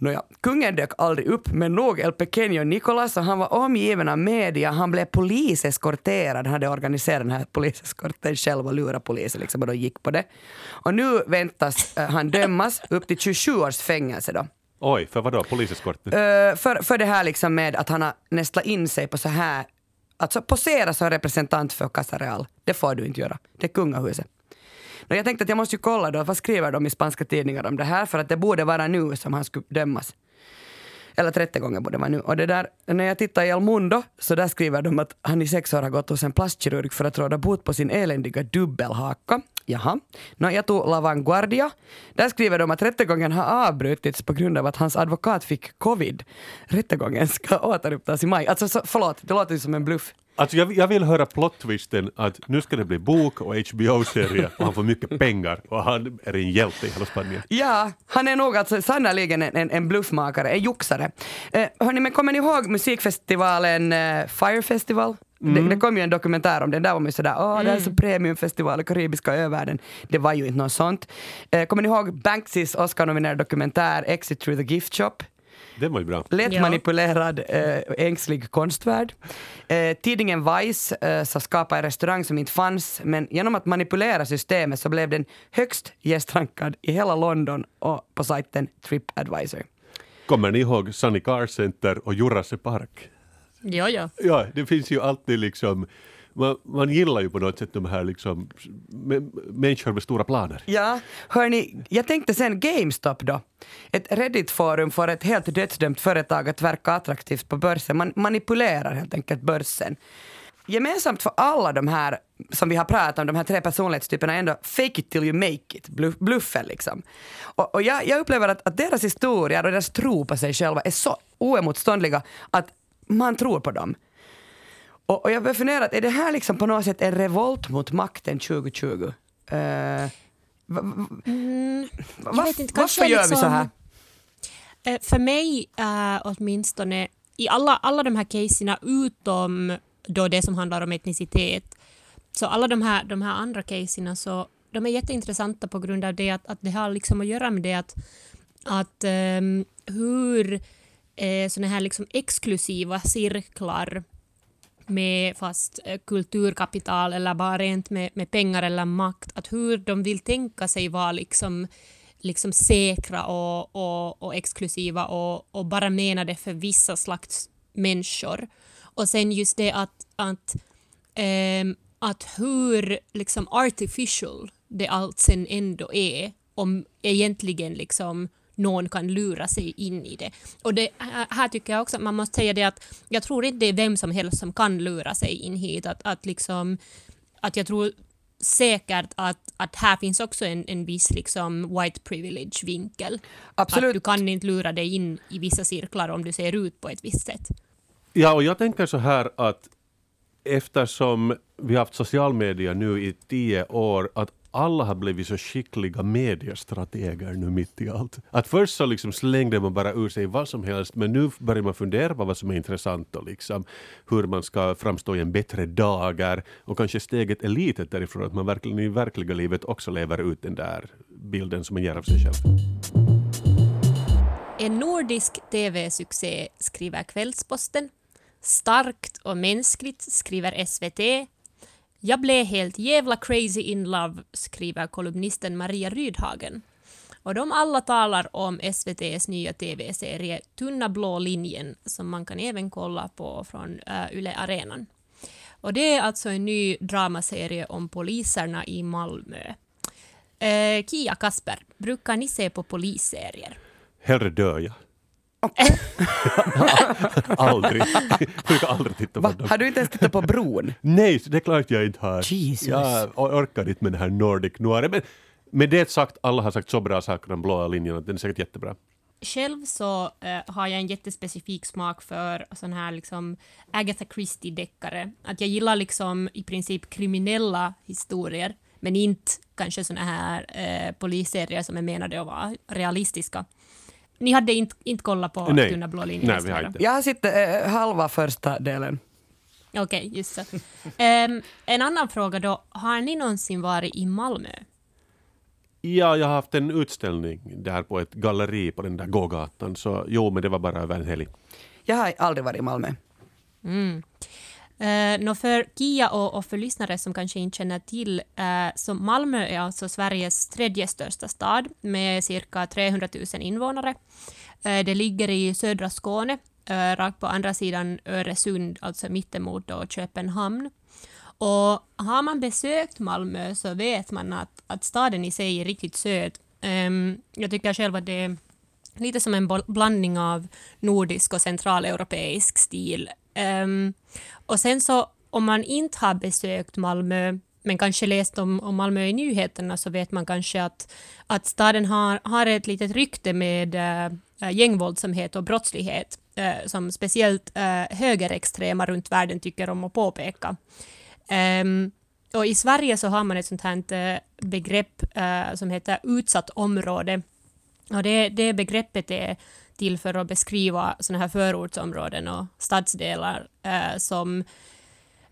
Nåja, 0.00 0.22
kungen 0.40 0.76
dök 0.76 0.90
aldrig 0.98 1.26
upp, 1.26 1.52
men 1.52 1.74
nog 1.74 2.00
El 2.00 2.12
Pequeño 2.12 2.64
Nicolas 2.64 3.16
och 3.16 3.24
han 3.24 3.38
var 3.38 3.52
omgiven 3.52 4.08
av 4.08 4.18
media. 4.18 4.70
Han 4.70 4.90
blev 4.90 5.04
poliseskorterad, 5.04 6.46
han 6.46 6.52
hade 6.52 6.68
organiserat 6.68 7.20
den 7.20 7.30
här 7.30 7.46
poliseskorten 7.52 8.36
själv 8.36 8.66
och 8.66 8.74
lurat 8.74 9.04
polisen 9.04 9.40
liksom, 9.40 9.60
och 9.60 9.66
de 9.66 9.76
gick 9.76 10.02
på 10.02 10.10
det. 10.10 10.24
Och 10.66 10.94
nu 10.94 11.22
väntas 11.26 11.96
eh, 11.96 12.10
han 12.10 12.30
dömas 12.30 12.82
upp 12.90 13.06
till 13.06 13.18
27 13.18 13.56
års 13.56 13.78
fängelse 13.78 14.32
då. 14.32 14.46
Oj, 14.80 15.06
för 15.06 15.20
vadå? 15.20 15.44
Poliseskorten? 15.44 16.12
Uh, 16.12 16.56
för, 16.56 16.82
för 16.82 16.98
det 16.98 17.04
här 17.04 17.24
liksom 17.24 17.54
med 17.54 17.76
att 17.76 17.88
han 17.88 18.02
har 18.02 18.12
nästlat 18.30 18.64
in 18.64 18.88
sig 18.88 19.06
på 19.06 19.18
så 19.18 19.28
här, 19.28 19.64
alltså 20.16 20.42
posera 20.42 20.94
som 20.94 21.10
representant 21.10 21.72
för 21.72 21.88
Casa 21.88 22.18
Real. 22.18 22.46
Det 22.64 22.74
får 22.74 22.94
du 22.94 23.06
inte 23.06 23.20
göra. 23.20 23.38
Det 23.58 23.66
är 23.66 23.72
kungahuset. 23.72 24.26
Men 25.02 25.16
jag 25.16 25.24
tänkte 25.24 25.42
att 25.42 25.48
jag 25.48 25.56
måste 25.56 25.76
ju 25.76 25.80
kolla 25.80 26.10
då, 26.10 26.24
vad 26.24 26.36
skriver 26.36 26.72
de 26.72 26.86
i 26.86 26.90
spanska 26.90 27.24
tidningar 27.24 27.66
om 27.66 27.76
det 27.76 27.84
här? 27.84 28.06
För 28.06 28.18
att 28.18 28.28
det 28.28 28.36
borde 28.36 28.64
vara 28.64 28.86
nu 28.86 29.16
som 29.16 29.32
han 29.32 29.44
skulle 29.44 29.64
dömas. 29.68 30.14
Eller 31.18 31.30
30 31.30 31.58
gånger 31.58 31.80
borde 31.80 31.94
det 31.94 32.00
vara 32.00 32.08
nu. 32.08 32.20
Och 32.20 32.36
det 32.36 32.46
där, 32.46 32.66
när 32.86 33.04
jag 33.04 33.18
tittar 33.18 33.44
i 33.44 33.48
El 33.48 33.60
Mundo 33.60 34.02
så 34.18 34.34
där 34.34 34.48
skriver 34.48 34.82
de 34.82 34.98
att 34.98 35.16
han 35.22 35.42
i 35.42 35.48
sex 35.48 35.74
år 35.74 35.82
har 35.82 35.90
gått 35.90 36.08
hos 36.08 36.22
en 36.22 36.32
plastkirurg 36.32 36.92
för 36.92 37.04
att 37.04 37.18
råda 37.18 37.38
bot 37.38 37.64
på 37.64 37.74
sin 37.74 37.90
eländiga 37.90 38.42
dubbelhaka. 38.42 39.40
Jaha. 39.64 39.98
Nå, 40.36 40.50
jag 40.50 40.66
tog 40.66 40.88
La 40.88 41.00
Vanguardia. 41.00 41.70
Där 42.14 42.28
skriver 42.28 42.58
de 42.58 42.70
att 42.70 42.82
rättegången 42.82 43.32
har 43.32 43.68
avbrutits 43.68 44.22
på 44.22 44.32
grund 44.32 44.58
av 44.58 44.66
att 44.66 44.76
hans 44.76 44.96
advokat 44.96 45.44
fick 45.44 45.78
covid. 45.78 46.24
Rättegången 46.64 47.28
ska 47.28 47.58
återupptas 47.58 48.22
i 48.22 48.26
maj. 48.26 48.46
Alltså 48.46 48.68
så, 48.68 48.80
förlåt, 48.84 49.18
det 49.20 49.34
låter 49.34 49.54
ju 49.54 49.58
som 49.58 49.74
en 49.74 49.84
bluff. 49.84 50.14
Alltså 50.38 50.56
jag, 50.56 50.72
jag 50.72 50.88
vill 50.88 51.04
höra 51.04 51.26
plot-twisten 51.26 52.10
att 52.16 52.48
nu 52.48 52.60
ska 52.60 52.76
det 52.76 52.84
bli 52.84 52.98
bok 52.98 53.40
och 53.40 53.54
HBO-serie 53.56 54.50
och 54.58 54.64
han 54.64 54.74
får 54.74 54.82
mycket 54.82 55.18
pengar 55.18 55.60
och 55.68 55.84
han 55.84 56.18
är 56.24 56.36
en 56.36 56.50
hjälte 56.50 56.86
i 56.86 56.90
hela 56.90 57.06
Spanien. 57.06 57.42
Ja, 57.48 57.92
han 58.06 58.28
är 58.28 58.36
nog 58.36 58.56
alltså 58.56 58.82
sannerligen 58.82 59.42
en, 59.42 59.56
en, 59.56 59.70
en 59.70 59.88
bluffmakare, 59.88 60.48
en 60.48 60.60
joxare. 60.60 61.10
Eh, 61.52 61.68
hörni, 61.80 62.00
men 62.00 62.12
kommer 62.12 62.32
ni 62.32 62.38
ihåg 62.38 62.66
musikfestivalen 62.66 63.92
eh, 63.92 64.26
Fire 64.26 64.62
Festival? 64.62 65.16
Det, 65.40 65.60
det 65.60 65.76
kom 65.76 65.96
ju 65.96 66.02
en 66.02 66.10
dokumentär 66.10 66.62
om 66.62 66.70
den, 66.70 66.82
där 66.82 66.92
var 66.92 67.00
man 67.00 67.06
ju 67.06 67.12
sådär 67.12 67.34
åh 67.38 67.62
det 67.62 67.70
här 67.70 67.76
är 67.76 67.80
så 67.80 67.92
premiumfestival 67.92 68.80
i 68.80 68.84
karibiska 68.84 69.34
övärlden. 69.34 69.78
Det 70.08 70.18
var 70.18 70.32
ju 70.32 70.46
inte 70.46 70.58
något 70.58 70.72
sånt. 70.72 71.08
Eh, 71.50 71.66
kommer 71.66 71.82
ni 71.82 71.88
ihåg 71.88 72.14
Banksys 72.14 72.74
Oscar-nominerade 72.74 73.38
dokumentär 73.38 74.04
Exit 74.06 74.40
through 74.40 74.60
the 74.60 74.74
gift 74.74 74.94
shop? 74.94 75.22
Det 75.80 75.88
var 75.88 76.00
ju 76.00 76.06
bra. 76.06 76.24
Lätt 76.30 76.52
Ja. 76.52 76.60
manipulerad, 76.60 77.38
eh, 77.48 77.78
ängslig 78.06 78.50
konstvärld. 78.50 79.12
Eh, 79.68 79.96
tidningen 80.02 80.44
Vice 80.56 80.96
eh, 81.00 81.24
så 81.24 81.40
skapade 81.40 81.78
en 81.78 81.82
restaurang 81.84 82.24
som 82.24 82.38
inte 82.38 82.52
fanns, 82.52 83.00
men 83.04 83.28
genom 83.30 83.54
att 83.54 83.66
manipulera 83.66 84.26
systemet 84.26 84.80
så 84.80 84.88
blev 84.88 85.08
den 85.08 85.24
högst 85.50 85.92
gästrankad 86.00 86.76
i 86.82 86.92
hela 86.92 87.14
London 87.16 87.64
och 87.78 88.00
på 88.14 88.24
sajten 88.24 88.68
Tripadvisor. 88.82 89.62
Kommer 90.26 90.50
ni 90.50 90.58
ihåg 90.58 90.94
Sunny 90.94 91.20
Car 91.20 91.46
Center 91.46 92.08
och 92.08 92.14
Jurassic 92.14 92.60
Park? 92.62 93.08
Jo, 93.62 93.84
jo. 93.88 94.08
Ja, 94.18 94.46
det 94.54 94.66
finns 94.66 94.90
ju 94.90 95.00
alltid 95.00 95.38
liksom 95.38 95.86
man, 96.38 96.56
man 96.62 96.88
gillar 96.90 97.20
ju 97.20 97.30
på 97.30 97.38
något 97.38 97.58
sätt 97.58 97.72
de 97.72 97.84
här 97.84 98.04
liksom 98.04 98.48
människor 99.46 99.92
med 99.92 100.02
stora 100.02 100.24
planer. 100.24 100.62
Ja, 100.66 101.00
hörni, 101.28 101.84
jag 101.88 102.06
tänkte 102.06 102.34
sen 102.34 102.60
GameStop 102.60 103.22
då. 103.22 103.40
Ett 103.92 104.12
Reddit-forum 104.12 104.90
för 104.90 105.08
ett 105.08 105.22
helt 105.22 105.54
dödsdömt 105.54 106.00
företag 106.00 106.48
att 106.48 106.62
verka 106.62 106.92
attraktivt 106.92 107.48
på 107.48 107.56
börsen. 107.56 107.96
Man 107.96 108.12
manipulerar 108.16 108.94
helt 108.94 109.14
enkelt 109.14 109.42
börsen. 109.42 109.96
Gemensamt 110.66 111.22
för 111.22 111.32
alla 111.36 111.72
de 111.72 111.88
här 111.88 112.18
som 112.50 112.68
vi 112.68 112.76
har 112.76 112.84
pratat 112.84 113.18
om, 113.18 113.26
de 113.26 113.36
här 113.36 113.44
tre 113.44 113.60
personlighetstyperna 113.60 114.34
är 114.34 114.38
ändå 114.38 114.56
fake 114.62 115.00
it 115.00 115.10
till 115.10 115.24
you 115.24 115.32
make 115.32 115.54
it, 115.74 115.88
bluff, 115.88 116.18
bluffen 116.18 116.66
liksom. 116.66 117.02
Och, 117.42 117.74
och 117.74 117.82
jag, 117.82 118.06
jag 118.06 118.20
upplever 118.20 118.48
att, 118.48 118.66
att 118.68 118.76
deras 118.76 119.04
historier 119.04 119.64
och 119.64 119.70
deras 119.70 119.90
tro 119.90 120.24
på 120.24 120.36
sig 120.36 120.54
själva 120.54 120.80
är 120.80 120.90
så 120.90 121.16
oemotståndliga 121.38 122.22
att 122.50 122.68
man 123.06 123.36
tror 123.36 123.60
på 123.60 123.70
dem. 123.70 123.94
Och, 125.08 125.24
och 125.24 125.30
jag 125.30 125.42
börjar 125.42 125.54
fundera, 125.54 125.84
att 125.84 125.94
är 125.94 126.00
det 126.00 126.08
här 126.08 126.32
liksom 126.32 126.58
på 126.58 126.66
något 126.66 126.84
sätt 126.84 127.02
en 127.02 127.12
revolt 127.14 127.68
mot 127.68 127.92
makten 127.92 128.38
2020? 128.38 128.88
Uh, 128.92 129.10
va, 130.66 130.82
va, 130.82 131.06
Mm, 131.26 131.88
va, 132.16 132.32
jag 132.36 132.44
vet 132.44 132.58
inte, 132.58 132.80
varför 132.80 133.04
gör 133.04 133.08
vi 133.08 133.28
liksom- 133.28 133.36
så 133.36 133.46
här? 133.46 133.68
Eh, 134.82 134.98
För 135.02 135.18
mig 135.18 135.70
äh, 135.76 136.20
åtminstone, 136.24 137.08
i 137.36 137.48
alla, 137.48 137.76
alla 137.76 138.02
de 138.02 138.16
här 138.16 138.24
caserna 138.24 138.78
utom 138.82 139.76
då 140.08 140.28
det 140.28 140.42
som 140.42 140.54
handlar 140.54 140.80
om 140.80 140.92
etnicitet, 140.92 141.74
så 142.32 142.46
alla 142.46 142.68
de 142.68 142.82
här, 142.82 143.04
de 143.04 143.22
här 143.22 143.32
andra 143.32 143.62
caserna 143.62 144.16
så 144.16 144.48
de 144.70 144.86
är 144.86 144.90
jätteintressanta 144.90 145.68
på 145.68 145.78
grund 145.78 146.04
av 146.04 146.14
det 146.14 146.30
att, 146.30 146.46
att 146.46 146.58
det 146.60 146.70
har 146.70 146.90
liksom 146.90 147.20
att 147.20 147.26
göra 147.26 147.50
med 147.50 147.62
det 147.62 147.74
att, 147.74 147.94
att 148.64 149.04
ehm, 149.04 149.64
hur 149.86 150.60
eh, 151.16 151.48
såna 151.48 151.66
här 151.66 151.80
liksom 151.80 152.06
exklusiva 152.10 153.00
cirklar 153.00 154.04
med 154.88 155.36
fast 155.36 155.80
eh, 155.84 156.00
kulturkapital 156.06 157.12
eller 157.12 157.34
bara 157.34 157.58
rent 157.58 157.90
med, 157.90 158.10
med 158.14 158.30
pengar 158.30 158.62
eller 158.62 158.84
makt, 158.84 159.32
att 159.34 159.52
hur 159.52 159.76
de 159.76 160.02
vill 160.02 160.18
tänka 160.18 160.68
sig 160.68 160.88
vara 160.88 161.12
liksom, 161.12 161.66
liksom 162.18 162.52
säkra 162.52 163.24
och, 163.24 163.76
och, 163.76 164.22
och 164.22 164.34
exklusiva 164.34 165.06
och, 165.06 165.48
och 165.50 165.66
bara 165.66 165.90
menade 165.90 166.34
för 166.34 166.52
vissa 166.52 166.96
slags 166.96 167.48
människor. 167.72 168.48
Och 168.80 169.08
sen 169.08 169.32
just 169.32 169.56
det 169.56 169.72
att, 169.72 170.06
att, 170.16 170.56
ähm, 171.14 171.76
att 171.98 172.28
hur 172.36 172.98
liksom 173.12 173.48
artificial 173.48 174.50
det 174.68 174.88
allt 174.88 175.18
sen 175.18 175.46
ändå 175.48 175.92
är 175.92 176.32
om 176.54 176.84
egentligen 177.02 177.74
liksom 177.74 178.28
någon 178.58 178.88
kan 178.88 179.08
lura 179.08 179.48
sig 179.48 179.74
in 179.76 180.06
i 180.06 180.16
det. 180.16 180.30
Och 180.62 180.74
det, 180.74 180.88
här- 180.98 181.48
tycker 181.48 181.72
jag 181.72 181.82
också 181.82 181.96
att 181.96 182.02
man 182.02 182.14
måste 182.14 182.34
säga 182.36 182.52
det 182.52 182.62
att 182.62 182.84
jag 183.08 183.22
tror 183.22 183.44
inte 183.44 183.58
det 183.58 183.66
är 183.66 183.72
vem 183.72 183.96
som 183.96 184.10
helst 184.10 184.38
som 184.38 184.52
kan 184.52 184.78
lura 184.78 185.14
sig 185.14 185.34
in 185.34 185.56
hit. 185.56 185.86
Att, 185.86 186.00
att, 186.04 186.26
liksom, 186.26 186.78
att 187.40 187.56
jag 187.56 187.66
tror 187.66 187.92
säkert 188.40 189.10
att, 189.14 189.52
att 189.56 189.76
här 189.76 189.96
finns 189.96 190.20
också 190.20 190.44
en, 190.44 190.64
en 190.68 190.84
viss 190.84 191.10
liksom 191.10 191.80
white 191.80 192.00
privilege-vinkel. 192.00 193.20
Absolut. 193.54 193.88
Att 193.88 193.94
du 193.94 194.00
kan 194.00 194.28
inte 194.28 194.46
lura 194.46 194.72
dig 194.72 194.94
in 194.94 195.18
i 195.28 195.38
vissa 195.38 195.64
cirklar 195.64 196.08
om 196.08 196.24
du 196.24 196.32
ser 196.32 196.54
ut 196.54 196.80
på 196.80 196.88
ett 196.88 197.04
visst 197.04 197.26
sätt. 197.26 197.48
Ja, 198.12 198.34
och 198.34 198.42
jag 198.42 198.58
tänker 198.58 198.86
så 198.86 198.98
här 198.98 199.30
att 199.36 199.68
eftersom 200.44 201.36
vi 201.56 201.74
har 201.74 201.78
haft 201.78 201.94
social 201.94 202.34
media 202.34 202.74
nu 202.74 203.04
i 203.04 203.12
tio 203.12 203.64
år, 203.64 204.10
att 204.14 204.30
alla 204.50 204.84
har 204.84 204.94
blivit 204.94 205.26
så 205.26 205.36
skickliga 205.36 206.02
mediestrateger 206.02 207.32
nu 207.32 207.50
mitt 207.50 207.80
i 207.80 207.88
allt. 207.88 208.18
Att 208.30 208.48
först 208.48 208.76
så 208.76 208.86
liksom 208.86 209.12
slängde 209.12 209.60
man 209.60 209.74
bara 209.74 209.92
ur 209.92 210.08
sig 210.08 210.26
vad 210.26 210.48
som 210.48 210.64
helst, 210.64 210.94
men 210.94 211.12
nu 211.12 211.30
börjar 211.38 211.62
man 211.62 211.74
fundera 211.74 212.14
på 212.14 212.24
vad 212.24 212.36
som 212.36 212.50
är 212.50 212.54
intressant 212.54 213.16
och 213.16 213.24
liksom 213.24 213.64
hur 214.10 214.26
man 214.26 214.42
ska 214.42 214.74
framstå 214.74 215.16
i 215.16 215.20
en 215.20 215.32
bättre 215.32 215.66
dager. 215.66 216.44
Och 216.64 216.76
kanske 216.76 217.00
steget 217.00 217.42
är 217.42 217.48
litet 217.48 217.90
därifrån 217.90 218.24
att 218.24 218.34
man 218.34 218.46
verkligen 218.46 218.78
i 218.78 218.88
verkliga 218.88 219.34
livet 219.34 219.64
också 219.64 219.90
lever 219.90 220.32
ut 220.32 220.42
den 220.42 220.54
där 220.54 220.90
bilden 221.08 221.64
som 221.64 221.74
man 221.74 221.82
ger 221.82 221.96
av 221.96 222.02
sig 222.02 222.18
själv. 222.18 222.34
En 224.60 224.78
nordisk 224.78 225.50
tv-succé 225.50 226.48
skriver 226.58 227.02
Kvällsposten. 227.02 227.88
Starkt 228.40 229.16
och 229.22 229.36
mänskligt 229.36 230.02
skriver 230.02 230.64
SVT. 230.64 231.28
Jag 232.00 232.20
blev 232.20 232.46
helt 232.46 232.78
jävla 232.78 233.16
crazy 233.16 233.60
in 233.60 233.84
love, 233.84 234.22
skriver 234.32 234.86
kolumnisten 234.86 235.56
Maria 235.56 235.90
Rydhagen. 235.90 236.62
Och 237.22 237.34
de 237.34 237.52
alla 237.52 237.80
talar 237.80 238.36
om 238.36 238.60
SVTs 238.62 239.28
nya 239.28 239.52
TV-serie 239.52 240.40
Tunna 240.58 240.88
blå 240.88 241.18
linjen 241.18 241.76
som 241.84 242.08
man 242.08 242.26
kan 242.26 242.38
även 242.38 242.70
kolla 242.70 243.08
på 243.08 243.44
från 243.50 243.70
uh, 243.70 244.12
Yle 244.12 244.34
Arenan. 244.34 244.86
Och 245.60 245.72
det 245.72 245.94
är 245.94 246.02
alltså 246.02 246.28
en 246.28 246.44
ny 246.44 246.76
dramaserie 246.80 247.64
om 247.64 247.88
poliserna 247.88 248.66
i 248.66 248.82
Malmö. 248.82 249.54
Uh, 250.42 250.84
Kia 250.86 251.14
Kasper, 251.14 251.58
brukar 251.78 252.16
ni 252.16 252.28
se 252.28 252.50
på 252.50 252.62
polisserier? 252.62 253.58
Hellre 254.00 254.30
dör 254.30 254.58
jag. 254.58 254.72
aldrig. 257.38 257.82
Jag 257.82 258.28
brukar 258.46 258.68
aldrig 258.68 258.96
titta 258.96 259.20
på 259.20 259.32
dem. 259.32 259.48
Har 259.48 259.58
du 259.58 259.66
inte 259.66 259.80
ens 259.80 259.90
tittat 259.90 260.12
på 260.12 260.22
Bron? 260.22 260.72
Nej, 260.80 261.22
det 261.26 261.36
är 261.36 261.40
klart 261.40 261.70
jag 261.70 261.86
inte 261.86 262.00
har. 262.00 262.32
Jesus. 262.32 262.68
Jag 262.68 263.18
orkar 263.18 263.68
inte 263.68 263.84
med 263.84 263.92
den 263.92 264.00
här 264.00 264.10
Nordic 264.10 264.52
noir. 264.58 264.88
Men 264.88 265.02
med 265.50 265.70
det 265.70 265.90
sagt, 265.90 266.18
alla 266.20 266.42
har 266.42 266.50
sagt 266.50 266.70
så 266.70 266.80
bra 266.80 267.00
saker 267.00 267.32
om 267.32 267.42
blåa 267.42 267.68
linjen 267.68 267.96
att 267.96 268.06
den 268.06 268.14
är 268.14 268.18
säkert 268.18 268.38
jättebra. 268.38 268.74
Själv 269.20 269.64
så 269.64 270.04
eh, 270.04 270.38
har 270.46 270.66
jag 270.66 270.80
en 270.80 270.86
jättespecifik 270.86 271.66
smak 271.66 272.02
för 272.02 272.46
sån 272.52 272.72
här 272.72 272.92
liksom 272.92 273.36
Agatha 273.70 274.04
Christie-deckare. 274.04 275.12
Att 275.22 275.40
jag 275.40 275.50
gillar 275.50 275.76
liksom 275.76 276.28
i 276.34 276.42
princip 276.42 276.90
kriminella 276.90 277.74
historier, 277.84 278.56
men 278.80 278.96
inte 278.96 279.32
kanske 279.54 279.84
såna 279.84 280.04
här 280.04 280.46
eh, 280.48 280.92
polisserier 280.92 281.62
som 281.62 281.76
är 281.76 281.82
menade 281.82 282.20
att 282.20 282.26
vara 282.26 282.54
realistiska. 282.66 283.44
Ni 284.18 284.32
hade 284.32 284.52
inte, 284.52 284.76
inte 284.84 285.02
kollat 285.02 285.32
på 285.32 285.52
Nej. 285.52 285.70
Tunna 285.70 285.88
blå 285.88 286.04
linjen? 286.04 286.26
Nej, 286.26 286.38
vi 286.44 286.50
har 286.50 286.66
inte. 286.66 286.82
Jag 286.82 286.90
har 286.90 287.02
sett 287.02 287.24
eh, 287.24 287.70
halva 287.70 288.08
första 288.08 288.58
delen. 288.58 288.98
Okej, 289.76 290.10
just 290.16 290.34
så. 290.34 290.42
Ehm, 290.96 291.42
en 291.66 291.82
annan 291.82 292.08
fråga 292.08 292.40
då. 292.40 292.64
Har 292.68 293.00
ni 293.00 293.16
någonsin 293.16 293.60
varit 293.62 293.94
i 293.94 294.06
Malmö? 294.06 294.48
Ja, 295.80 296.16
jag 296.16 296.26
har 296.26 296.34
haft 296.34 296.54
en 296.54 296.70
utställning 296.70 297.40
där 297.44 297.82
på 297.82 298.00
ett 298.00 298.14
galleri 298.14 298.70
på 298.70 298.82
den 298.82 298.96
där 298.96 299.06
gågatan. 299.06 299.76
Så 299.76 300.04
jo, 300.08 300.30
men 300.30 300.42
det 300.42 300.48
var 300.48 300.58
bara 300.58 300.82
över 300.82 300.94
en 300.94 301.06
helg. 301.06 301.26
Jag 301.84 301.96
har 301.96 302.14
aldrig 302.18 302.44
varit 302.44 302.58
i 302.58 302.62
Malmö. 302.62 302.88
Mm. 303.64 304.02
Eh, 304.78 305.14
uh, 305.14 305.24
no 305.24 305.34
för 305.34 305.66
Kia 305.78 306.08
och, 306.08 306.34
och 306.34 306.44
för 306.44 306.56
lyssnare 306.56 306.98
som 306.98 307.14
kanske 307.14 307.40
inte 307.40 307.56
känner 307.56 307.78
till, 307.78 308.22
uh, 308.38 308.72
så 308.76 308.94
Malmö 308.94 309.46
är 309.46 309.60
alltså 309.60 309.88
Sveriges 309.88 310.48
tredje 310.48 310.86
största 310.86 311.28
stad 311.28 311.68
med 311.80 312.24
cirka 312.24 312.66
300 312.66 313.08
000 313.14 313.42
invånare. 313.42 313.94
Uh, 314.66 314.84
det 314.84 314.94
ligger 314.94 315.30
i 315.30 315.54
södra 315.54 315.90
Skåne, 315.90 316.38
uh, 316.70 316.96
rakt 316.96 317.20
på 317.20 317.26
andra 317.26 317.54
sidan 317.54 317.98
Öresund, 318.04 318.78
alltså 318.80 319.08
mittemot 319.08 319.66
då 319.66 319.86
Köpenhamn. 319.86 320.70
Och 321.38 321.82
har 321.96 322.22
man 322.22 322.40
besökt 322.40 322.98
Malmö 322.98 323.54
så 323.54 323.74
vet 323.74 324.10
man 324.10 324.32
att, 324.32 324.62
att 324.66 324.84
staden 324.84 325.24
i 325.24 325.30
sig 325.30 325.60
är 325.60 325.64
riktigt 325.64 325.96
söt. 325.96 326.40
Um, 326.62 327.20
jag 327.32 327.50
tycker 327.50 327.74
själv 327.74 327.96
att 327.96 328.06
det 328.06 328.12
är 328.12 328.36
lite 328.94 329.20
som 329.20 329.34
en 329.34 329.48
blandning 329.66 330.18
av 330.18 330.48
nordisk 330.80 331.32
och 331.32 331.42
centraleuropeisk 331.42 332.58
stil. 332.58 333.10
Um, 333.38 333.94
och 334.46 334.60
sen 334.60 334.80
så 334.80 335.06
om 335.30 335.44
man 335.44 335.64
inte 335.64 335.98
har 335.98 336.14
besökt 336.14 336.76
Malmö 336.76 337.38
men 337.62 337.78
kanske 337.78 338.06
läst 338.06 338.38
om, 338.38 338.60
om 338.60 338.76
Malmö 338.76 339.06
i 339.06 339.12
nyheterna 339.12 339.76
så 339.76 339.90
vet 339.90 340.12
man 340.12 340.26
kanske 340.26 340.62
att, 340.62 340.92
att 341.26 341.46
staden 341.46 341.84
har, 341.84 342.20
har 342.24 342.46
ett 342.46 342.66
litet 342.66 342.92
rykte 342.92 343.32
med 343.32 343.74
äh, 343.74 344.50
gängvåldsamhet 344.50 345.36
och 345.36 345.42
brottslighet 345.42 346.18
äh, 346.34 346.66
som 346.66 346.92
speciellt 346.92 347.50
äh, 347.54 347.96
högerextrema 347.98 348.86
runt 348.86 349.12
världen 349.12 349.40
tycker 349.40 349.70
om 349.70 349.84
att 349.84 349.92
påpeka. 349.92 350.56
Ehm, 351.28 351.90
och 352.34 352.46
I 352.46 352.54
Sverige 352.54 352.96
så 352.96 353.08
har 353.08 353.24
man 353.24 353.36
ett 353.36 353.46
sånt 353.46 353.62
här 353.62 353.92
äh, 353.92 354.18
begrepp 354.36 355.16
äh, 355.16 355.54
som 355.54 355.70
heter 355.70 355.98
utsatt 356.02 356.50
område 356.50 357.22
och 357.90 358.02
det, 358.02 358.28
det 358.28 358.52
begreppet 358.52 359.10
är 359.10 359.36
till 359.78 359.98
för 359.98 360.14
att 360.14 360.26
beskriva 360.26 360.96
sådana 361.00 361.24
här 361.24 361.28
förortsområden 361.28 362.28
och 362.28 362.46
stadsdelar 362.58 363.48
eh, 363.62 363.96
som 363.98 364.44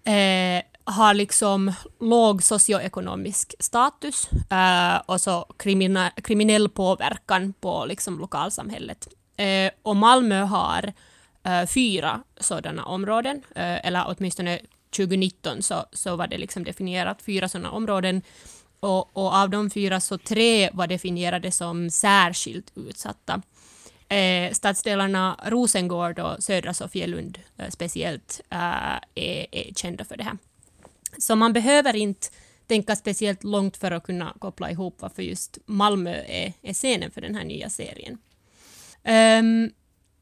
eh, 0.05 0.63
har 0.85 1.15
liksom 1.15 1.73
låg 2.01 2.43
socioekonomisk 2.43 3.55
status 3.59 4.29
eh, 4.51 4.97
och 5.07 5.21
så 5.21 5.47
krimine 5.57 6.13
kriminell 6.25 6.69
påverkan 6.69 7.53
på 7.61 7.85
liksom 7.87 8.19
lokalsamhället. 8.19 9.09
Eh, 9.37 9.71
och 9.83 9.97
Malmö 9.97 10.43
har 10.43 10.93
eh, 11.45 11.67
fyra 11.67 12.23
sådana 12.41 12.85
områden, 12.85 13.43
eh, 13.55 13.87
eller 13.87 14.05
åtminstone 14.07 14.61
2019 14.97 15.63
så, 15.63 15.85
så 15.93 16.17
var 16.17 16.27
det 16.27 16.39
liksom 16.39 16.65
definierat 16.65 17.23
fyra 17.23 17.49
sådana 17.49 17.71
områden 17.71 18.23
och, 18.81 19.17
och, 19.17 19.35
av 19.35 19.51
de 19.51 19.71
fyra 19.71 20.01
så 20.01 20.19
tre 20.19 20.71
var 20.73 20.87
definierade 20.87 21.53
som 21.53 21.91
särskilt 21.91 22.73
utsatta. 22.75 23.43
Eh, 24.09 24.53
stadsdelarna 24.53 25.41
Rosengård 25.45 26.19
och 26.19 26.43
Södra 26.43 26.75
Sofielund 26.75 27.39
eh, 27.57 27.69
speciellt 27.71 28.41
eh, 28.51 28.97
är, 29.15 29.47
är 29.53 29.75
kända 29.75 30.05
för 30.05 30.17
det 30.17 30.25
här. 30.25 30.39
Så 31.19 31.37
man 31.37 31.53
behöver 31.53 31.97
inte 31.97 32.29
tänka 32.67 32.97
speciellt 32.97 33.45
långt 33.45 33.77
för 33.77 33.91
att 33.91 34.03
kunna 34.03 34.35
koppla 34.39 34.71
ihop 34.71 34.97
varför 34.99 35.23
just 35.23 35.59
Malmö 35.67 36.15
är, 36.27 36.53
är 36.63 36.75
scenen 36.75 37.11
för 37.11 37.21
den 37.21 37.35
här 37.35 37.45
nya 37.45 37.71
serien. 37.71 38.19
Um, 39.05 39.73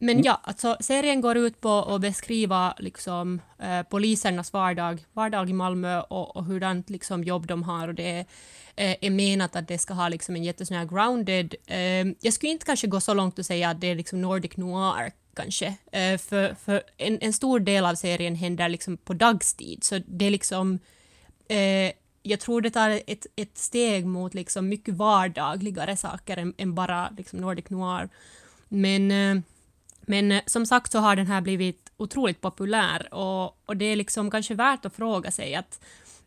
men 0.04 0.22
ja, 0.22 0.40
alltså 0.42 0.76
serien 0.80 1.20
går 1.20 1.36
ut 1.36 1.60
på 1.60 1.82
att 1.82 2.00
beskriva 2.00 2.74
liksom, 2.78 3.40
eh, 3.58 3.82
polisernas 3.82 4.52
vardag, 4.52 5.04
vardag 5.12 5.50
i 5.50 5.52
Malmö 5.52 6.00
och, 6.00 6.36
och 6.36 6.44
hurdant 6.44 6.90
liksom, 6.90 7.24
jobb 7.24 7.46
de 7.46 7.62
har. 7.62 7.88
Och 7.88 7.94
det 7.94 8.10
är, 8.10 8.26
eh, 8.76 8.96
är 9.00 9.10
menat 9.10 9.56
att 9.56 9.68
det 9.68 9.78
ska 9.78 9.94
ha 9.94 10.08
liksom, 10.08 10.36
en 10.36 10.44
jättesån 10.44 10.76
här 10.76 10.84
grounded... 10.84 11.54
Eh, 11.66 12.06
jag 12.20 12.32
skulle 12.32 12.52
inte 12.52 12.66
kanske 12.66 12.86
gå 12.86 13.00
så 13.00 13.14
långt 13.14 13.38
och 13.38 13.46
säga 13.46 13.70
att 13.70 13.80
det 13.80 13.86
är 13.86 13.94
liksom 13.94 14.20
Nordic 14.20 14.56
noir 14.56 15.12
kanske. 15.36 15.66
Eh, 15.92 16.18
för 16.18 16.54
för 16.54 16.82
en, 16.96 17.18
en 17.20 17.32
stor 17.32 17.60
del 17.60 17.84
av 17.86 17.94
serien 17.94 18.34
händer 18.34 18.68
liksom 18.68 18.96
på 18.96 19.14
dagstid. 19.14 19.84
Så 19.84 20.00
det 20.06 20.24
är 20.24 20.30
liksom... 20.30 20.78
Eh, 21.48 21.92
jag 22.26 22.40
tror 22.40 22.60
det 22.60 22.70
tar 22.70 23.00
ett, 23.06 23.26
ett 23.36 23.58
steg 23.58 24.06
mot 24.06 24.34
liksom 24.34 24.68
mycket 24.68 24.94
vardagligare 24.94 25.96
saker 25.96 26.36
än, 26.36 26.54
än 26.56 26.74
bara 26.74 27.10
liksom 27.16 27.38
Nordic 27.38 27.70
noir. 27.70 28.08
Men 28.68 29.10
eh, 29.10 29.42
men 30.06 30.32
eh, 30.32 30.42
som 30.46 30.66
sagt 30.66 30.92
så 30.92 30.98
har 30.98 31.16
den 31.16 31.26
här 31.26 31.40
blivit 31.40 31.92
otroligt 31.96 32.40
populär 32.40 33.14
och, 33.14 33.68
och 33.68 33.76
det 33.76 33.84
är 33.84 33.96
liksom 33.96 34.30
kanske 34.30 34.54
värt 34.54 34.84
att 34.84 34.94
fråga 34.94 35.30
sig 35.30 35.54
att, 35.54 35.80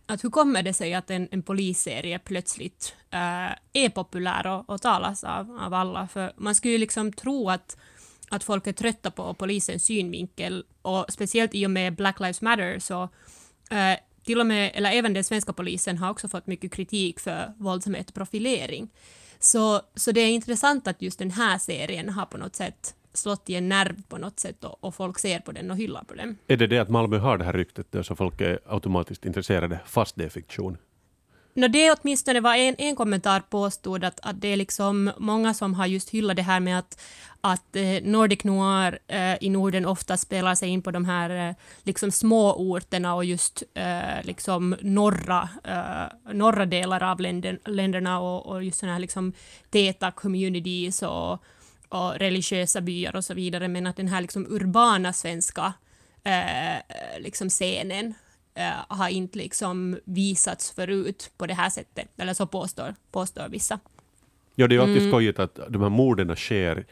att 0.05 0.23
hur 0.23 0.29
kommer 0.29 0.63
det 0.63 0.73
sig 0.73 0.93
att 0.93 1.09
en, 1.09 1.27
en 1.31 1.43
polisserie 1.43 2.19
plötsligt 2.19 2.95
äh, 3.09 3.51
är 3.73 3.89
populär 3.89 4.47
och, 4.47 4.69
och 4.69 4.81
talas 4.81 5.23
av, 5.23 5.59
av 5.61 5.73
alla? 5.73 6.07
För 6.07 6.33
man 6.37 6.55
skulle 6.55 6.71
ju 6.71 6.77
liksom 6.77 7.13
tro 7.13 7.49
att, 7.49 7.77
att 8.29 8.43
folk 8.43 8.67
är 8.67 8.73
trötta 8.73 9.11
på 9.11 9.33
polisens 9.33 9.85
synvinkel 9.85 10.65
och 10.81 11.05
speciellt 11.09 11.55
i 11.55 11.65
och 11.65 11.71
med 11.71 11.95
Black 11.95 12.19
Lives 12.19 12.41
Matter 12.41 12.79
så 12.79 13.03
äh, 13.71 13.97
till 14.23 14.39
och 14.39 14.45
med, 14.45 14.71
eller 14.75 14.91
även 14.91 15.13
den 15.13 15.23
svenska 15.23 15.53
polisen 15.53 15.97
har 15.97 16.09
också 16.09 16.27
fått 16.27 16.47
mycket 16.47 16.71
kritik 16.71 17.19
för 17.19 17.53
våldsamhet 17.57 18.09
och 18.09 18.15
profilering. 18.15 18.89
Så, 19.39 19.81
så 19.95 20.11
det 20.11 20.21
är 20.21 20.29
intressant 20.29 20.87
att 20.87 21.01
just 21.01 21.19
den 21.19 21.31
här 21.31 21.57
serien 21.57 22.09
har 22.09 22.25
på 22.25 22.37
något 22.37 22.55
sätt 22.55 22.95
slått 23.17 23.49
i 23.49 23.55
en 23.55 23.69
nerv 23.69 24.01
på 24.07 24.17
något 24.17 24.39
sätt 24.39 24.63
och, 24.63 24.83
och, 24.83 24.95
folk 24.95 25.19
ser 25.19 25.39
på 25.39 25.51
den 25.51 25.71
och 25.71 25.77
hyllar 25.77 26.03
på 26.03 26.13
den. 26.13 26.37
Är 26.47 26.57
det 26.57 26.67
det 26.67 26.79
att 26.79 26.89
Malmö 26.89 27.17
har 27.17 27.37
det 27.37 27.45
här 27.45 27.53
ryktet 27.53 27.91
där 27.91 28.03
så 28.03 28.15
folk 28.15 28.41
är 28.41 28.59
automatiskt 28.65 29.25
intresserade 29.25 29.79
fast 29.85 30.15
det 30.15 30.25
är 30.25 30.29
fiktion? 30.29 30.77
No, 31.57 31.67
det 31.67 31.91
åtminstone 31.91 32.39
var 32.39 32.55
en, 32.55 32.75
en 32.77 32.95
kommentar 32.95 33.39
påstod 33.39 34.03
att, 34.03 34.19
att 34.23 34.41
det 34.41 34.47
är 34.47 34.57
liksom 34.57 35.11
många 35.17 35.53
som 35.53 35.73
har 35.73 35.85
just 35.85 36.09
hyllat 36.09 36.35
det 36.35 36.41
här 36.41 36.59
med 36.59 36.79
att, 36.79 37.01
att 37.41 37.75
eh, 37.75 38.03
Nordic 38.03 38.43
Noir 38.43 38.99
eh, 39.07 39.35
i 39.41 39.49
Norden 39.49 39.85
ofta 39.85 40.17
spelar 40.17 40.55
sig 40.55 40.69
in 40.69 40.81
på 40.81 40.91
de 40.91 41.05
här 41.05 41.49
eh, 41.49 41.55
liksom 41.83 42.11
små 42.11 42.53
orterna 42.53 43.15
och 43.15 43.25
just 43.25 43.63
eh, 43.73 44.23
liksom 44.23 44.75
norra, 44.81 45.49
eh, 45.63 46.33
norra 46.33 46.65
delar 46.65 47.03
av 47.03 47.19
länder, 47.19 47.59
länderna 47.65 48.19
och, 48.19 48.45
och 48.45 48.63
just 48.63 48.79
sådana 48.79 48.93
här 48.93 48.99
liksom 48.99 49.33
täta 49.69 50.11
communities 50.11 51.01
och 51.01 51.43
och 51.89 52.15
religiösa 52.15 52.81
byar 52.81 53.15
och 53.15 53.25
så 53.25 53.33
vidare, 53.33 53.67
men 53.67 53.87
att 53.87 53.95
den 53.95 54.07
här 54.07 54.21
liksom 54.21 54.45
urbana 54.49 55.13
svenska 55.13 55.73
eh, 56.23 56.81
liksom 57.19 57.49
scenen 57.49 58.13
eh, 58.55 58.71
har 58.87 59.09
inte 59.09 59.37
liksom 59.37 59.99
visats 60.05 60.71
förut 60.71 61.31
på 61.37 61.45
det 61.47 61.53
här 61.53 61.69
sättet, 61.69 62.07
eller 62.17 62.33
så 62.33 62.47
påstår, 62.47 62.95
påstår 63.11 63.49
vissa. 63.49 63.79
Ja, 64.55 64.67
det 64.67 64.73
är 64.75 64.77
ju 64.77 64.81
alltid 64.81 64.97
Mm. 64.97 65.11
skojigt 65.11 65.39
att 65.39 65.59
de 65.69 65.81
här 65.81 65.89
morden 65.89 66.35
sker 66.35 66.85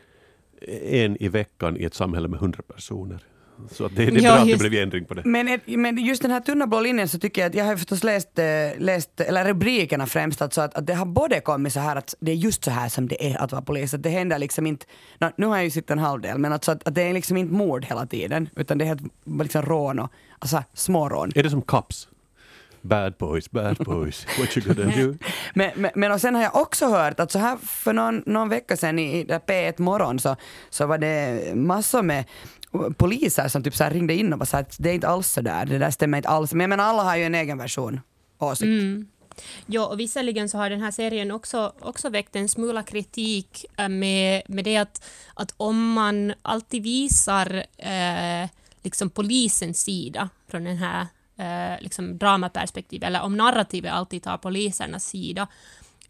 en 0.82 1.24
i 1.24 1.28
veckan 1.28 1.78
i 1.78 1.84
ett 1.84 1.94
samhälle 1.94 2.28
med 2.28 2.40
hundra 2.40 2.62
personer. 2.62 3.24
Så 3.72 3.86
att 3.86 3.96
det, 3.96 4.06
det 4.06 4.12
är 4.20 4.22
Ja, 4.22 4.32
bra 4.32 4.40
att 4.40 4.46
det 4.46 4.52
just- 4.52 4.60
blev 4.70 4.84
ändring 4.84 5.06
på 5.06 5.14
det. 5.14 5.22
Men, 5.26 5.48
ett- 5.48 5.62
men 5.68 5.98
just 5.98 6.22
den 6.22 6.32
här 6.32 6.40
tunna 6.40 6.68
blå 6.68 6.80
linjen 6.80 7.08
så 7.08 7.20
tycker 7.20 7.42
jag 7.42 7.50
att 7.50 7.56
jag 7.56 7.66
har 7.66 7.76
förstås 7.76 8.04
läst, 8.04 8.40
eh, 8.40 8.46
läst 8.78 9.20
eller 9.22 9.46
rubrikerna 9.46 10.06
främst, 10.08 10.42
alltså 10.42 10.62
att, 10.62 10.76
att 10.76 10.88
det 10.88 10.94
har 10.94 11.06
både 11.06 11.40
kommit 11.40 11.74
så 11.74 11.80
här 11.80 11.96
att 11.96 12.16
det 12.20 12.32
är 12.32 12.36
just 12.36 12.64
så 12.64 12.72
här 12.72 12.90
som 12.90 13.08
det 13.08 13.32
är 13.34 13.42
att 13.42 13.52
vara 13.52 13.62
polis. 13.62 13.94
Att 13.94 14.04
det 14.04 14.10
händer 14.10 14.40
liksom 14.40 14.68
inte, 14.68 14.86
nå, 15.20 15.32
nu 15.38 15.46
har 15.46 15.56
jag 15.56 15.64
ju 15.64 15.72
sett 15.72 15.90
en 15.92 16.00
halv 16.00 16.22
del, 16.22 16.38
men 16.38 16.54
alltså 16.54 16.72
att, 16.72 16.88
att 16.88 16.96
det 16.96 17.02
är 17.02 17.14
liksom 17.14 17.38
inte 17.38 17.54
mord 17.54 17.86
hela 17.86 18.06
tiden, 18.06 18.50
utan 18.56 18.78
det 18.78 18.84
är 18.84 18.88
helt 18.88 19.02
liksom 19.42 19.62
rån 19.62 20.00
och 20.00 20.12
alltså 20.40 20.64
små 20.74 21.10
rån. 21.10 21.32
Är 21.36 21.44
det 21.44 21.50
som 21.50 21.62
Kaps? 21.62 22.08
Bad 22.82 23.14
boys, 23.20 23.52
bad 23.52 23.78
boys, 23.78 24.26
what 24.40 24.58
you 24.58 24.74
gonna 24.76 24.92
do? 24.96 25.18
Men, 25.54 25.72
men, 25.76 25.92
men 25.96 26.12
och 26.12 26.22
sen 26.22 26.36
har 26.36 26.42
jag 26.44 26.56
också 26.56 26.86
hört 26.88 27.20
att 27.20 27.32
så 27.32 27.40
här 27.40 27.58
för 27.58 27.94
någon, 27.94 28.24
någon 28.26 28.50
vecka 28.50 28.78
sedan 28.78 29.00
i, 29.00 29.20
i 29.20 29.24
där 29.24 29.40
P1 29.40 29.82
morgon 29.82 30.20
så, 30.20 30.36
så 30.70 30.86
var 30.86 30.98
det 30.98 31.40
massor 31.56 32.02
med 32.02 32.24
poliser 32.98 33.48
som 33.48 33.64
typ 33.64 33.76
så 33.76 33.84
här 33.84 33.92
ringde 33.92 34.14
in 34.14 34.34
och 34.34 34.48
sa 34.48 34.58
att 34.58 34.76
det 34.80 34.90
är 34.90 34.94
inte 34.94 35.08
alls 35.08 35.28
så 35.28 35.42
där, 35.42 35.66
det 35.66 35.78
där 35.78 35.92
stämmer 35.92 36.18
inte 36.18 36.30
alls. 36.30 36.54
Men 36.54 36.62
jag 36.62 36.70
menar 36.70 36.84
alla 36.84 37.04
har 37.04 37.16
ju 37.16 37.24
en 37.24 37.36
egen 37.36 37.58
version, 37.58 38.00
åsikt. 38.40 38.68
Mm. 38.68 39.08
Ja, 39.66 39.86
och 39.86 40.00
visserligen 40.00 40.50
så 40.50 40.58
har 40.58 40.70
den 40.70 40.82
här 40.82 40.92
serien 40.92 41.32
också, 41.32 41.74
också 41.80 42.10
väckt 42.10 42.36
en 42.36 42.50
smula 42.50 42.84
kritik 42.84 43.66
eh, 43.78 43.90
med, 43.90 44.42
med 44.48 44.66
det 44.66 44.78
att, 44.78 45.04
att 45.34 45.54
om 45.58 45.94
man 45.94 46.34
alltid 46.42 46.84
visar 46.84 47.66
eh, 47.78 48.50
liksom 48.82 49.10
polisens 49.10 49.82
sida 49.82 50.30
från 50.48 50.64
den 50.64 50.78
här 50.78 51.08
eh, 51.38 51.82
liksom 51.82 52.18
dramaperspektivet, 52.18 53.08
eller 53.08 53.22
om 53.22 53.38
narrativet 53.38 53.92
alltid 53.92 54.24
tar 54.24 54.38
polisernas 54.38 55.06
sida, 55.06 55.48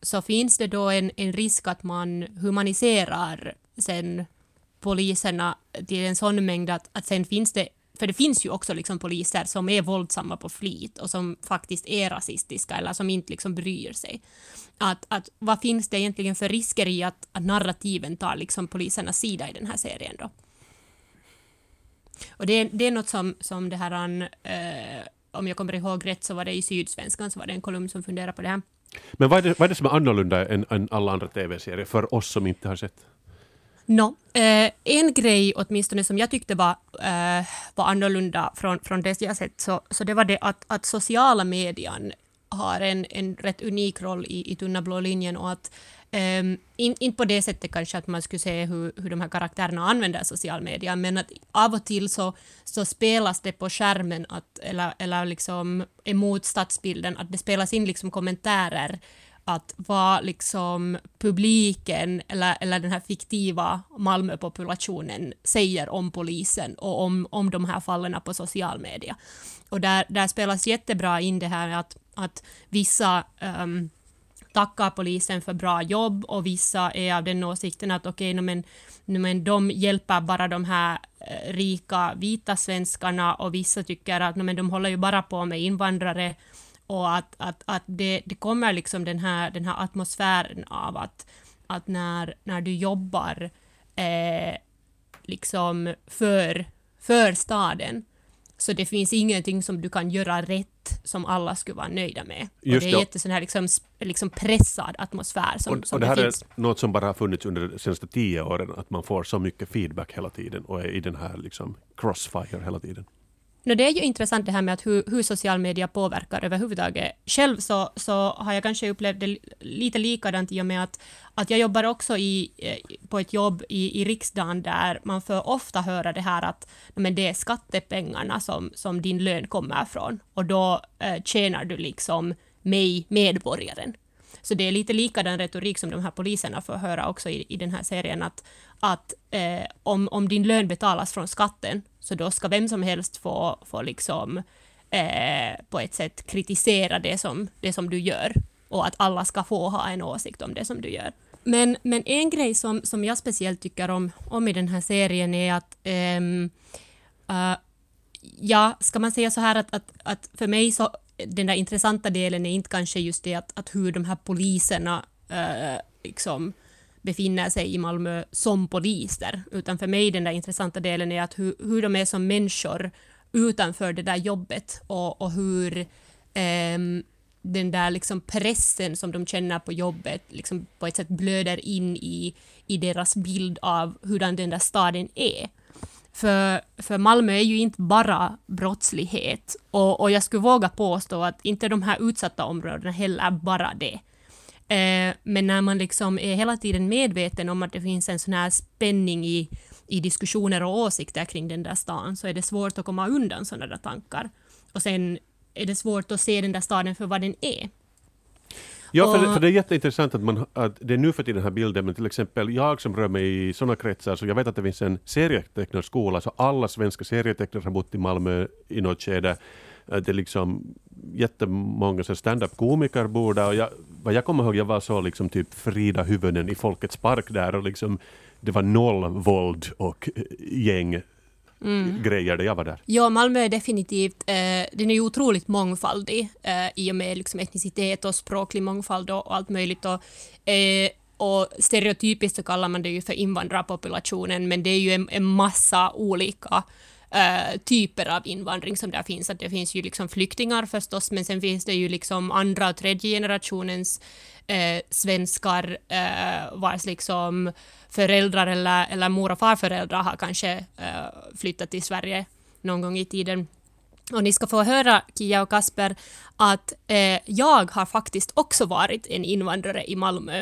så 0.02 0.22
finns 0.22 0.58
det 0.58 0.68
då 0.68 0.90
en, 0.90 1.12
en 1.18 1.34
risk 1.34 1.68
att 1.68 1.84
man 1.84 2.24
humaniserar 2.24 3.54
sen 3.78 4.26
poliserna 4.86 5.58
till 5.88 6.06
en 6.06 6.16
sån 6.16 6.46
mängd 6.46 6.70
att, 6.70 6.90
att 6.92 7.06
sen 7.06 7.26
finns 7.26 7.54
det 7.54 7.68
för 8.00 8.08
det 8.08 8.14
finns 8.14 8.46
ju 8.46 8.50
också 8.50 8.74
liksom 8.74 9.00
poliser 9.00 9.44
som 9.46 9.70
är 9.70 9.82
våldsamma 9.82 10.38
på 10.38 10.50
flit 10.50 10.98
och 10.98 11.10
som 11.10 11.36
faktiskt 11.42 11.88
är 11.88 12.10
rasistiska 12.10 12.76
eller 12.76 12.94
som 12.94 13.10
inte 13.10 13.32
liksom 13.32 13.56
bryr 13.56 13.94
sig. 13.94 14.22
Att, 14.78 15.06
att, 15.08 15.30
vad 15.40 15.62
finns 15.62 15.90
det 15.90 16.00
egentligen 16.00 16.36
för 16.36 16.50
risker 16.50 16.88
i 16.88 17.04
att, 17.04 17.28
att 17.32 17.44
narrativen 17.44 18.18
tar 18.18 18.36
liksom 18.36 18.68
polisernas 18.68 19.20
sida 19.20 19.50
i 19.50 19.54
den 19.54 19.68
här 19.68 19.78
serien 19.78 20.16
då? 20.20 20.30
Och 22.30 22.46
det, 22.46 22.64
det 22.64 22.86
är 22.86 22.92
något 22.92 23.10
som, 23.10 23.36
som 23.40 23.70
det 23.70 23.78
här, 23.78 24.22
äh, 24.44 25.08
om 25.32 25.48
jag 25.48 25.58
kommer 25.58 25.76
ihåg 25.76 26.06
rätt 26.06 26.24
så 26.24 26.34
var 26.34 26.46
det 26.46 26.54
i 26.54 26.62
Sydsvenskan 26.62 27.32
så 27.32 27.40
var 27.40 27.48
det 27.48 27.54
en 27.54 27.62
kolumn 27.62 27.90
som 27.90 28.04
funderade 28.04 28.34
på 28.34 28.42
det 28.42 28.50
här. 28.50 28.62
Men 29.14 29.30
vad 29.30 29.38
är 29.38 29.50
det, 29.50 29.60
vad 29.60 29.66
är 29.66 29.70
det 29.70 29.76
som 29.76 29.86
är 29.86 29.96
annorlunda 29.96 30.48
än, 30.48 30.66
än 30.70 30.88
alla 30.92 31.12
andra 31.12 31.28
tv-serier 31.28 31.86
för 31.86 32.14
oss 32.14 32.28
som 32.28 32.48
inte 32.48 32.68
har 32.68 32.76
sett? 32.76 33.15
No, 33.86 34.16
eh, 34.34 34.72
en 34.84 35.14
grej 35.14 35.54
åtminstone 35.56 36.04
som 36.04 36.18
jag 36.18 36.32
tyckte 36.32 36.56
var, 36.56 36.76
eh, 37.02 37.46
var 37.76 37.86
annorlunda 37.86 38.54
från, 38.56 38.80
från 38.80 39.02
det 39.02 39.22
jag 39.22 39.38
sett, 39.38 39.62
så, 39.62 39.82
så 39.90 40.04
det 40.04 40.14
var 40.14 40.26
det 40.26 40.38
att, 40.42 40.66
att 40.68 40.86
sociala 40.86 41.44
medier 41.44 42.16
har 42.50 42.82
en, 42.82 43.06
en 43.10 43.36
rätt 43.36 43.62
unik 43.62 44.02
roll 44.02 44.26
i, 44.26 44.52
i 44.52 44.56
Tunna 44.56 44.82
blå 44.82 45.00
linjen 45.00 45.38
och 45.38 45.52
att 45.52 45.72
Um, 46.12 46.58
in, 46.76 46.96
inte 47.00 47.18
på 47.18 47.26
det 47.26 47.42
sättet 47.42 47.72
kanske 47.72 47.98
att 47.98 48.08
man 48.08 48.22
skulle 48.22 48.40
se 48.40 48.66
hur, 48.66 48.94
hur 48.96 49.10
de 49.10 49.22
här 49.22 49.30
karaktärerna 49.30 49.90
använder 49.90 50.24
social 50.24 50.62
media, 50.62 50.96
men 50.96 51.18
att 51.18 51.32
av 51.52 51.74
och 51.74 51.86
till 51.86 52.10
så, 52.10 52.34
så 52.64 52.86
spelas 52.86 53.40
det 53.40 53.52
på 53.52 53.70
skärmen, 53.70 54.26
att, 54.30 54.60
eller, 54.60 54.94
eller 54.98 55.26
liksom 55.26 55.84
emot 56.04 56.46
stadsbilden, 56.46 57.18
att 57.18 57.32
det 57.32 57.38
spelas 57.38 57.74
in 57.74 57.86
liksom 57.86 58.12
kommentarer 58.12 59.00
att 59.46 59.74
vad 59.78 60.26
liksom 60.26 60.98
publiken 61.18 62.22
eller, 62.28 62.58
eller 62.62 62.80
den 62.80 62.92
här 62.92 63.00
fiktiva 63.00 63.82
Malmöpopulationen 63.98 65.34
säger 65.44 65.90
om 65.90 66.12
polisen 66.12 66.76
och 66.76 67.02
om, 67.02 67.28
om 67.32 67.50
de 67.50 67.66
här 67.66 67.80
fallen 67.80 68.22
på 68.26 68.34
social 68.34 68.80
media. 68.80 69.16
Och 69.70 69.82
där, 69.82 70.06
där 70.10 70.28
spelas 70.28 70.68
jättebra 70.68 71.22
in 71.22 71.40
det 71.40 71.48
här 71.48 71.70
att, 71.70 71.98
att 72.16 72.44
vissa 72.70 73.24
um, 73.62 73.90
tackar 74.54 74.90
polisen 74.90 75.42
för 75.42 75.54
bra 75.54 75.82
jobb 75.82 76.26
och 76.26 76.46
vissa 76.46 76.92
är 76.92 77.16
av 77.16 77.24
den 77.24 77.44
åsikten 77.44 77.92
att 77.92 78.06
okej, 78.06 78.32
okay, 78.32 78.42
men, 78.42 78.64
men 79.06 79.44
de 79.44 79.72
hjälper 79.72 80.22
bara 80.22 80.48
de 80.48 80.66
här 80.66 81.00
eh, 81.20 81.54
rika 81.54 82.14
vita 82.16 82.56
svenskarna 82.56 83.36
och 83.36 83.54
vissa 83.54 83.84
tycker 83.84 84.22
att 84.22 84.36
men 84.36 84.56
de 84.56 84.70
håller 84.70 84.90
ju 84.90 84.98
bara 84.98 85.22
på 85.22 85.46
med 85.46 85.62
invandrare 85.62 86.36
och 86.88 87.16
att, 87.16 87.36
att, 87.38 87.64
att 87.66 87.84
det, 87.86 88.22
det 88.26 88.36
kommer 88.36 88.74
liksom 88.74 89.06
den 89.06 89.20
här, 89.20 89.52
den 89.52 89.66
här 89.66 89.84
atmosfären 89.84 90.64
av 90.64 90.98
att, 90.98 91.28
att 91.68 91.88
när, 91.88 92.36
när 92.44 92.62
du 92.62 92.76
jobbar 92.76 93.50
eh, 93.96 94.56
liksom 95.24 95.94
för, 96.08 96.66
för 97.00 97.34
staden 97.34 98.06
så 98.58 98.74
det 98.74 98.86
finns 98.86 99.14
ingenting 99.14 99.64
som 99.64 99.82
du 99.82 99.90
kan 99.90 100.10
göra 100.10 100.42
rätt 100.42 101.02
som 101.04 101.26
alla 101.26 101.56
skulle 101.56 101.76
vara 101.76 101.88
nöjda 101.88 102.24
med. 102.24 102.50
Just 102.62 102.86
och 102.86 102.92
det 102.92 102.98
är 102.98 103.00
jätte 103.00 103.20
sån 103.20 103.32
här 103.32 103.42
liksom, 103.42 103.68
liksom 104.00 104.30
pressad 104.30 104.96
atmosfär 104.98 105.58
som, 105.58 105.80
och, 105.80 105.88
som 105.88 105.96
och 105.96 106.00
det 106.00 106.08
här 106.08 106.16
finns. 106.16 106.42
är 106.42 106.62
något 106.62 106.80
som 106.80 106.92
bara 106.92 107.06
har 107.06 107.14
funnits 107.14 107.46
under 107.46 107.68
de 107.68 107.80
senaste 107.80 108.08
tio 108.08 108.42
åren, 108.42 108.72
att 108.78 108.90
man 108.90 109.04
får 109.04 109.24
så 109.24 109.40
mycket 109.40 109.70
feedback 109.70 110.14
hela 110.14 110.30
tiden 110.30 110.66
och 110.66 110.82
är 110.82 110.88
i 110.88 111.00
den 111.00 111.16
här 111.16 111.38
liksom 111.38 111.78
crossfire 111.98 112.62
hela 112.64 112.80
tiden. 112.80 113.06
No, 113.68 113.76
det 113.76 113.88
är 113.88 113.92
ju 113.92 114.02
intressant 114.02 114.46
det 114.46 114.52
här 114.52 114.62
med 114.62 114.74
att 114.74 114.86
hur, 114.86 115.04
hur 115.08 115.24
social 115.24 115.60
media 115.60 115.88
påverkar 115.88 116.46
överhuvudtaget. 116.46 117.12
Själv 117.26 117.58
så, 117.58 117.90
så 117.96 118.30
har 118.30 118.54
jag 118.54 118.64
kanske 118.64 118.90
upplevt 118.90 119.20
det 119.20 119.38
lite 119.60 120.00
likadant 120.00 120.52
i 120.52 120.62
och 120.62 120.66
med 120.66 120.84
att, 120.84 121.00
att 121.34 121.50
jag 121.50 121.60
jobbar 121.60 121.84
också 121.84 122.18
i, 122.18 122.52
eh, 122.58 123.08
på 123.08 123.20
ett 123.20 123.34
jobb 123.34 123.64
i, 123.70 124.02
i 124.02 124.06
riksdagen 124.06 124.62
där 124.62 125.00
man 125.04 125.22
får 125.22 125.50
ofta 125.50 125.82
höra 125.82 126.14
det 126.14 126.22
här 126.22 126.42
att 126.42 126.68
men 126.96 127.16
det 127.16 127.28
är 127.28 127.34
skattepengarna 127.34 128.40
som, 128.40 128.72
som 128.76 129.02
din 129.02 129.24
lön 129.24 129.48
kommer 129.48 129.86
från 129.86 130.20
och 130.34 130.46
då 130.46 130.82
eh, 131.00 131.24
tjänar 131.24 131.66
du 131.66 131.78
liksom 131.78 132.34
mig, 132.62 133.06
medborgaren. 133.08 133.94
Så 134.46 134.54
det 134.54 134.64
är 134.64 134.72
lite 134.72 134.94
likadan 134.94 135.38
retorik 135.38 135.78
som 135.78 135.90
de 135.90 136.04
här 136.04 136.12
poliserna 136.12 136.62
får 136.62 136.74
höra 136.74 137.10
också 137.10 137.30
i, 137.30 137.46
i 137.50 137.58
den 137.58 137.72
här 137.72 137.84
serien, 137.84 138.24
att, 138.24 138.44
att 138.80 139.14
eh, 139.32 139.66
om, 139.84 140.08
om 140.12 140.28
din 140.28 140.44
lön 140.44 140.68
betalas 140.68 141.14
från 141.14 141.28
skatten, 141.28 141.82
så 142.00 142.16
då 142.16 142.32
ska 142.32 142.48
vem 142.48 142.70
som 142.70 142.84
helst 142.84 143.18
få, 143.18 143.60
få 143.66 143.82
liksom, 143.82 144.38
eh, 144.90 145.66
på 145.70 145.80
ett 145.80 145.94
sätt 145.94 146.28
kritisera 146.28 147.00
det 147.00 147.18
som, 147.18 147.48
det 147.60 147.74
som 147.74 147.90
du 147.90 148.00
gör 148.00 148.34
och 148.68 148.88
att 148.88 148.96
alla 148.98 149.26
ska 149.26 149.44
få 149.44 149.70
ha 149.70 149.90
en 149.90 150.02
åsikt 150.02 150.42
om 150.42 150.54
det 150.54 150.66
som 150.66 150.82
du 150.82 150.90
gör. 150.90 151.12
Men, 151.44 151.78
men 151.84 152.04
en 152.06 152.30
grej 152.30 152.54
som, 152.54 152.82
som 152.84 153.04
jag 153.04 153.18
speciellt 153.18 153.62
tycker 153.62 153.90
om, 153.90 154.12
om 154.28 154.48
i 154.48 154.54
den 154.54 154.68
här 154.68 154.82
serien 154.82 155.34
är 155.34 155.54
att 155.54 155.78
ehm, 155.84 156.50
eh, 157.28 157.36
uh, 157.36 157.58
ja, 158.40 158.78
ska 158.80 159.00
man 159.00 159.12
säga 159.12 159.32
så 159.32 159.42
här 159.42 159.56
att, 159.56 159.74
att, 159.74 159.92
att 160.04 160.30
för 160.34 160.48
mig 160.48 160.72
så 160.72 160.90
den 161.18 161.48
där 161.48 161.54
intressanta 161.54 162.10
delen 162.10 162.46
är 162.46 162.52
inte 162.52 162.70
kanske 162.70 163.00
just 163.00 163.24
det 163.24 163.36
att, 163.36 163.60
att 163.60 163.76
hur 163.76 163.92
de 163.92 164.06
här 164.06 164.16
poliserna 164.16 165.06
uh, 165.32 165.80
liksom 166.04 166.54
befinner 167.02 167.50
sig 167.50 167.74
i 167.74 167.78
Malmö 167.78 168.24
som 168.32 168.68
poliser, 168.68 169.44
utan 169.52 169.78
för 169.78 169.88
mig 169.88 170.12
den 170.12 170.24
där 170.24 170.32
intressanta 170.32 170.80
delen 170.80 171.12
är 171.12 171.22
att 171.22 171.40
hur, 171.40 171.56
hur 171.60 171.82
de 171.82 171.96
är 171.96 172.06
som 172.06 172.28
människor 172.28 172.92
utanför 173.32 173.94
det 173.94 174.02
där 174.02 174.16
jobbet 174.16 174.82
och, 174.88 175.22
och 175.22 175.32
hur 175.32 175.78
eh, 176.34 176.80
den 177.42 177.72
där 177.72 177.92
liksom 177.92 178.22
pressen 178.22 178.96
som 178.96 179.12
de 179.12 179.26
känner 179.26 179.60
på 179.60 179.74
jobbet 179.74 180.22
liksom 180.30 180.66
på 180.80 180.88
ett 180.88 180.96
sätt 180.96 181.08
blöder 181.08 181.66
in 181.66 181.98
i, 181.98 182.36
i 182.68 182.78
deras 182.78 183.16
bild 183.16 183.60
av 183.62 183.98
hurdan 184.02 184.36
den 184.36 184.50
där 184.50 184.60
staden 184.60 185.10
är. 185.16 185.50
För, 186.16 186.62
för 186.78 186.98
Malmö 186.98 187.34
är 187.34 187.44
ju 187.44 187.58
inte 187.58 187.82
bara 187.82 188.38
brottslighet 188.46 189.56
och, 189.72 190.00
och 190.00 190.12
jag 190.12 190.24
skulle 190.24 190.42
våga 190.42 190.70
påstå 190.70 191.24
att 191.24 191.40
inte 191.44 191.68
de 191.68 191.82
här 191.82 192.10
utsatta 192.10 192.46
områdena 192.46 192.92
heller 192.92 193.32
bara 193.32 193.74
det. 193.76 194.00
Eh, 194.76 195.16
men 195.24 195.48
när 195.48 195.62
man 195.62 195.78
liksom 195.78 196.20
är 196.20 196.36
hela 196.36 196.58
tiden 196.58 196.90
medveten 196.90 197.50
om 197.50 197.64
att 197.64 197.74
det 197.74 197.82
finns 197.82 198.10
en 198.10 198.20
sån 198.20 198.34
här 198.34 198.50
spänning 198.50 199.26
i, 199.26 199.50
i 199.88 200.00
diskussioner 200.00 200.64
och 200.64 200.78
åsikter 200.78 201.26
kring 201.26 201.48
den 201.48 201.64
där 201.64 201.76
stan 201.76 202.18
så 202.18 202.28
är 202.28 202.34
det 202.34 202.42
svårt 202.42 202.78
att 202.78 202.86
komma 202.86 203.08
undan 203.08 203.46
sådana 203.46 203.68
där 203.68 203.78
tankar. 203.78 204.30
Och 204.72 204.82
sen 204.82 205.20
är 205.54 205.66
det 205.66 205.76
svårt 205.76 206.12
att 206.12 206.22
se 206.22 206.42
den 206.42 206.52
där 206.52 206.62
staden 206.62 206.96
för 206.96 207.06
vad 207.06 207.22
den 207.22 207.36
är. 207.42 207.70
Ja, 208.92 209.14
för, 209.14 209.34
för 209.34 209.40
det 209.40 209.48
är 209.48 209.52
jätteintressant 209.52 210.16
att, 210.16 210.24
man, 210.24 210.46
att 210.54 210.78
det 210.80 210.94
är 210.94 210.98
nu 210.98 211.12
för 211.12 211.24
tiden 211.24 211.36
den 211.36 211.44
här 211.44 211.52
bilden, 211.52 211.86
men 211.86 211.96
till 211.96 212.06
exempel 212.06 212.54
jag 212.54 212.82
som 212.82 212.96
rör 212.96 213.08
mig 213.08 213.50
i 213.50 213.54
sådana 213.54 213.76
kretsar, 213.76 214.16
så 214.16 214.28
jag 214.28 214.36
vet 214.36 214.48
att 214.48 214.56
det 214.56 214.64
finns 214.64 214.82
en 214.82 215.00
serietecknarskola, 215.06 216.22
så 216.22 216.32
alla 216.36 216.68
svenska 216.68 217.04
serietecknare 217.04 217.64
har 217.64 217.72
bott 217.72 217.96
i 217.96 217.98
Malmö 217.98 218.48
i 218.68 218.82
något 218.82 219.02
skede. 219.02 219.38
Det 219.86 220.10
är 220.10 220.14
liksom 220.14 220.76
jättemånga 221.14 222.04
stand-up-komiker 222.04 223.08
bor 223.08 223.34
där 223.34 223.48
och 223.48 223.56
jag, 223.56 223.70
vad 224.04 224.14
jag 224.14 224.26
kommer 224.26 224.44
ihåg, 224.44 224.56
jag 224.56 224.66
var 224.66 224.80
så 224.80 225.02
liksom 225.02 225.30
typ 225.30 225.54
Frida 225.54 226.04
Hyvönen 226.04 226.50
i 226.50 226.56
Folkets 226.56 226.98
park 226.98 227.26
där 227.30 227.56
och 227.56 227.64
liksom 227.64 228.00
det 228.40 228.52
var 228.52 228.64
noll 228.64 229.10
våld 229.10 229.66
och 229.78 230.10
gäng 230.52 231.02
Mm. 231.62 232.04
grejer 232.04 232.38
där 232.38 232.46
jag 232.46 232.56
var 232.56 232.64
där. 232.64 232.82
Ja, 232.86 233.10
Malmö 233.10 233.40
är 233.40 233.50
definitivt, 233.50 234.24
eh, 234.26 234.36
den 234.74 234.90
är 234.90 234.94
ju 234.94 235.02
otroligt 235.02 235.48
mångfaldig 235.48 236.30
eh, 236.44 236.68
i 236.76 236.92
och 236.92 236.96
med 236.96 237.18
liksom 237.18 237.40
etnicitet 237.40 238.06
och 238.06 238.16
språklig 238.16 238.64
mångfald 238.64 239.10
och, 239.10 239.36
allt 239.36 239.50
möjligt. 239.50 239.86
Och, 239.86 240.50
eh, 240.50 240.90
och 241.18 241.48
stereotypiskt 241.60 242.36
så 242.36 242.44
kallar 242.44 242.68
man 242.68 242.82
det 242.82 242.90
ju 242.90 243.02
för 243.02 243.14
invandrarpopulationen, 243.14 244.48
men 244.48 244.64
det 244.64 244.70
är 244.70 244.80
ju 244.80 244.94
en, 244.94 245.10
en 245.12 245.24
massa 245.24 245.92
olika 245.92 246.64
Uh, 247.16 247.58
typer 247.58 248.06
av 248.06 248.22
invandring 248.26 248.78
som 248.78 248.92
där 248.92 249.04
finns. 249.04 249.30
Att 249.30 249.40
det 249.40 249.50
finns 249.50 249.76
ju 249.76 249.82
liksom 249.82 250.10
flyktingar 250.10 250.66
förstås, 250.66 251.12
men 251.12 251.26
sen 251.26 251.42
finns 251.42 251.66
det 251.66 251.74
ju 251.74 251.90
liksom 251.90 252.32
andra 252.32 252.70
och 252.70 252.76
tredje 252.76 253.16
generationens 253.16 254.02
uh, 254.52 254.82
svenskar 254.90 255.78
uh, 255.92 256.60
vars 256.60 256.86
liksom 256.86 257.52
föräldrar 257.96 258.48
eller, 258.48 258.88
eller 258.90 259.10
mor 259.10 259.32
och 259.32 259.40
farföräldrar 259.40 260.04
har 260.04 260.16
kanske 260.16 260.66
eh, 260.78 261.38
flyttat 261.38 261.70
till 261.70 261.84
Sverige 261.84 262.26
någon 262.62 262.82
gång 262.82 262.98
i 262.98 263.06
tiden. 263.06 263.48
Och 264.14 264.24
ni 264.24 264.34
ska 264.34 264.48
få 264.48 264.64
höra, 264.64 265.02
Kia 265.18 265.42
och 265.42 265.50
Kasper, 265.50 265.96
att 266.36 266.74
eh, 266.88 267.20
jag 267.26 267.72
har 267.72 267.86
faktiskt 267.86 268.32
också 268.34 268.66
varit 268.66 269.08
en 269.08 269.26
invandrare 269.26 269.92
i 269.92 269.96
Malmö. 269.96 270.40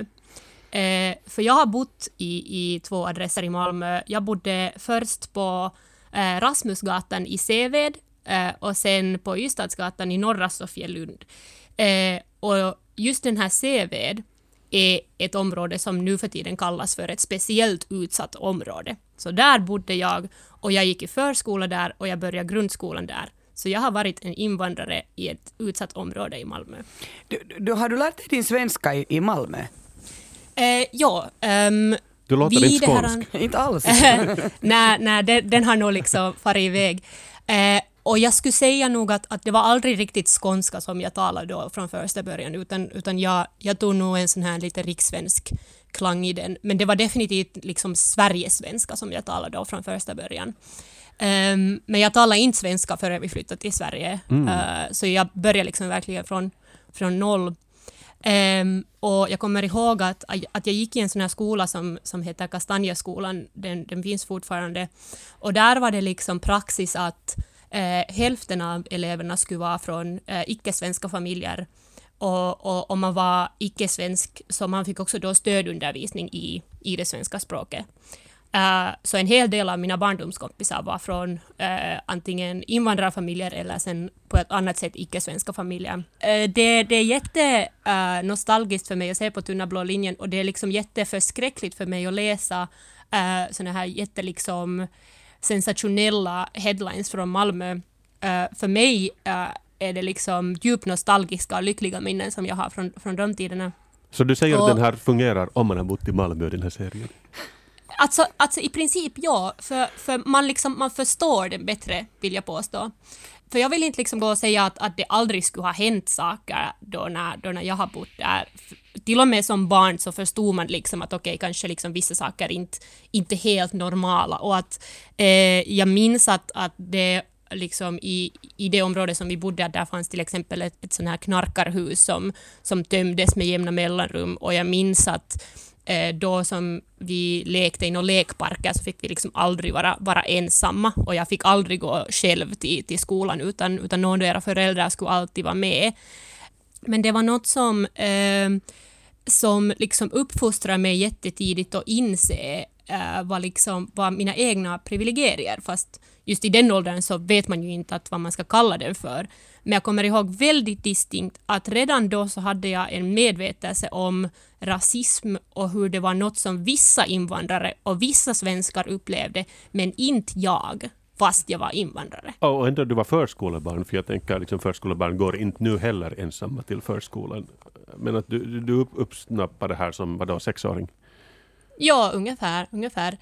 Eh, 0.71 1.15
för 1.25 1.41
jag 1.41 1.53
har 1.53 1.65
bott 1.65 2.07
i, 2.17 2.43
i 2.45 2.79
två 2.79 3.07
adresser 3.07 3.43
i 3.43 3.49
Malmö. 3.49 4.01
Jag 4.07 4.23
bodde 4.23 4.73
först 4.77 5.33
på 5.33 5.71
eh, 6.11 6.39
Rasmusgatan 6.39 7.25
i 7.25 7.37
Seved 7.37 7.97
eh, 8.25 8.51
och 8.59 8.77
sen 8.77 9.19
på 9.19 9.37
Ystadsgatan 9.37 10.11
i 10.11 10.17
norra 10.17 10.49
Sofielund. 10.49 11.25
Eh, 11.77 12.21
och 12.39 12.75
just 12.95 13.23
den 13.23 13.37
här 13.37 13.49
Seved 13.49 14.23
är 14.75 14.99
ett 15.17 15.35
område 15.35 15.79
som 15.79 16.05
nu 16.05 16.17
för 16.17 16.27
tiden 16.27 16.57
kallas 16.57 16.95
för 16.95 17.07
ett 17.07 17.19
speciellt 17.19 17.87
utsatt 17.89 18.35
område. 18.35 18.95
Så 19.17 19.31
där 19.31 19.59
bodde 19.59 19.93
jag 19.93 20.27
och 20.49 20.71
jag 20.71 20.85
gick 20.85 21.03
i 21.03 21.07
förskola 21.07 21.67
där 21.67 21.93
och 21.97 22.07
jag 22.07 22.19
började 22.19 22.53
grundskolan 22.53 23.05
där. 23.05 23.29
Så 23.53 23.69
jag 23.69 23.79
har 23.79 23.91
varit 23.91 24.25
en 24.25 24.33
invandrare 24.33 25.01
i 25.15 25.29
ett 25.29 25.53
utsatt 25.59 25.93
område 25.93 26.39
i 26.39 26.45
Malmö. 26.45 26.77
Du, 27.27 27.39
du, 27.59 27.73
har 27.73 27.89
du 27.89 27.97
lärt 27.97 28.17
dig 28.17 28.25
din 28.29 28.43
svenska 28.43 28.95
i, 28.95 29.05
i 29.09 29.19
Malmö? 29.19 29.57
Eh, 30.55 30.87
ja, 30.91 31.29
ehm, 31.41 31.95
Du 32.27 32.35
låter 32.35 32.65
inte 32.65 32.85
det 32.85 32.91
här- 32.91 33.01
skånsk. 33.09 33.35
Inte 33.35 33.57
alls. 33.57 33.85
nej, 34.59 34.97
nej 34.99 35.23
den, 35.23 35.49
den 35.49 35.63
har 35.63 35.75
nog 35.75 35.93
liksom 35.93 36.33
farit 36.41 36.61
iväg. 36.61 37.03
Eh, 37.47 37.81
och 38.03 38.19
jag 38.19 38.33
skulle 38.33 38.51
säga 38.51 38.87
nog 38.87 39.11
att, 39.11 39.25
att 39.29 39.43
det 39.43 39.51
var 39.51 39.59
aldrig 39.59 39.99
riktigt 39.99 40.27
skånska 40.27 40.81
som 40.81 41.01
jag 41.01 41.13
talade 41.13 41.47
då 41.47 41.69
från 41.69 41.89
första 41.89 42.23
början, 42.23 42.55
utan, 42.55 42.91
utan 42.91 43.19
jag, 43.19 43.47
jag 43.59 43.79
tog 43.79 43.95
nog 43.95 44.17
en 44.17 44.27
sån 44.27 44.43
här 44.43 44.59
lite 44.59 44.81
rikssvensk 44.81 45.51
klang 45.91 46.25
i 46.25 46.33
den. 46.33 46.57
Men 46.61 46.77
det 46.77 46.85
var 46.85 46.95
definitivt 46.95 47.65
liksom 47.65 47.95
Sverigesvenska 47.95 48.95
som 48.95 49.11
jag 49.11 49.25
talade 49.25 49.57
då 49.57 49.65
från 49.65 49.83
första 49.83 50.15
början. 50.15 50.53
Ehm, 51.17 51.81
men 51.85 52.01
jag 52.01 52.13
talade 52.13 52.41
inte 52.41 52.57
svenska 52.57 52.97
förrän 52.97 53.21
vi 53.21 53.29
flyttade 53.29 53.61
till 53.61 53.73
Sverige, 53.73 54.19
Eh, 54.47 54.91
så 54.91 55.07
jag 55.07 55.27
började 55.33 55.63
liksom 55.63 55.87
verkligen 55.87 56.23
från, 56.23 56.51
från 56.93 57.19
noll. 57.19 57.55
Ehm, 58.23 58.83
och 58.99 59.29
jag 59.29 59.39
kommer 59.39 59.63
ihåg 59.63 60.01
att, 60.01 60.23
att 60.51 60.67
jag 60.67 60.75
gick 60.75 60.95
i 60.95 60.99
en 60.99 61.09
sån 61.09 61.21
här 61.21 61.27
skola 61.27 61.67
som, 61.67 61.99
som 62.03 62.21
heter 62.21 62.47
Kastanjeskolan, 62.47 63.47
den, 63.53 63.85
den 63.85 64.03
finns 64.03 64.25
fortfarande. 64.25 64.87
Och 65.29 65.53
där 65.53 65.79
var 65.79 65.91
det 65.91 66.01
liksom 66.01 66.39
praxis 66.39 66.95
att 66.95 67.35
eh, 67.73 68.13
hälften 68.15 68.61
av 68.61 68.87
eleverna 68.91 69.37
skulle 69.37 69.59
vara 69.59 69.79
från 69.79 70.19
eh, 70.25 70.43
icke-svenska 70.47 71.09
familjer. 71.09 71.67
Och, 72.17 72.65
och 72.65 72.91
om 72.91 72.99
man 72.99 73.13
var 73.13 73.49
icke-svensk 73.59 74.41
så 74.49 74.67
man 74.67 74.85
fick 74.85 74.99
också 74.99 75.19
då 75.19 75.35
stödundervisning 75.35 76.29
i, 76.31 76.63
i 76.79 76.95
det 76.95 77.05
svenska 77.05 77.39
språket. 77.39 77.85
Uh, 78.55 78.95
så 79.03 79.17
en 79.17 79.27
hel 79.27 79.49
del 79.49 79.69
av 79.69 79.79
mina 79.79 79.97
barndomskompisar 79.97 80.83
var 80.83 80.97
från 80.97 81.31
uh, 81.33 81.99
antingen 82.05 82.63
invandrarfamiljer 82.63 83.53
eller 83.53 83.79
sen 83.79 84.09
på 84.27 84.37
ett 84.37 84.51
annat 84.51 84.77
sätt 84.77 84.91
icke-svenska 84.95 85.53
familjer. 85.53 85.97
Uh, 85.97 86.49
det, 86.55 86.83
det 86.83 86.95
är 86.95 87.03
jätte 87.03 87.69
uh, 87.87 88.27
nostalgiskt 88.27 88.87
för 88.87 88.95
mig 88.95 89.11
att 89.11 89.17
se 89.17 89.31
på 89.31 89.41
Tunna 89.41 89.67
blå 89.67 89.83
linjen 89.83 90.15
och 90.15 90.29
det 90.29 90.37
är 90.37 90.43
liksom 90.43 90.71
jätteförskräckligt 90.71 91.75
för 91.75 91.85
mig 91.85 92.05
att 92.05 92.13
läsa 92.13 92.61
uh, 93.13 93.51
såna 93.51 93.71
här 93.71 93.85
jätte 93.85 94.21
liksom, 94.21 94.87
sensationella 95.45 96.49
headlines 96.53 97.09
från 97.11 97.29
Malmö. 97.29 97.71
Eh, 98.19 98.43
för 98.55 98.67
mig 98.67 99.09
eh, 99.23 99.47
är 99.79 99.93
det 99.93 100.01
liksom 100.01 100.53
djupt 100.61 100.85
nostalgiska 100.85 101.55
och 101.55 101.63
lyckliga 101.63 102.01
minnen 102.01 102.31
som 102.31 102.45
jag 102.45 102.55
har 102.55 102.69
från, 102.69 102.93
från 103.03 103.15
de 103.15 103.35
tiderna. 103.35 103.71
Så 104.11 104.23
du 104.23 104.35
säger 104.35 104.57
Och- 104.57 104.69
att 104.69 104.75
den 104.75 104.85
här 104.85 104.93
fungerar 104.93 105.49
om 105.53 105.67
man 105.67 105.77
har 105.77 105.83
bott 105.83 106.07
i 106.07 106.11
Malmö, 106.11 106.49
den 106.49 106.61
här 106.61 106.69
serien? 106.69 107.07
Alltså, 107.97 108.25
alltså 108.37 108.59
i 108.59 108.69
princip 108.69 109.13
ja, 109.15 109.53
för, 109.57 109.85
för 109.97 110.21
man, 110.25 110.47
liksom, 110.47 110.79
man 110.79 110.91
förstår 110.91 111.49
det 111.49 111.57
bättre, 111.59 112.05
vill 112.19 112.33
jag 112.33 112.45
påstå. 112.45 112.91
För 113.53 113.59
jag 113.59 113.69
vill 113.69 113.83
inte 113.83 113.97
liksom 113.97 114.19
gå 114.19 114.27
och 114.27 114.37
säga 114.37 114.65
att, 114.65 114.77
att 114.77 114.97
det 114.97 115.05
aldrig 115.09 115.45
skulle 115.45 115.63
ha 115.63 115.71
hänt 115.71 116.09
saker 116.09 116.71
då 116.79 117.07
när, 117.11 117.37
då 117.37 117.51
när 117.51 117.61
jag 117.61 117.75
har 117.75 117.87
bott 117.87 118.17
där. 118.17 118.45
Till 119.05 119.19
och 119.19 119.27
med 119.27 119.45
som 119.45 119.67
barn 119.67 119.97
så 119.97 120.11
förstod 120.11 120.55
man 120.55 120.67
liksom 120.67 121.01
att 121.01 121.13
okej, 121.13 121.37
kanske 121.37 121.67
liksom 121.67 121.93
vissa 121.93 122.15
saker 122.15 122.51
inte, 122.51 122.77
inte 123.11 123.35
helt 123.35 123.73
normala 123.73 124.37
och 124.37 124.57
att 124.57 124.83
eh, 125.17 125.73
jag 125.73 125.87
minns 125.87 126.27
att, 126.27 126.51
att 126.55 126.73
det 126.77 127.21
liksom 127.51 127.99
i, 128.01 128.31
i 128.57 128.69
det 128.69 128.81
område 128.81 129.15
som 129.15 129.27
vi 129.27 129.37
bodde, 129.37 129.67
där 129.67 129.85
fanns 129.85 130.09
till 130.09 130.19
exempel 130.19 130.61
ett, 130.61 130.83
ett 130.85 130.93
sånt 130.93 131.09
här 131.09 131.17
knarkarhus 131.17 132.03
som, 132.03 132.33
som 132.61 132.83
tömdes 132.83 133.35
med 133.35 133.47
jämna 133.47 133.71
mellanrum 133.71 134.35
och 134.35 134.53
jag 134.53 134.65
minns 134.65 135.07
att 135.07 135.45
Eh, 135.85 136.15
då 136.15 136.43
som 136.43 136.81
vi 136.97 137.43
lekte 137.45 137.85
i 137.85 137.91
några 137.91 138.05
lekparker 138.05 138.73
så 138.73 138.83
fick 138.83 138.97
vi 138.99 139.07
liksom 139.07 139.31
aldrig 139.33 139.73
vara, 139.73 139.97
vara 139.99 140.21
ensamma 140.21 140.91
och 140.95 141.15
jag 141.15 141.27
fick 141.27 141.45
aldrig 141.45 141.79
gå 141.79 142.05
själv 142.09 142.53
till, 142.53 142.83
till 142.83 142.99
skolan 142.99 143.41
utan, 143.41 143.79
utan 143.79 144.01
någon 144.01 144.21
av 144.21 144.27
era 144.27 144.41
föräldrar 144.41 144.89
skulle 144.89 145.11
alltid 145.11 145.43
vara 145.43 145.53
med. 145.53 145.93
Men 146.81 147.01
det 147.01 147.11
var 147.11 147.23
något 147.23 147.47
som, 147.47 147.85
eh, 147.85 148.49
som 149.27 149.73
liksom 149.77 150.09
uppfostrade 150.11 150.77
mig 150.77 150.95
jättetidigt 150.95 151.75
att 151.75 151.87
inse 151.87 152.65
eh, 152.85 153.23
vad, 153.23 153.41
liksom, 153.41 153.91
vad 153.93 154.13
mina 154.13 154.35
egna 154.35 154.79
privilegier, 154.79 155.59
fast 155.61 155.99
just 156.25 156.45
i 156.45 156.49
den 156.49 156.71
åldern 156.71 157.01
så 157.01 157.17
vet 157.17 157.47
man 157.47 157.63
ju 157.63 157.71
inte 157.71 157.95
att 157.95 158.11
vad 158.11 158.19
man 158.19 158.31
ska 158.31 158.43
kalla 158.43 158.77
den 158.77 158.95
för. 158.95 159.27
Men 159.63 159.73
jag 159.73 159.83
kommer 159.83 160.03
ihåg 160.03 160.29
väldigt 160.35 160.83
distinkt 160.83 161.39
att 161.45 161.69
redan 161.69 162.09
då 162.09 162.27
så 162.27 162.41
hade 162.41 162.67
jag 162.67 162.93
en 162.93 163.13
medvetelse 163.13 163.87
om 163.87 164.29
rasism 164.59 165.35
och 165.49 165.69
hur 165.69 165.89
det 165.89 165.99
var 165.99 166.13
något 166.13 166.37
som 166.37 166.63
vissa 166.63 167.05
invandrare 167.05 167.73
och 167.83 168.01
vissa 168.01 168.33
svenskar 168.33 168.87
upplevde, 168.87 169.45
men 169.71 169.93
inte 169.97 170.39
jag, 170.39 170.89
fast 171.19 171.49
jag 171.49 171.59
var 171.59 171.75
invandrare. 171.75 172.33
Och 172.39 172.67
ändå 172.67 172.85
du 172.85 172.95
var 172.95 173.03
förskolebarn, 173.03 173.85
för 173.85 173.95
jag 173.95 174.05
tänker 174.07 174.39
liksom 174.39 174.59
förskolebarn 174.59 175.17
går 175.17 175.37
inte 175.37 175.63
nu 175.63 175.77
heller 175.77 176.19
ensamma 176.19 176.61
till 176.61 176.81
förskolan. 176.81 177.47
Men 177.97 178.15
att 178.15 178.27
du, 178.27 178.59
du 178.59 178.73
upp- 178.73 178.93
uppsnappade 178.95 179.73
det 179.73 179.77
här 179.77 179.91
som 179.91 180.17
vadå, 180.17 180.39
sexåring? 180.39 180.87
Ja, 181.77 182.11
ungefär. 182.13 182.67
ungefär. 182.71 183.17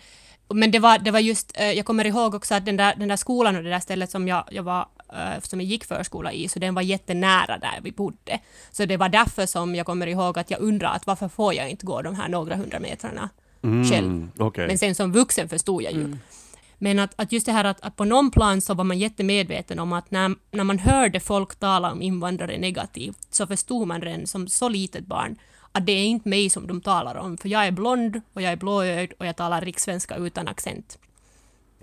Men 0.54 0.72
det 0.72 0.80
var, 0.80 0.98
det 1.00 1.12
var 1.12 1.20
just, 1.20 1.52
eh, 1.56 1.72
jag 1.72 1.86
kommer 1.86 2.08
ihåg 2.08 2.36
också 2.36 2.56
att 2.56 2.66
den 2.66 2.78
där, 2.78 2.96
den 2.96 3.08
där 3.08 3.16
skolan 3.16 3.56
och 3.56 3.64
det 3.64 3.70
där 3.70 3.80
stället 3.80 4.12
som 4.12 4.28
jag, 4.28 4.44
jag 4.52 4.64
var, 4.64 4.88
eh, 5.14 5.42
som 5.42 5.62
jag 5.62 5.70
gick 5.70 5.86
förskola 5.86 6.32
i, 6.32 6.48
så 6.48 6.60
den 6.60 6.76
var 6.76 6.82
jättenära 6.82 7.58
där 7.58 7.80
vi 7.82 7.92
bodde. 7.92 8.40
Så 8.72 8.86
det 8.86 8.98
var 8.98 9.10
därför 9.10 9.46
som 9.46 9.76
jag 9.76 9.86
kommer 9.86 10.08
ihåg 10.08 10.40
att 10.40 10.52
jag 10.52 10.62
undrade 10.62 10.96
att 10.96 11.08
varför 11.08 11.28
får 11.28 11.54
jag 11.54 11.70
inte 11.70 11.86
gå 11.86 12.02
de 12.02 12.16
här 12.16 12.30
några 12.30 12.56
hundra 12.56 12.80
metrarna 12.80 13.30
själv. 13.62 14.06
Mm, 14.06 14.32
Okej. 14.38 14.68
Men 14.68 14.78
sen 14.78 14.96
som 14.96 15.12
vuxen 15.12 15.50
förstod 15.50 15.84
jag 15.84 15.94
ju. 15.94 16.18
Men 16.78 17.00
att, 17.00 17.14
att 17.16 17.32
just 17.32 17.46
det 17.46 17.52
här 17.52 17.64
att, 17.64 17.82
att 17.82 17.96
på 17.96 18.06
någon 18.06 18.32
plan 18.32 18.62
så 18.62 18.74
var 18.74 18.84
man 18.84 19.00
jättemedveten 19.00 19.80
om 19.80 19.94
att 19.94 20.12
när, 20.12 20.36
när 20.52 20.64
man 20.64 20.80
hörde 20.80 21.20
folk 21.20 21.56
tala 21.56 21.92
om 21.92 22.02
invandrare 22.02 22.58
negativt 22.58 23.18
så 23.30 23.48
förstod 23.48 23.88
man 23.88 24.02
redan 24.02 24.28
som 24.28 24.48
så 24.48 24.70
litet 24.70 25.06
barn 25.06 25.36
att 25.72 25.86
det 25.86 25.92
är 25.92 26.06
inte 26.06 26.30
mig 26.30 26.50
som 26.50 26.68
de 26.68 26.82
talar 26.82 27.16
om, 27.16 27.38
för 27.38 27.50
jag 27.50 27.68
är 27.68 27.72
blond 27.72 28.22
och 28.34 28.42
jag 28.42 28.52
är 28.52 28.56
blåögd 28.56 29.14
och 29.20 29.26
jag 29.26 29.36
talar 29.36 29.62
rikssvenska 29.62 30.16
utan 30.16 30.48
accent. 30.48 30.98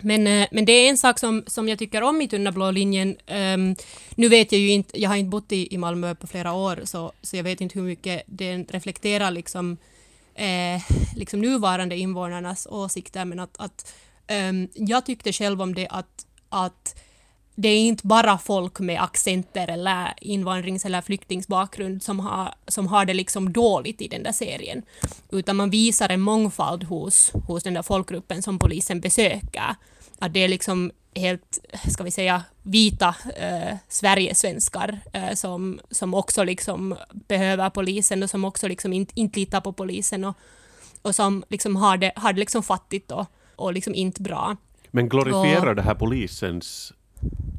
Men, 0.01 0.27
eh, 0.27 0.47
men 0.51 0.65
det 0.65 0.71
är 0.71 0.89
en 0.89 0.97
sak 0.97 1.19
som, 1.19 1.43
som 1.47 1.69
jag 1.69 1.79
tycker 1.79 2.01
om 2.01 2.21
i 2.21 2.27
Tunna 2.27 2.51
blå 2.51 2.71
linjen. 2.71 3.17
Um, 3.27 3.75
nu 4.15 4.29
vet 4.29 4.51
jag 4.51 4.61
ju 4.61 4.69
inte, 4.69 5.01
jag 5.01 5.09
har 5.09 5.15
inte 5.15 5.29
bott 5.29 5.51
i, 5.51 5.73
i 5.73 5.77
Malmö 5.77 6.15
på 6.15 6.27
flera 6.27 6.53
år, 6.53 6.81
så, 6.83 7.11
så 7.21 7.37
jag 7.37 7.43
vet 7.43 7.61
inte 7.61 7.79
hur 7.79 7.85
mycket 7.85 8.23
den 8.25 8.65
reflekterar 8.69 9.31
liksom, 9.31 9.77
eh, 10.35 10.81
liksom 11.15 11.41
nuvarande 11.41 11.97
invånarnas 11.97 12.67
åsikter, 12.71 13.25
men 13.25 13.39
att, 13.39 13.59
att 13.59 13.93
um, 14.49 14.67
jag 14.73 15.05
tyckte 15.05 15.33
själv 15.33 15.61
om 15.61 15.75
det 15.75 15.87
att, 15.87 16.25
att 16.49 16.95
det 17.61 17.69
är 17.69 17.79
inte 17.79 18.07
bara 18.07 18.37
folk 18.37 18.79
med 18.79 19.01
accenter 19.01 19.67
eller 19.67 20.13
invandrings 20.21 20.85
eller 20.85 21.01
flyktingsbakgrund 21.01 22.03
som 22.03 22.19
har, 22.19 22.53
som 22.67 22.87
har 22.87 23.05
det 23.05 23.13
liksom 23.13 23.53
dåligt 23.53 24.01
i 24.01 24.07
den 24.07 24.23
där 24.23 24.31
serien, 24.31 24.83
utan 25.31 25.55
man 25.55 25.69
visar 25.69 26.09
en 26.09 26.21
mångfald 26.21 26.83
hos, 26.83 27.31
hos 27.47 27.63
den 27.63 27.73
där 27.73 27.81
folkgruppen 27.81 28.41
som 28.41 28.59
polisen 28.59 29.01
besöker. 29.01 29.75
Att 30.19 30.33
det 30.33 30.43
är 30.43 30.47
liksom 30.47 30.91
helt, 31.15 31.59
ska 31.87 32.03
vi 32.03 32.11
säga, 32.11 32.43
vita 32.63 33.15
eh, 33.37 33.75
Sverigesvenskar 33.87 34.99
eh, 35.13 35.33
som, 35.33 35.79
som 35.91 36.13
också 36.13 36.43
liksom 36.43 36.95
behöver 37.11 37.69
polisen 37.69 38.23
och 38.23 38.29
som 38.29 38.45
också 38.45 38.67
liksom 38.67 38.93
inte, 38.93 39.19
inte 39.19 39.39
litar 39.39 39.61
på 39.61 39.73
polisen 39.73 40.25
och, 40.25 40.35
och 41.01 41.15
som 41.15 41.43
liksom 41.49 41.75
har 41.75 41.97
det, 41.97 42.11
har 42.15 42.33
det 42.33 42.39
liksom 42.39 42.63
fattigt 42.63 43.11
och, 43.11 43.25
och 43.55 43.73
liksom 43.73 43.95
inte 43.95 44.21
bra. 44.21 44.57
Men 44.91 45.09
glorifierar 45.09 45.75
det 45.75 45.81
här 45.81 45.95
polisens 45.95 46.93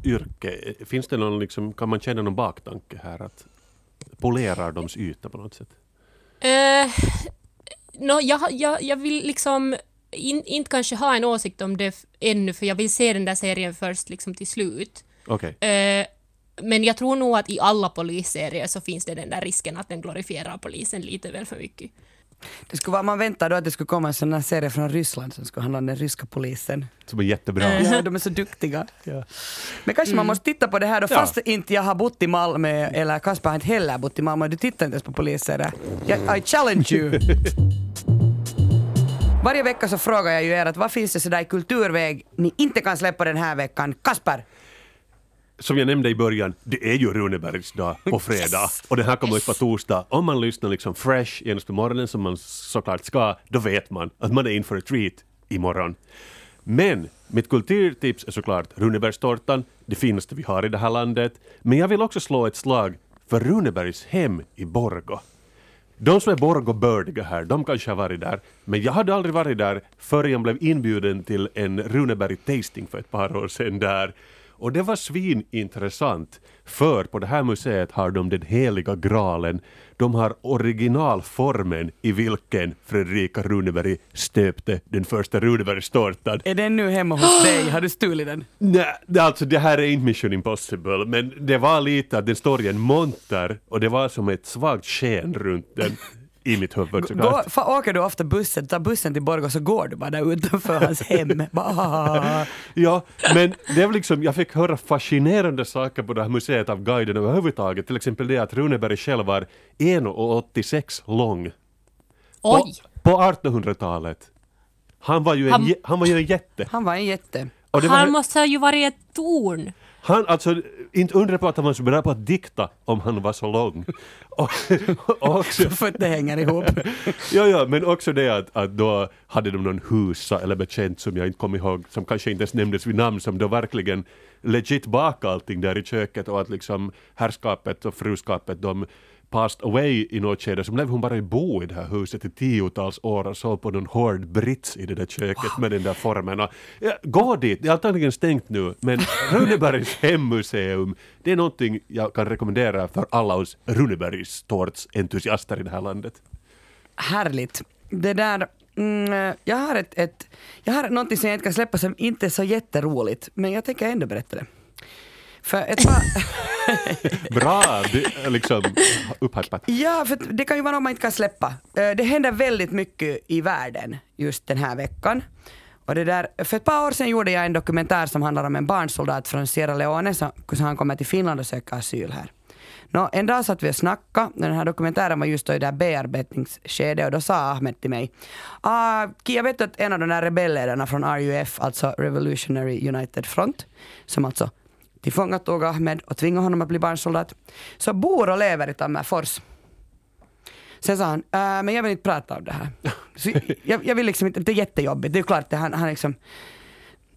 yrke? 0.05 0.75
Finns 0.87 1.09
det 1.09 1.17
någon, 1.17 1.39
liksom, 1.39 1.73
kan 1.73 1.89
man 1.89 2.01
känna 2.01 2.23
någon 2.23 2.35
baktanke 2.35 3.01
här? 3.03 3.23
att 3.23 3.47
Polerar 4.21 4.73
dems 4.73 4.97
yta 4.97 5.29
på 5.29 5.39
något 5.39 5.55
sätt? 5.55 5.69
Eh, 6.41 6.93
nå, 7.93 8.21
jag, 8.23 8.41
jag, 8.51 8.83
jag 8.83 8.97
vill 8.97 9.27
liksom 9.27 9.77
in, 10.11 10.43
inte 10.47 10.71
kanske 10.71 10.97
ha 10.97 11.17
en 11.17 11.25
åsikt 11.25 11.61
om 11.63 11.77
det 11.77 12.07
ännu, 12.21 12.53
för 12.53 12.67
jag 12.67 12.75
vill 12.75 12.91
se 12.91 13.13
den 13.13 13.25
där 13.25 13.35
serien 13.35 13.75
först 13.75 14.09
liksom 14.09 14.35
till 14.35 14.47
slut. 14.47 15.05
Okej. 15.27 15.57
Eh, 15.61 16.07
men 16.63 16.85
jag 16.85 16.97
tror 16.97 17.17
nog 17.17 17.39
att 17.39 17.51
i 17.51 17.61
alla 17.61 17.89
polisserier 17.89 18.67
så 18.67 18.81
finns 18.81 19.05
det 19.05 19.15
den 19.15 19.31
där 19.31 19.41
risken 19.41 19.77
att 19.77 19.89
den 19.89 20.01
glorifierar 20.01 20.59
polisen 20.59 21.03
lite 21.03 21.31
väl 21.31 21.47
för 21.47 21.57
mycket. 21.57 21.91
Det 22.71 22.77
skulle 22.77 22.93
vara, 22.93 23.03
man 23.03 23.19
väntar 23.19 23.51
då 23.51 23.57
att 23.57 23.65
det 23.65 23.71
skulle 23.71 23.87
komma 23.87 24.09
en 24.09 24.15
sån 24.15 24.33
här 24.33 24.41
serie 24.41 24.71
från 24.71 24.89
Ryssland 24.89 25.35
som 25.35 25.45
skulle 25.45 25.63
handla 25.63 25.79
om 25.79 25.87
den 25.87 25.97
ryska 25.97 26.27
polisen. 26.27 26.87
Som 27.07 27.19
är 27.19 27.23
jättebra. 27.23 27.81
Ja, 27.81 28.03
de 28.03 28.15
är 28.15 28.19
så 28.19 28.29
duktiga. 28.31 28.87
Ja. 29.05 29.25
Men 29.85 29.95
kanske 29.95 30.15
man 30.15 30.27
måste 30.27 30.45
titta 30.45 30.69
på 30.69 30.79
det 30.79 30.87
här 30.87 31.01
då, 31.01 31.07
Ja. 31.11 31.17
fast 31.17 31.39
inte 31.39 31.75
jag 31.75 31.83
har 31.83 31.95
bott 31.95 32.23
i 32.23 32.27
Malmö, 32.27 32.69
eller 32.87 33.19
Kasper 33.19 33.49
har 33.51 33.55
inte 33.55 33.67
heller 33.67 33.99
bott 33.99 34.19
i 34.19 34.23
Malmö, 34.23 34.49
du 34.49 34.57
tittar 34.57 34.87
inte 34.87 34.95
ens 34.95 35.03
på 35.03 35.13
poliser. 35.13 35.73
Jag, 36.07 36.39
I 36.39 36.43
challenge 36.43 36.87
you! 36.93 37.19
Varje 39.45 39.63
vecka 39.63 39.89
så 39.89 39.99
frågar 39.99 40.33
jag 40.33 40.45
ju 40.45 40.51
er 40.51 40.67
att 40.67 40.77
vad 40.77 40.93
finns 40.93 41.13
det 41.13 41.21
sådär 41.21 41.41
i 41.41 41.45
kulturväg 41.45 42.27
ni 42.37 42.53
inte 42.57 42.81
kan 42.81 42.97
släppa 42.97 43.25
den 43.25 43.37
här 43.37 43.55
veckan? 43.55 43.95
Kasper! 44.03 44.45
Som 45.61 45.79
jag 45.79 45.87
nämnde 45.87 46.09
i 46.09 46.15
början, 46.15 46.55
det 46.65 46.91
är 46.91 46.95
ju 46.95 47.13
Runebergs 47.13 47.73
dag 47.73 47.97
på 48.05 48.19
fredag. 48.29 48.69
Och 48.89 48.97
den 48.97 49.07
här 49.07 49.17
kommer 49.17 49.37
ut 49.37 49.47
på 49.47 49.55
torsdag. 49.55 50.07
Om 50.09 50.25
man 50.25 50.41
lyssnar 50.41 50.71
liksom 50.71 50.95
fresh 50.95 51.43
genast 51.47 51.67
på 51.67 51.73
morgonen 51.73 52.09
som 52.09 52.21
man 52.23 52.37
såklart 52.37 53.05
ska, 53.05 53.37
då 53.49 53.59
vet 53.59 53.91
man 53.91 54.11
att 54.19 54.33
man 54.33 54.47
är 54.47 54.51
in 54.51 54.65
för 54.65 54.77
ett 54.77 54.87
treat 54.87 55.13
imorgon. 55.49 55.95
Men 56.65 57.09
mitt 57.29 57.49
kulturtips 57.49 58.25
är 58.25 58.33
såklart 58.33 58.69
Runebergstårtan, 58.75 59.65
det 59.87 59.97
finaste 59.97 60.35
vi 60.35 60.43
har 60.43 60.65
i 60.65 60.69
det 60.69 60.79
här 60.79 60.91
landet. 60.91 61.33
Men 61.63 61.79
jag 61.79 61.89
vill 61.89 62.03
också 62.03 62.21
slå 62.21 62.47
ett 62.47 62.57
slag 62.57 62.99
för 63.31 63.41
Runebergs 63.41 64.05
hem 64.05 64.43
i 64.57 64.65
Borgå. 64.65 65.21
De 65.99 66.21
som 66.21 66.33
är 66.33 66.37
Borgå-bördiga 66.37 67.23
här, 67.23 67.45
de 67.45 67.65
kanske 67.65 67.91
har 67.91 67.97
varit 67.97 68.21
där, 68.21 68.41
men 68.65 68.83
jag 68.83 68.93
hade 68.93 69.15
aldrig 69.15 69.35
varit 69.35 69.59
där 69.59 69.81
förrän 69.99 70.31
jag 70.31 70.41
blev 70.41 70.59
inbjuden 70.61 71.25
till 71.25 71.49
en 71.55 71.81
Runeberg-tasting 71.83 72.87
för 72.91 72.99
ett 72.99 73.11
par 73.11 73.37
år 73.37 73.49
sedan 73.49 73.79
där. 73.79 74.15
Och 74.61 74.73
det 74.73 74.83
var 74.83 74.97
svinintressant, 74.97 76.41
för 76.65 77.05
på 77.05 77.19
det 77.19 77.27
här 77.27 77.43
museet 77.43 77.93
har 77.93 78.11
de 78.11 78.29
den 78.29 78.43
heliga 78.43 78.97
graalen. 78.97 79.61
De 79.97 80.15
har 80.15 80.35
originalformen 80.43 81.91
i 82.03 82.13
vilken 82.13 82.75
Fredrika 82.87 83.43
Runeberg 83.43 83.97
stöpte 84.13 84.81
den 84.85 85.05
första 85.05 85.41
Runebergstårtan. 85.41 86.41
Är 86.45 86.55
den 86.55 86.77
nu 86.77 86.91
hemma 86.91 87.15
hos 87.17 87.43
dig? 87.45 87.71
Har 87.71 87.81
du 87.81 87.89
stulit 87.89 88.27
den? 88.27 88.45
Nej, 88.59 88.87
det- 89.07 89.21
alltså 89.21 89.45
det 89.45 89.59
här 89.59 89.79
är 89.79 89.83
inte 89.83 90.05
Mission 90.05 90.33
Impossible, 90.33 91.05
men 91.07 91.33
det 91.41 91.59
var 91.59 91.81
lite 91.81 92.19
att 92.19 92.27
den 92.27 92.37
står 92.37 92.61
i 92.61 92.69
en 92.69 92.79
monter 92.81 93.59
och 93.69 93.81
det 93.81 93.89
var 93.89 94.09
som 94.09 94.29
ett 94.29 94.47
svagt 94.47 94.87
sken 94.87 95.35
runt 95.35 95.67
den 95.77 95.97
i 96.53 96.57
mitt 96.57 96.77
huvud 96.79 97.09
såklart. 97.09 97.45
Gå, 97.45 97.51
fa, 97.51 97.79
åker 97.79 97.93
du 97.93 98.01
ofta 98.01 98.25
bussen, 98.25 98.67
tar 98.67 98.79
bussen 98.79 99.13
till 99.15 99.23
Borgå 99.23 99.51
så 99.51 99.61
går 99.61 99.89
du 99.89 99.97
bara 99.97 100.11
där 100.11 100.33
utanför 100.33 100.81
hans 100.81 101.03
hem. 101.03 101.43
Bara, 101.53 102.47
Ja, 102.75 103.03
men 103.35 103.55
det 103.75 103.87
var 103.87 103.93
liksom, 103.93 104.23
jag 104.23 104.35
fick 104.35 104.55
höra 104.55 104.77
fascinerande 104.77 105.65
saker 105.65 106.03
på 106.03 106.15
det 106.15 106.23
här 106.23 106.29
museet 106.29 106.69
av 106.69 106.83
guiden 106.83 107.17
överhuvudtaget. 107.17 107.87
Till 107.87 107.97
exempel 107.97 108.27
det 108.29 108.39
att 108.39 108.55
Runeberg 108.55 108.97
själv 108.97 109.27
var 109.27 109.47
1,86 109.79 111.03
lång. 111.17 111.51
Oj! 112.43 112.75
På, 113.03 113.11
på 113.11 113.23
1800-talet. 113.23 114.31
Han 115.01 115.25
var 115.25 115.35
ju 115.35 115.47
en, 115.47 115.53
Han- 115.53 115.75
han 115.83 116.01
var 116.01 116.07
ju 116.07 116.17
en 116.17 116.27
jätte. 116.27 116.67
han 116.71 116.85
var 116.85 116.95
en 116.95 117.05
jätte. 117.05 117.49
Och 117.71 117.83
det 117.83 117.89
var, 117.89 117.97
Han 117.97 118.11
måste 118.13 118.39
ha 118.39 118.47
ju 118.47 118.59
varit 118.59 118.93
ett 118.93 119.15
torn. 119.15 119.73
Han, 120.03 120.25
alltså, 120.29 120.63
inte 120.93 121.15
undra 121.15 121.39
på 121.39 121.49
att 121.49 121.57
han 121.57 121.65
var 121.65 121.73
så 121.73 121.83
bra 121.83 122.03
på 122.03 122.11
att 122.11 122.27
dikta 122.27 122.69
om 122.85 123.01
han 123.01 123.23
var 123.23 123.33
så 123.33 123.53
lång. 123.53 123.85
och, 124.29 124.51
och 125.21 125.39
också, 125.39 125.71
För 125.71 125.89
att 125.89 125.99
det 125.99 126.07
hänger 126.07 126.37
ihop. 126.37 126.65
ja, 127.33 127.47
ja, 127.47 127.67
men 127.69 127.85
också 127.85 128.13
det 128.13 128.29
att, 128.29 128.57
att 128.57 128.71
då 128.71 129.09
hade 129.27 129.51
de 129.51 129.63
någon 129.63 129.81
husa 129.91 130.41
eller 130.41 130.57
betjänt 130.57 131.01
som 131.01 131.17
jag 131.17 131.27
inte 131.27 131.39
kommer 131.39 131.59
ihåg, 131.59 131.85
som 131.89 132.05
kanske 132.05 132.31
inte 132.31 132.43
ens 132.43 132.55
nämndes 132.55 132.87
vid 132.87 132.95
namn, 132.95 133.21
som 133.21 133.39
då 133.39 133.49
verkligen 133.49 134.05
legit 134.43 134.87
bakade 134.87 135.35
allting 135.35 135.61
där 135.61 135.79
i 135.79 135.83
köket 135.83 136.29
och 136.29 136.41
att 136.41 136.49
liksom 136.49 136.93
herrskapet 137.15 137.85
och 137.85 137.95
fruskapet 137.95 138.63
de 138.63 138.87
passed 139.31 139.65
away 139.65 140.07
i 140.11 140.21
något 140.21 140.43
skede, 140.43 140.65
så 140.65 140.73
blev 140.73 140.89
hon 140.89 141.01
bara 141.01 141.23
bo 141.23 141.63
i 141.63 141.67
det 141.67 141.75
här 141.75 141.89
huset 141.89 142.25
i 142.25 142.31
tiotals 142.31 143.01
år 143.03 143.27
och 143.27 143.37
sov 143.37 143.57
på 143.57 143.71
någon 143.71 143.87
hård 143.87 144.27
brits 144.27 144.77
i 144.77 144.87
det 144.87 144.95
där 144.95 145.07
köket 145.07 145.59
med 145.59 145.71
den 145.71 145.83
där 145.83 145.95
formen. 145.95 146.41
Och, 146.41 146.49
ja, 146.79 146.93
gå 147.03 147.37
dit, 147.37 147.63
det 147.63 147.69
är 147.69 147.73
antagligen 147.73 148.13
stängt 148.13 148.49
nu, 148.49 148.75
men 148.81 148.99
Runebergs 149.33 149.97
hemmuseum, 149.97 150.95
det 151.23 151.33
är 151.33 151.37
någonting 151.37 151.81
jag 151.87 152.15
kan 152.15 152.27
rekommendera 152.27 152.89
för 152.89 153.07
alla 153.11 153.35
oss 153.35 153.57
Runebergs 153.65 154.43
tårtsentusiaster 154.43 155.61
i 155.61 155.63
det 155.63 155.71
här 155.71 155.81
landet. 155.81 156.15
Härligt. 156.97 157.63
Det 157.91 158.13
där, 158.13 158.47
mm, 158.77 159.35
jag 159.45 159.57
har 159.57 159.75
ett, 159.75 159.99
ett, 159.99 160.29
jag 160.65 160.73
har 160.73 160.91
någonting 160.91 161.19
som 161.19 161.29
jag 161.29 161.35
inte 161.35 161.45
kan 161.45 161.53
släppa 161.53 161.79
som 161.79 161.95
inte 161.99 162.27
är 162.27 162.31
så 162.31 162.45
jätteroligt, 162.45 163.29
men 163.35 163.53
jag 163.53 163.65
tänker 163.65 163.89
ändå 163.89 164.07
berätta 164.07 164.37
det. 164.37 164.47
För 165.43 165.59
ett 165.59 165.87
par, 165.87 166.03
Bra, 167.31 167.83
det 167.93 168.31
liksom 168.31 168.63
upphypat. 169.19 169.63
ja, 169.67 170.05
för 170.09 170.17
det 170.31 170.45
kan 170.45 170.57
ju 170.57 170.63
vara 170.63 170.73
något 170.73 170.83
man 170.83 170.91
inte 170.91 171.03
kan 171.03 171.13
släppa. 171.13 171.55
Eh, 171.77 171.91
det 171.97 172.03
händer 172.03 172.33
väldigt 172.33 172.71
mycket 172.71 173.19
i 173.27 173.41
världen 173.41 173.97
just 174.17 174.47
den 174.47 174.59
här 174.59 174.77
veckan. 174.77 175.23
Och 175.85 175.95
det 175.95 176.05
där, 176.05 176.45
för 176.45 176.57
ett 176.57 176.65
par 176.65 176.87
år 176.87 176.91
sedan 176.91 177.09
gjorde 177.09 177.31
jag 177.31 177.47
en 177.47 177.53
dokumentär 177.53 178.07
som 178.07 178.23
handlar 178.23 178.45
om 178.45 178.57
en 178.57 178.67
barnsoldat 178.67 179.29
från 179.29 179.47
Sierra 179.47 179.75
Leone 179.75 180.15
som 180.15 180.33
han 180.61 180.77
kommer 180.77 180.97
till 180.97 181.07
Finland 181.07 181.41
och 181.41 181.47
söker 181.47 181.77
asyl 181.77 182.13
här. 182.13 182.33
Nå, 182.93 183.09
en 183.13 183.27
dag 183.27 183.45
satt 183.45 183.63
vi 183.63 183.71
och 183.71 183.77
snackade, 183.77 184.31
den 184.35 184.53
här 184.53 184.65
dokumentären 184.65 185.21
var 185.21 185.27
just 185.27 185.47
då 185.47 185.53
i 185.55 185.59
det 185.59 185.67
här 185.67 185.73
bearbetningsskedet 185.73 187.05
och 187.05 187.11
då 187.11 187.21
sa 187.21 187.35
Ahmed 187.35 187.81
till 187.81 187.91
mig 187.91 188.13
ah, 188.61 189.09
jag 189.27 189.43
vet 189.43 189.61
att 189.61 189.81
en 189.81 189.93
av 189.93 189.99
de 189.99 190.09
där 190.09 190.23
rebellledarna 190.23 190.87
från 190.87 191.05
RUF, 191.05 191.61
alltså 191.61 191.95
Revolutionary 191.99 192.89
United 192.89 193.27
Front, 193.27 193.67
som 194.07 194.25
alltså 194.25 194.51
tillfångatog 195.01 195.65
Ahmed 195.65 196.01
och 196.07 196.17
tvingade 196.17 196.43
honom 196.43 196.63
att 196.63 196.69
bli 196.69 196.79
barnsoldat, 196.79 197.35
så 197.79 197.93
bor 197.93 198.29
och 198.29 198.39
lever 198.39 198.71
i 198.71 198.75
Tammerfors. 198.75 199.41
Sen 200.81 200.99
sa 200.99 201.05
han, 201.05 201.19
äh, 201.19 201.63
men 201.63 201.75
jag 201.75 201.83
vill 201.83 201.93
inte 201.93 202.03
prata 202.03 202.37
om 202.37 202.45
det 202.45 202.53
här. 202.53 202.69
Så 203.17 203.31
jag, 203.63 203.87
jag 203.87 203.95
vill 203.95 204.07
liksom 204.07 204.27
inte, 204.27 204.41
det 204.41 204.53
är 204.53 204.57
jättejobbigt, 204.57 205.13
det 205.13 205.19
är 205.19 205.23
klart, 205.23 205.51
det, 205.51 205.57
han, 205.57 205.75
han 205.75 205.89
liksom 205.89 206.15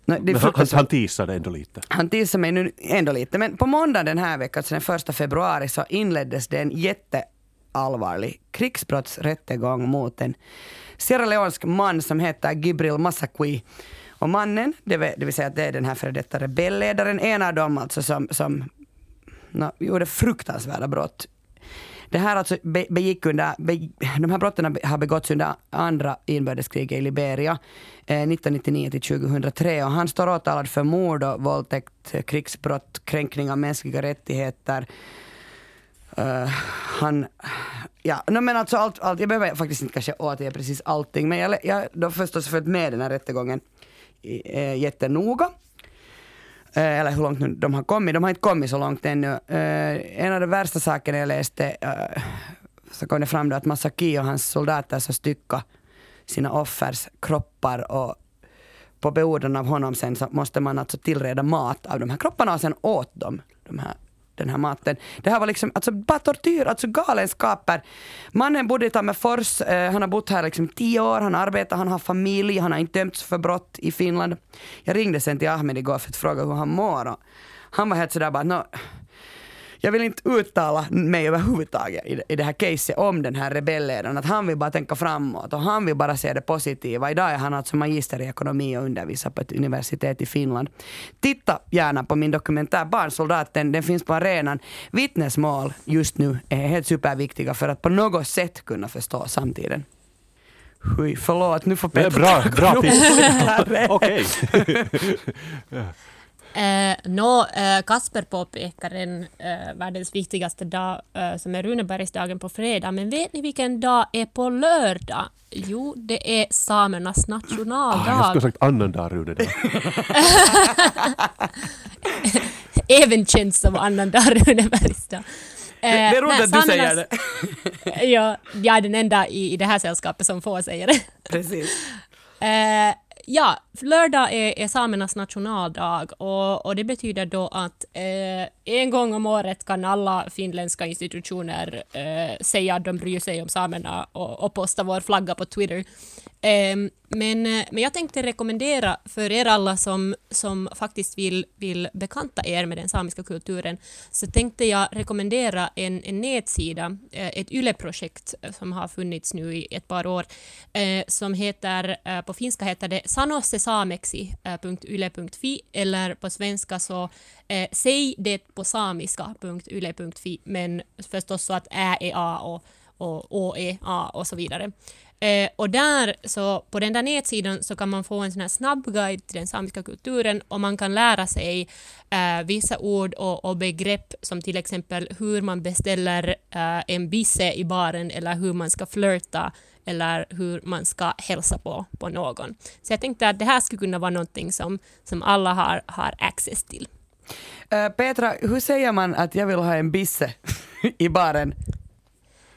No, 0.05 0.15
Men 0.21 0.35
han, 0.35 0.67
han, 0.71 0.85
teasade 0.85 1.33
ändå 1.33 1.49
lite. 1.49 1.81
Han 1.87 2.09
tillsade 2.09 2.41
mig 2.41 2.51
nu 2.51 2.71
ändå 2.77 3.11
lite, 3.11 3.37
men 3.37 3.57
på 3.57 3.65
måndag 3.65 4.03
den 4.03 4.17
här 4.17 4.37
veckan, 4.37 4.59
alltså 4.59 4.75
den 4.75 4.81
första 4.81 5.13
februari, 5.13 5.67
så 5.67 5.85
inleddes 5.89 6.47
det 6.47 6.57
en 6.57 6.71
jätteallvarlig 6.71 8.41
krigsbrottsrättegång 8.51 9.89
mot 9.89 10.21
en 10.21 10.33
Sierra 10.97 11.25
Leonsk 11.25 11.63
man 11.63 12.01
som 12.01 12.19
heter 12.19 12.51
Gibril 12.51 12.97
Massaqui. 12.97 13.61
Och 14.23 14.29
mannen, 14.29 14.73
det 14.83 14.97
vill, 14.97 15.13
det 15.17 15.25
vill 15.25 15.33
säga 15.33 15.47
att 15.47 15.55
det 15.55 15.63
är 15.63 15.71
den 15.71 15.85
här 15.85 15.95
före 15.95 16.11
detta 16.11 16.39
rebellledaren, 16.39 17.19
en 17.19 17.41
av 17.41 17.53
dem 17.53 17.77
alltså 17.77 18.01
som, 18.01 18.27
som 18.31 18.69
no, 19.51 19.71
gjorde 19.79 20.05
fruktansvärda 20.05 20.87
brott 20.87 21.27
det 22.09 22.19
här 22.19 22.35
alltså 22.35 22.57
be, 22.63 22.85
begick 22.89 23.25
under, 23.25 23.55
be, 23.57 23.73
de 24.19 24.31
här 24.31 24.37
brotten 24.37 24.77
har 24.83 24.97
begåtts 24.97 25.31
under 25.31 25.53
andra 25.69 26.17
inbördeskriget 26.25 26.97
i 26.97 27.01
Liberia 27.01 27.59
eh, 28.05 28.21
1999 28.21 28.89
till 28.89 29.01
2003 29.01 29.83
och 29.83 29.91
han 29.91 30.07
står 30.07 30.29
åtalad 30.29 30.69
för 30.69 30.83
mord 30.83 31.23
och 31.23 31.43
våldtäkt, 31.43 32.13
eh, 32.13 32.21
krigsbrott, 32.21 33.01
kränkning 33.05 33.51
av 33.51 33.57
mänskliga 33.57 34.01
rättigheter. 34.01 34.87
Uh, 36.17 36.47
han, 36.99 37.25
ja, 38.01 38.23
no, 38.27 38.41
men 38.41 38.57
alltså 38.57 38.77
allt, 38.77 38.99
allt, 38.99 39.19
jag 39.19 39.29
behöver 39.29 39.55
faktiskt 39.55 39.81
inte 39.81 39.93
kanske 39.93 40.13
återge 40.13 40.51
precis 40.51 40.81
allting 40.85 41.29
men 41.29 41.37
jag 41.37 41.57
jag 41.63 41.87
har 42.01 42.09
förstås 42.09 42.47
följt 42.47 42.67
med 42.67 42.93
den 42.93 43.01
här 43.01 43.09
rättegången 43.09 43.59
eh, 44.23 44.75
jättenoga. 44.75 45.49
Eh, 46.73 46.99
eller 46.99 47.11
hur 47.11 47.23
långt 47.23 47.39
nu 47.39 47.47
de 47.47 47.73
har 47.73 47.83
kommit. 47.83 48.13
De 48.13 48.23
har 48.23 48.29
inte 48.29 48.41
kommit 48.41 48.69
så 48.69 48.77
långt 48.77 49.05
ännu. 49.05 49.27
Eh, 49.47 50.25
en 50.25 50.33
av 50.33 50.39
de 50.39 50.49
värsta 50.49 50.79
sakerna 50.79 51.17
jag 51.17 51.27
läste 51.27 51.77
så 52.91 53.07
kom 53.07 53.21
det 53.21 53.27
fram 53.27 53.49
då 53.49 53.55
att 53.55 53.65
Masaki 53.65 54.19
och 54.19 54.23
hans 54.23 54.49
soldater 54.49 54.99
så 54.99 55.13
stycka 55.13 55.63
sina 56.25 56.51
offers 56.51 57.07
kroppar 57.19 57.91
och 57.91 58.15
på 58.99 59.11
beordran 59.11 59.55
av 59.55 59.65
honom 59.65 59.95
sen 59.95 60.15
så 60.15 60.27
måste 60.31 60.59
man 60.59 60.79
alltså 60.79 60.97
tillreda 60.97 61.43
mat 61.43 61.85
av 61.85 61.99
de 61.99 62.09
här 62.09 62.17
kropparna 62.17 62.53
och 62.53 62.61
sen 62.61 62.73
åt 62.81 63.11
dem 63.13 63.41
de 63.63 63.79
här, 63.79 63.93
den 64.35 64.49
här 64.49 64.57
maten. 64.57 64.95
Det 65.17 65.29
här 65.29 65.39
var 65.39 65.47
liksom 65.47 65.71
alltså 65.75 65.91
bara 65.91 66.19
tortyr, 66.19 66.65
alltså 66.65 66.87
galenskaper. 66.87 67.83
Mannen 68.31 68.67
bodde 68.67 68.85
i 68.85 68.89
Tammerfors, 68.89 69.61
eh, 69.61 69.91
han 69.91 70.01
har 70.01 70.09
bott 70.09 70.29
här 70.29 70.43
liksom 70.43 70.67
tio 70.67 70.99
år, 70.99 71.21
han 71.21 71.35
arbetar, 71.35 71.77
han 71.77 71.87
har 71.87 71.99
familj, 71.99 72.59
han 72.59 72.71
har 72.71 72.79
inte 72.79 72.99
dömts 72.99 73.23
för 73.23 73.37
brott 73.37 73.79
i 73.79 73.91
Finland. 73.91 74.37
Jag 74.83 74.95
ringde 74.95 75.19
sen 75.19 75.39
till 75.39 75.49
Ahmed 75.49 75.77
igår 75.77 75.97
för 75.97 76.09
att 76.09 76.15
fråga 76.15 76.43
hur 76.43 76.53
han 76.53 76.69
mår 76.69 77.05
och 77.05 77.19
han 77.75 77.89
var 77.89 77.97
helt 77.97 78.11
sådär 78.11 78.31
bara 78.31 78.43
no, 78.43 78.63
jag 79.85 79.91
vill 79.91 80.01
inte 80.01 80.29
uttala 80.29 80.85
mig 80.89 81.27
överhuvudtaget 81.27 82.05
i 82.05 82.21
i 82.29 82.35
det 82.35 82.43
här 82.43 82.53
caset 82.53 82.97
om 82.97 83.21
den 83.21 83.35
här 83.35 83.51
rebellledaren, 83.51 84.17
att 84.17 84.25
han 84.25 84.47
vill 84.47 84.57
bara 84.57 84.71
tänka 84.71 84.95
framåt 84.95 85.53
och 85.53 85.59
han 85.59 85.85
vill 85.85 85.95
bara 85.95 86.17
se 86.17 86.33
det 86.33 86.41
positiva. 86.41 87.11
Idag 87.11 87.31
är 87.31 87.37
han 87.37 87.53
alltså 87.53 87.75
magister 87.75 88.21
i 88.21 88.25
ekonomi 88.25 88.77
och 88.77 88.83
undervisar 88.83 89.29
på 89.29 89.41
ett 89.41 89.51
universitet 89.51 90.21
i 90.21 90.25
Finland. 90.25 90.69
Titta 91.19 91.59
gärna 91.71 92.03
på 92.03 92.15
min 92.15 92.31
dokumentär 92.31 92.85
Barnsoldaten, 92.85 93.71
den 93.71 93.83
finns 93.83 94.03
på 94.03 94.13
arenan. 94.13 94.59
Vittnesmål 94.91 95.73
just 95.85 96.17
nu 96.17 96.37
är 96.49 96.67
helt 96.67 96.87
superviktiga 96.87 97.53
för 97.53 97.69
att 97.69 97.81
på 97.81 97.89
något 97.89 98.27
sätt 98.27 98.65
kunna 98.65 98.87
förstå 98.87 99.27
samtiden. 99.27 99.85
Hui, 100.79 101.15
förlåt, 101.15 101.65
nu 101.65 101.75
får 101.75 101.89
Petra 101.89 102.09
bra, 102.09 102.43
bra 102.55 102.81
tips. 102.81 103.11
Okej. 103.89 104.25
Eh, 106.55 106.95
Nå, 107.03 107.45
eh, 107.45 107.81
Kasper 107.85 108.21
påpekar 108.21 108.91
en 108.91 109.23
eh, 109.23 109.73
världens 109.75 110.15
viktigaste 110.15 110.65
dag 110.65 111.01
eh, 111.13 111.37
som 111.37 111.55
är 111.55 111.63
Runebergsdagen 111.63 112.39
på 112.39 112.49
fredag, 112.49 112.91
men 112.91 113.09
vet 113.09 113.33
ni 113.33 113.41
vilken 113.41 113.79
dag 113.79 114.05
är 114.11 114.25
på 114.25 114.49
lördag? 114.49 115.25
Jo, 115.49 115.93
det 115.97 116.41
är 116.41 116.47
samernas 116.49 117.17
Ah, 117.17 117.31
nationaldag. 117.31 118.03
jag 118.07 118.25
skulle 118.25 118.41
ha 118.41 118.41
sagt 118.41 118.63
annandag 118.63 119.09
Rune. 119.11 119.35
Även 123.03 123.25
känd 123.25 123.55
som 123.55 123.75
annandag 123.75 124.19
Runebergsdag. 124.47 125.23
Det, 125.81 125.87
det 125.91 125.97
är 125.97 126.21
roligt 126.21 126.35
nej, 126.37 126.43
att 126.43 126.51
du 126.51 126.61
säger 126.61 126.95
det. 126.95 127.07
ja, 128.05 128.37
jag 128.53 128.77
är 128.77 128.81
den 128.81 128.95
enda 128.95 129.27
i, 129.27 129.53
i 129.53 129.57
det 129.57 129.65
här 129.65 129.79
sällskapet 129.79 130.25
som 130.27 130.41
får 130.41 130.61
säga 130.61 130.87
det. 130.87 131.01
Precis. 131.29 131.69
Eh, 132.39 132.93
ja, 133.25 133.59
lördag 133.81 134.33
är, 134.33 134.59
är 134.59 134.67
samernas 134.67 135.15
nationaldag 135.15 136.11
och, 136.17 136.65
och 136.65 136.75
det 136.75 136.83
betyder 136.83 137.25
då 137.25 137.47
att 137.47 137.85
eh, 137.93 138.62
en 138.65 138.89
gång 138.89 139.13
om 139.13 139.25
året 139.25 139.65
kan 139.65 139.85
alla 139.85 140.29
finländska 140.29 140.85
institutioner 140.85 141.83
eh, 141.93 142.37
säga 142.41 142.75
att 142.75 142.85
de 142.85 142.97
bryr 142.97 143.19
sig 143.19 143.41
om 143.41 143.49
samerna 143.49 144.07
och, 144.11 144.43
och 144.43 144.53
posta 144.53 144.83
vår 144.83 144.99
flagga 144.99 145.35
på 145.35 145.45
Twitter. 145.45 145.83
Ehm, 146.41 146.85
eh, 146.85 146.91
men, 147.15 147.43
men 147.43 147.83
jag 147.83 147.93
tänkte 147.93 148.23
rekommendera 148.23 148.97
för 149.05 149.31
er 149.31 149.45
alla 149.45 149.77
som, 149.77 150.15
som 150.29 150.69
faktiskt 150.75 151.17
vill, 151.17 151.45
vill 151.55 151.89
bekanta 151.93 152.41
er 152.45 152.65
med 152.65 152.77
den 152.77 152.89
samiska 152.89 153.23
kulturen 153.23 153.77
så 154.11 154.27
tänkte 154.27 154.65
jag 154.65 154.87
rekommendera 154.91 155.69
en, 155.75 156.03
en 156.03 156.21
nätsida, 156.21 156.97
eh, 157.11 157.27
ett 157.27 157.51
YLE-projekt 157.51 158.35
eh, 158.41 158.51
som 158.51 158.71
har 158.71 158.87
funnits 158.87 159.33
nu 159.33 159.55
i 159.55 159.67
ett 159.71 159.87
par 159.87 160.07
år 160.07 160.25
eh, 160.73 161.03
som 161.07 161.33
heter, 161.33 161.97
eh, 162.05 162.21
på 162.21 162.33
finska 162.33 162.65
heter 162.65 162.87
det 162.87 163.01
sanossesameksi.yle.fi 163.05 165.61
eh, 165.73 165.81
eller 165.81 166.15
på 166.15 166.29
svenska 166.29 166.79
så 166.79 167.09
eh, 167.47 167.67
säg 167.71 168.15
det 168.17 168.52
på 168.55 168.63
samiska.yle.fi 168.63 170.39
men 170.43 170.81
förstås 171.11 171.43
så 171.43 171.53
att 171.53 171.67
ä 171.71 171.97
är 171.99 172.11
a 172.15 172.39
och, 172.39 172.63
och 172.97 173.25
å 173.29 173.55
är 173.57 173.77
a 173.81 174.11
och 174.13 174.27
så 174.27 174.35
vidare. 174.35 174.71
Eh, 175.23 175.49
och 175.55 175.69
där, 175.69 176.15
så 176.23 176.65
på 176.71 176.79
den 176.79 176.93
där 176.93 177.03
nätsidan 177.03 177.63
så 177.63 177.75
kan 177.75 177.89
man 177.89 178.03
få 178.03 178.19
en 178.19 178.31
sån 178.31 178.41
här 178.41 178.47
snabbguide 178.47 179.27
till 179.27 179.37
den 179.37 179.47
samiska 179.47 179.83
kulturen 179.83 180.41
och 180.47 180.61
man 180.61 180.77
kan 180.77 180.95
lära 180.95 181.27
sig 181.27 181.67
eh, 182.09 182.45
vissa 182.45 182.77
ord 182.77 183.13
och, 183.13 183.45
och 183.45 183.57
begrepp 183.57 184.13
som 184.21 184.41
till 184.41 184.57
exempel 184.57 185.07
hur 185.19 185.41
man 185.41 185.61
beställer 185.61 186.35
eh, 186.49 186.83
en 186.87 187.09
bisse 187.09 187.53
i 187.53 187.65
baren 187.65 188.11
eller 188.11 188.35
hur 188.35 188.53
man 188.53 188.69
ska 188.69 188.85
flirta 188.85 189.51
eller 189.85 190.25
hur 190.29 190.61
man 190.63 190.85
ska 190.85 191.13
hälsa 191.17 191.57
på, 191.57 191.85
på 191.99 192.09
någon. 192.09 192.55
Så 192.81 192.93
jag 192.93 193.01
tänkte 193.01 193.29
att 193.29 193.39
det 193.39 193.45
här 193.45 193.59
skulle 193.59 193.79
kunna 193.79 193.99
vara 193.99 194.11
någonting 194.11 194.51
som, 194.51 194.79
som 195.03 195.23
alla 195.23 195.53
har, 195.53 195.81
har 195.87 196.15
access 196.17 196.63
till. 196.63 196.87
Eh, 197.69 197.89
Petra, 197.89 198.33
hur 198.41 198.59
säger 198.59 198.91
man 198.91 199.15
att 199.15 199.35
jag 199.35 199.47
vill 199.47 199.57
ha 199.59 199.75
en 199.75 199.91
bisse 199.91 200.33
i 200.97 201.09
baren? 201.09 201.53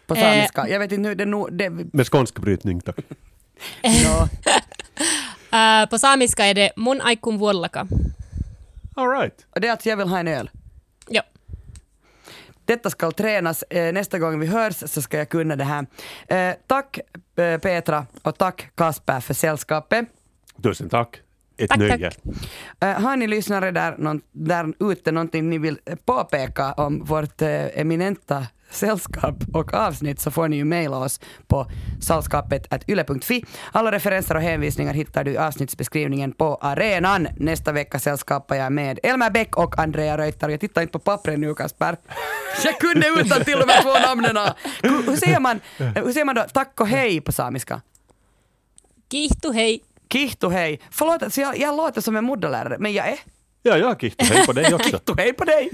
På 0.07 0.15
Eh, 0.15 0.21
samiska. 0.21 0.69
Jag 0.69 0.79
vet 0.79 0.93
inte 0.93 1.09
nu, 1.09 1.15
det, 1.15 1.25
nog- 1.25 1.53
det, 1.53 1.71
Med 1.71 2.07
skånsk 2.07 2.39
brytning 2.39 2.81
tack. 2.81 2.97
ja. 3.83 4.29
Eh, 5.53 5.89
på 5.89 5.99
samiska 5.99 6.45
är 6.47 6.55
det 6.55 6.73
mun 6.77 7.01
aikun 7.01 7.39
vuollaka. 7.39 7.87
All 8.97 9.09
right. 9.11 9.47
Och 9.55 9.61
det 9.61 9.69
är 9.69 9.73
att 9.73 9.87
jag 9.87 9.97
vill 9.97 10.09
ha 10.09 10.19
en 10.19 10.29
öl. 10.29 10.51
Ja. 11.09 11.23
Detta 12.65 12.91
ska 12.91 13.11
tränas. 13.11 13.63
Eh, 13.71 13.93
nästa 13.93 14.19
gång 14.19 14.39
vi 14.41 14.47
hörs 14.47 14.77
så 14.77 15.03
ska 15.03 15.19
jag 15.19 15.29
kunna 15.29 15.57
det 15.57 15.65
här. 15.65 15.87
Eh, 16.29 16.55
tack 16.67 16.99
eh, 17.37 17.59
Petra 17.59 18.07
och 18.23 18.39
tack 18.39 18.71
Kasper 18.75 19.21
för 19.21 19.35
sällskapet. 19.35 20.05
Tusen 20.63 20.89
tack. 20.89 21.21
Ett 21.59 21.71
Tack, 21.71 21.79
nöje. 21.79 22.11
tack. 22.11 22.19
Eh, 22.81 23.03
har 23.03 23.17
ni 23.17 23.27
lyssnare 23.27 23.71
där, 23.71 23.95
någon, 23.99 24.21
där 24.33 24.91
ute 24.91 25.13
någonting 25.13 25.51
ni 25.51 25.59
vill 25.59 25.79
påpeka 26.05 26.73
om 26.73 27.05
vårt 27.05 27.43
eh, 27.43 27.81
eminenta 27.81 28.47
sällskap 28.71 29.35
och 29.55 29.75
avsnitt 29.75 30.21
så 30.21 30.31
får 30.31 30.49
ni 30.49 30.57
ju 30.57 30.65
mejla 30.65 30.97
oss 30.99 31.21
på 31.47 31.67
sällskapet.yle.fi. 32.01 33.45
Alla 33.73 33.93
referenser 33.93 34.35
och 34.35 34.41
hänvisningar 34.43 34.95
hittar 34.95 35.25
du 35.25 35.31
i 35.31 35.39
avsnittsbeskrivningen 35.39 36.33
på 36.33 36.55
arenan. 36.61 37.29
Nästa 37.37 37.73
vecka 37.73 37.99
sällskapar 37.99 38.57
jag 38.57 38.73
med 38.73 38.99
Elmer 39.03 39.31
Bäck 39.31 39.57
och 39.57 39.79
Andrea 39.79 40.19
Reuter. 40.19 40.49
Jag 40.49 40.61
tittar 40.61 40.83
inte 40.83 40.93
på 40.93 40.99
pappret 40.99 41.39
nu 41.39 41.55
Kasper. 41.55 41.97
Jag 42.65 42.79
kunde 42.81 43.07
utan 43.21 43.45
till 43.45 43.61
och 43.61 43.67
med 43.67 43.83
två 43.83 43.93
namnen. 44.09 44.37
Hur 44.83 45.17
säger 45.17 45.41
man, 45.41 45.61
hur 45.79 46.13
säger 46.13 46.25
man 46.25 46.35
då 46.35 46.45
tack 46.53 46.81
och 46.81 46.87
hej 46.89 47.21
på 47.21 47.33
samiska? 47.33 47.81
Kihtu 49.11 49.53
hej! 49.53 49.86
Kihtu 50.09 50.49
hej. 50.49 50.81
Förlåt, 50.91 51.35
så 51.35 51.41
jag, 51.41 51.59
jag 51.59 51.77
låter 51.77 52.01
som 52.01 52.17
en 52.17 52.25
modellärare, 52.25 52.77
men 52.79 52.93
jag 52.93 53.09
är 53.09 53.19
Ja, 53.63 53.79
jag 53.79 54.01
Kihto. 54.01 54.25
Hej 54.25 54.47
på 54.47 54.53
dig 54.53 54.75
också. 54.75 54.91
Kihtu 54.91 55.15
hej 55.19 55.33
på 55.33 55.45
dig. 55.45 55.71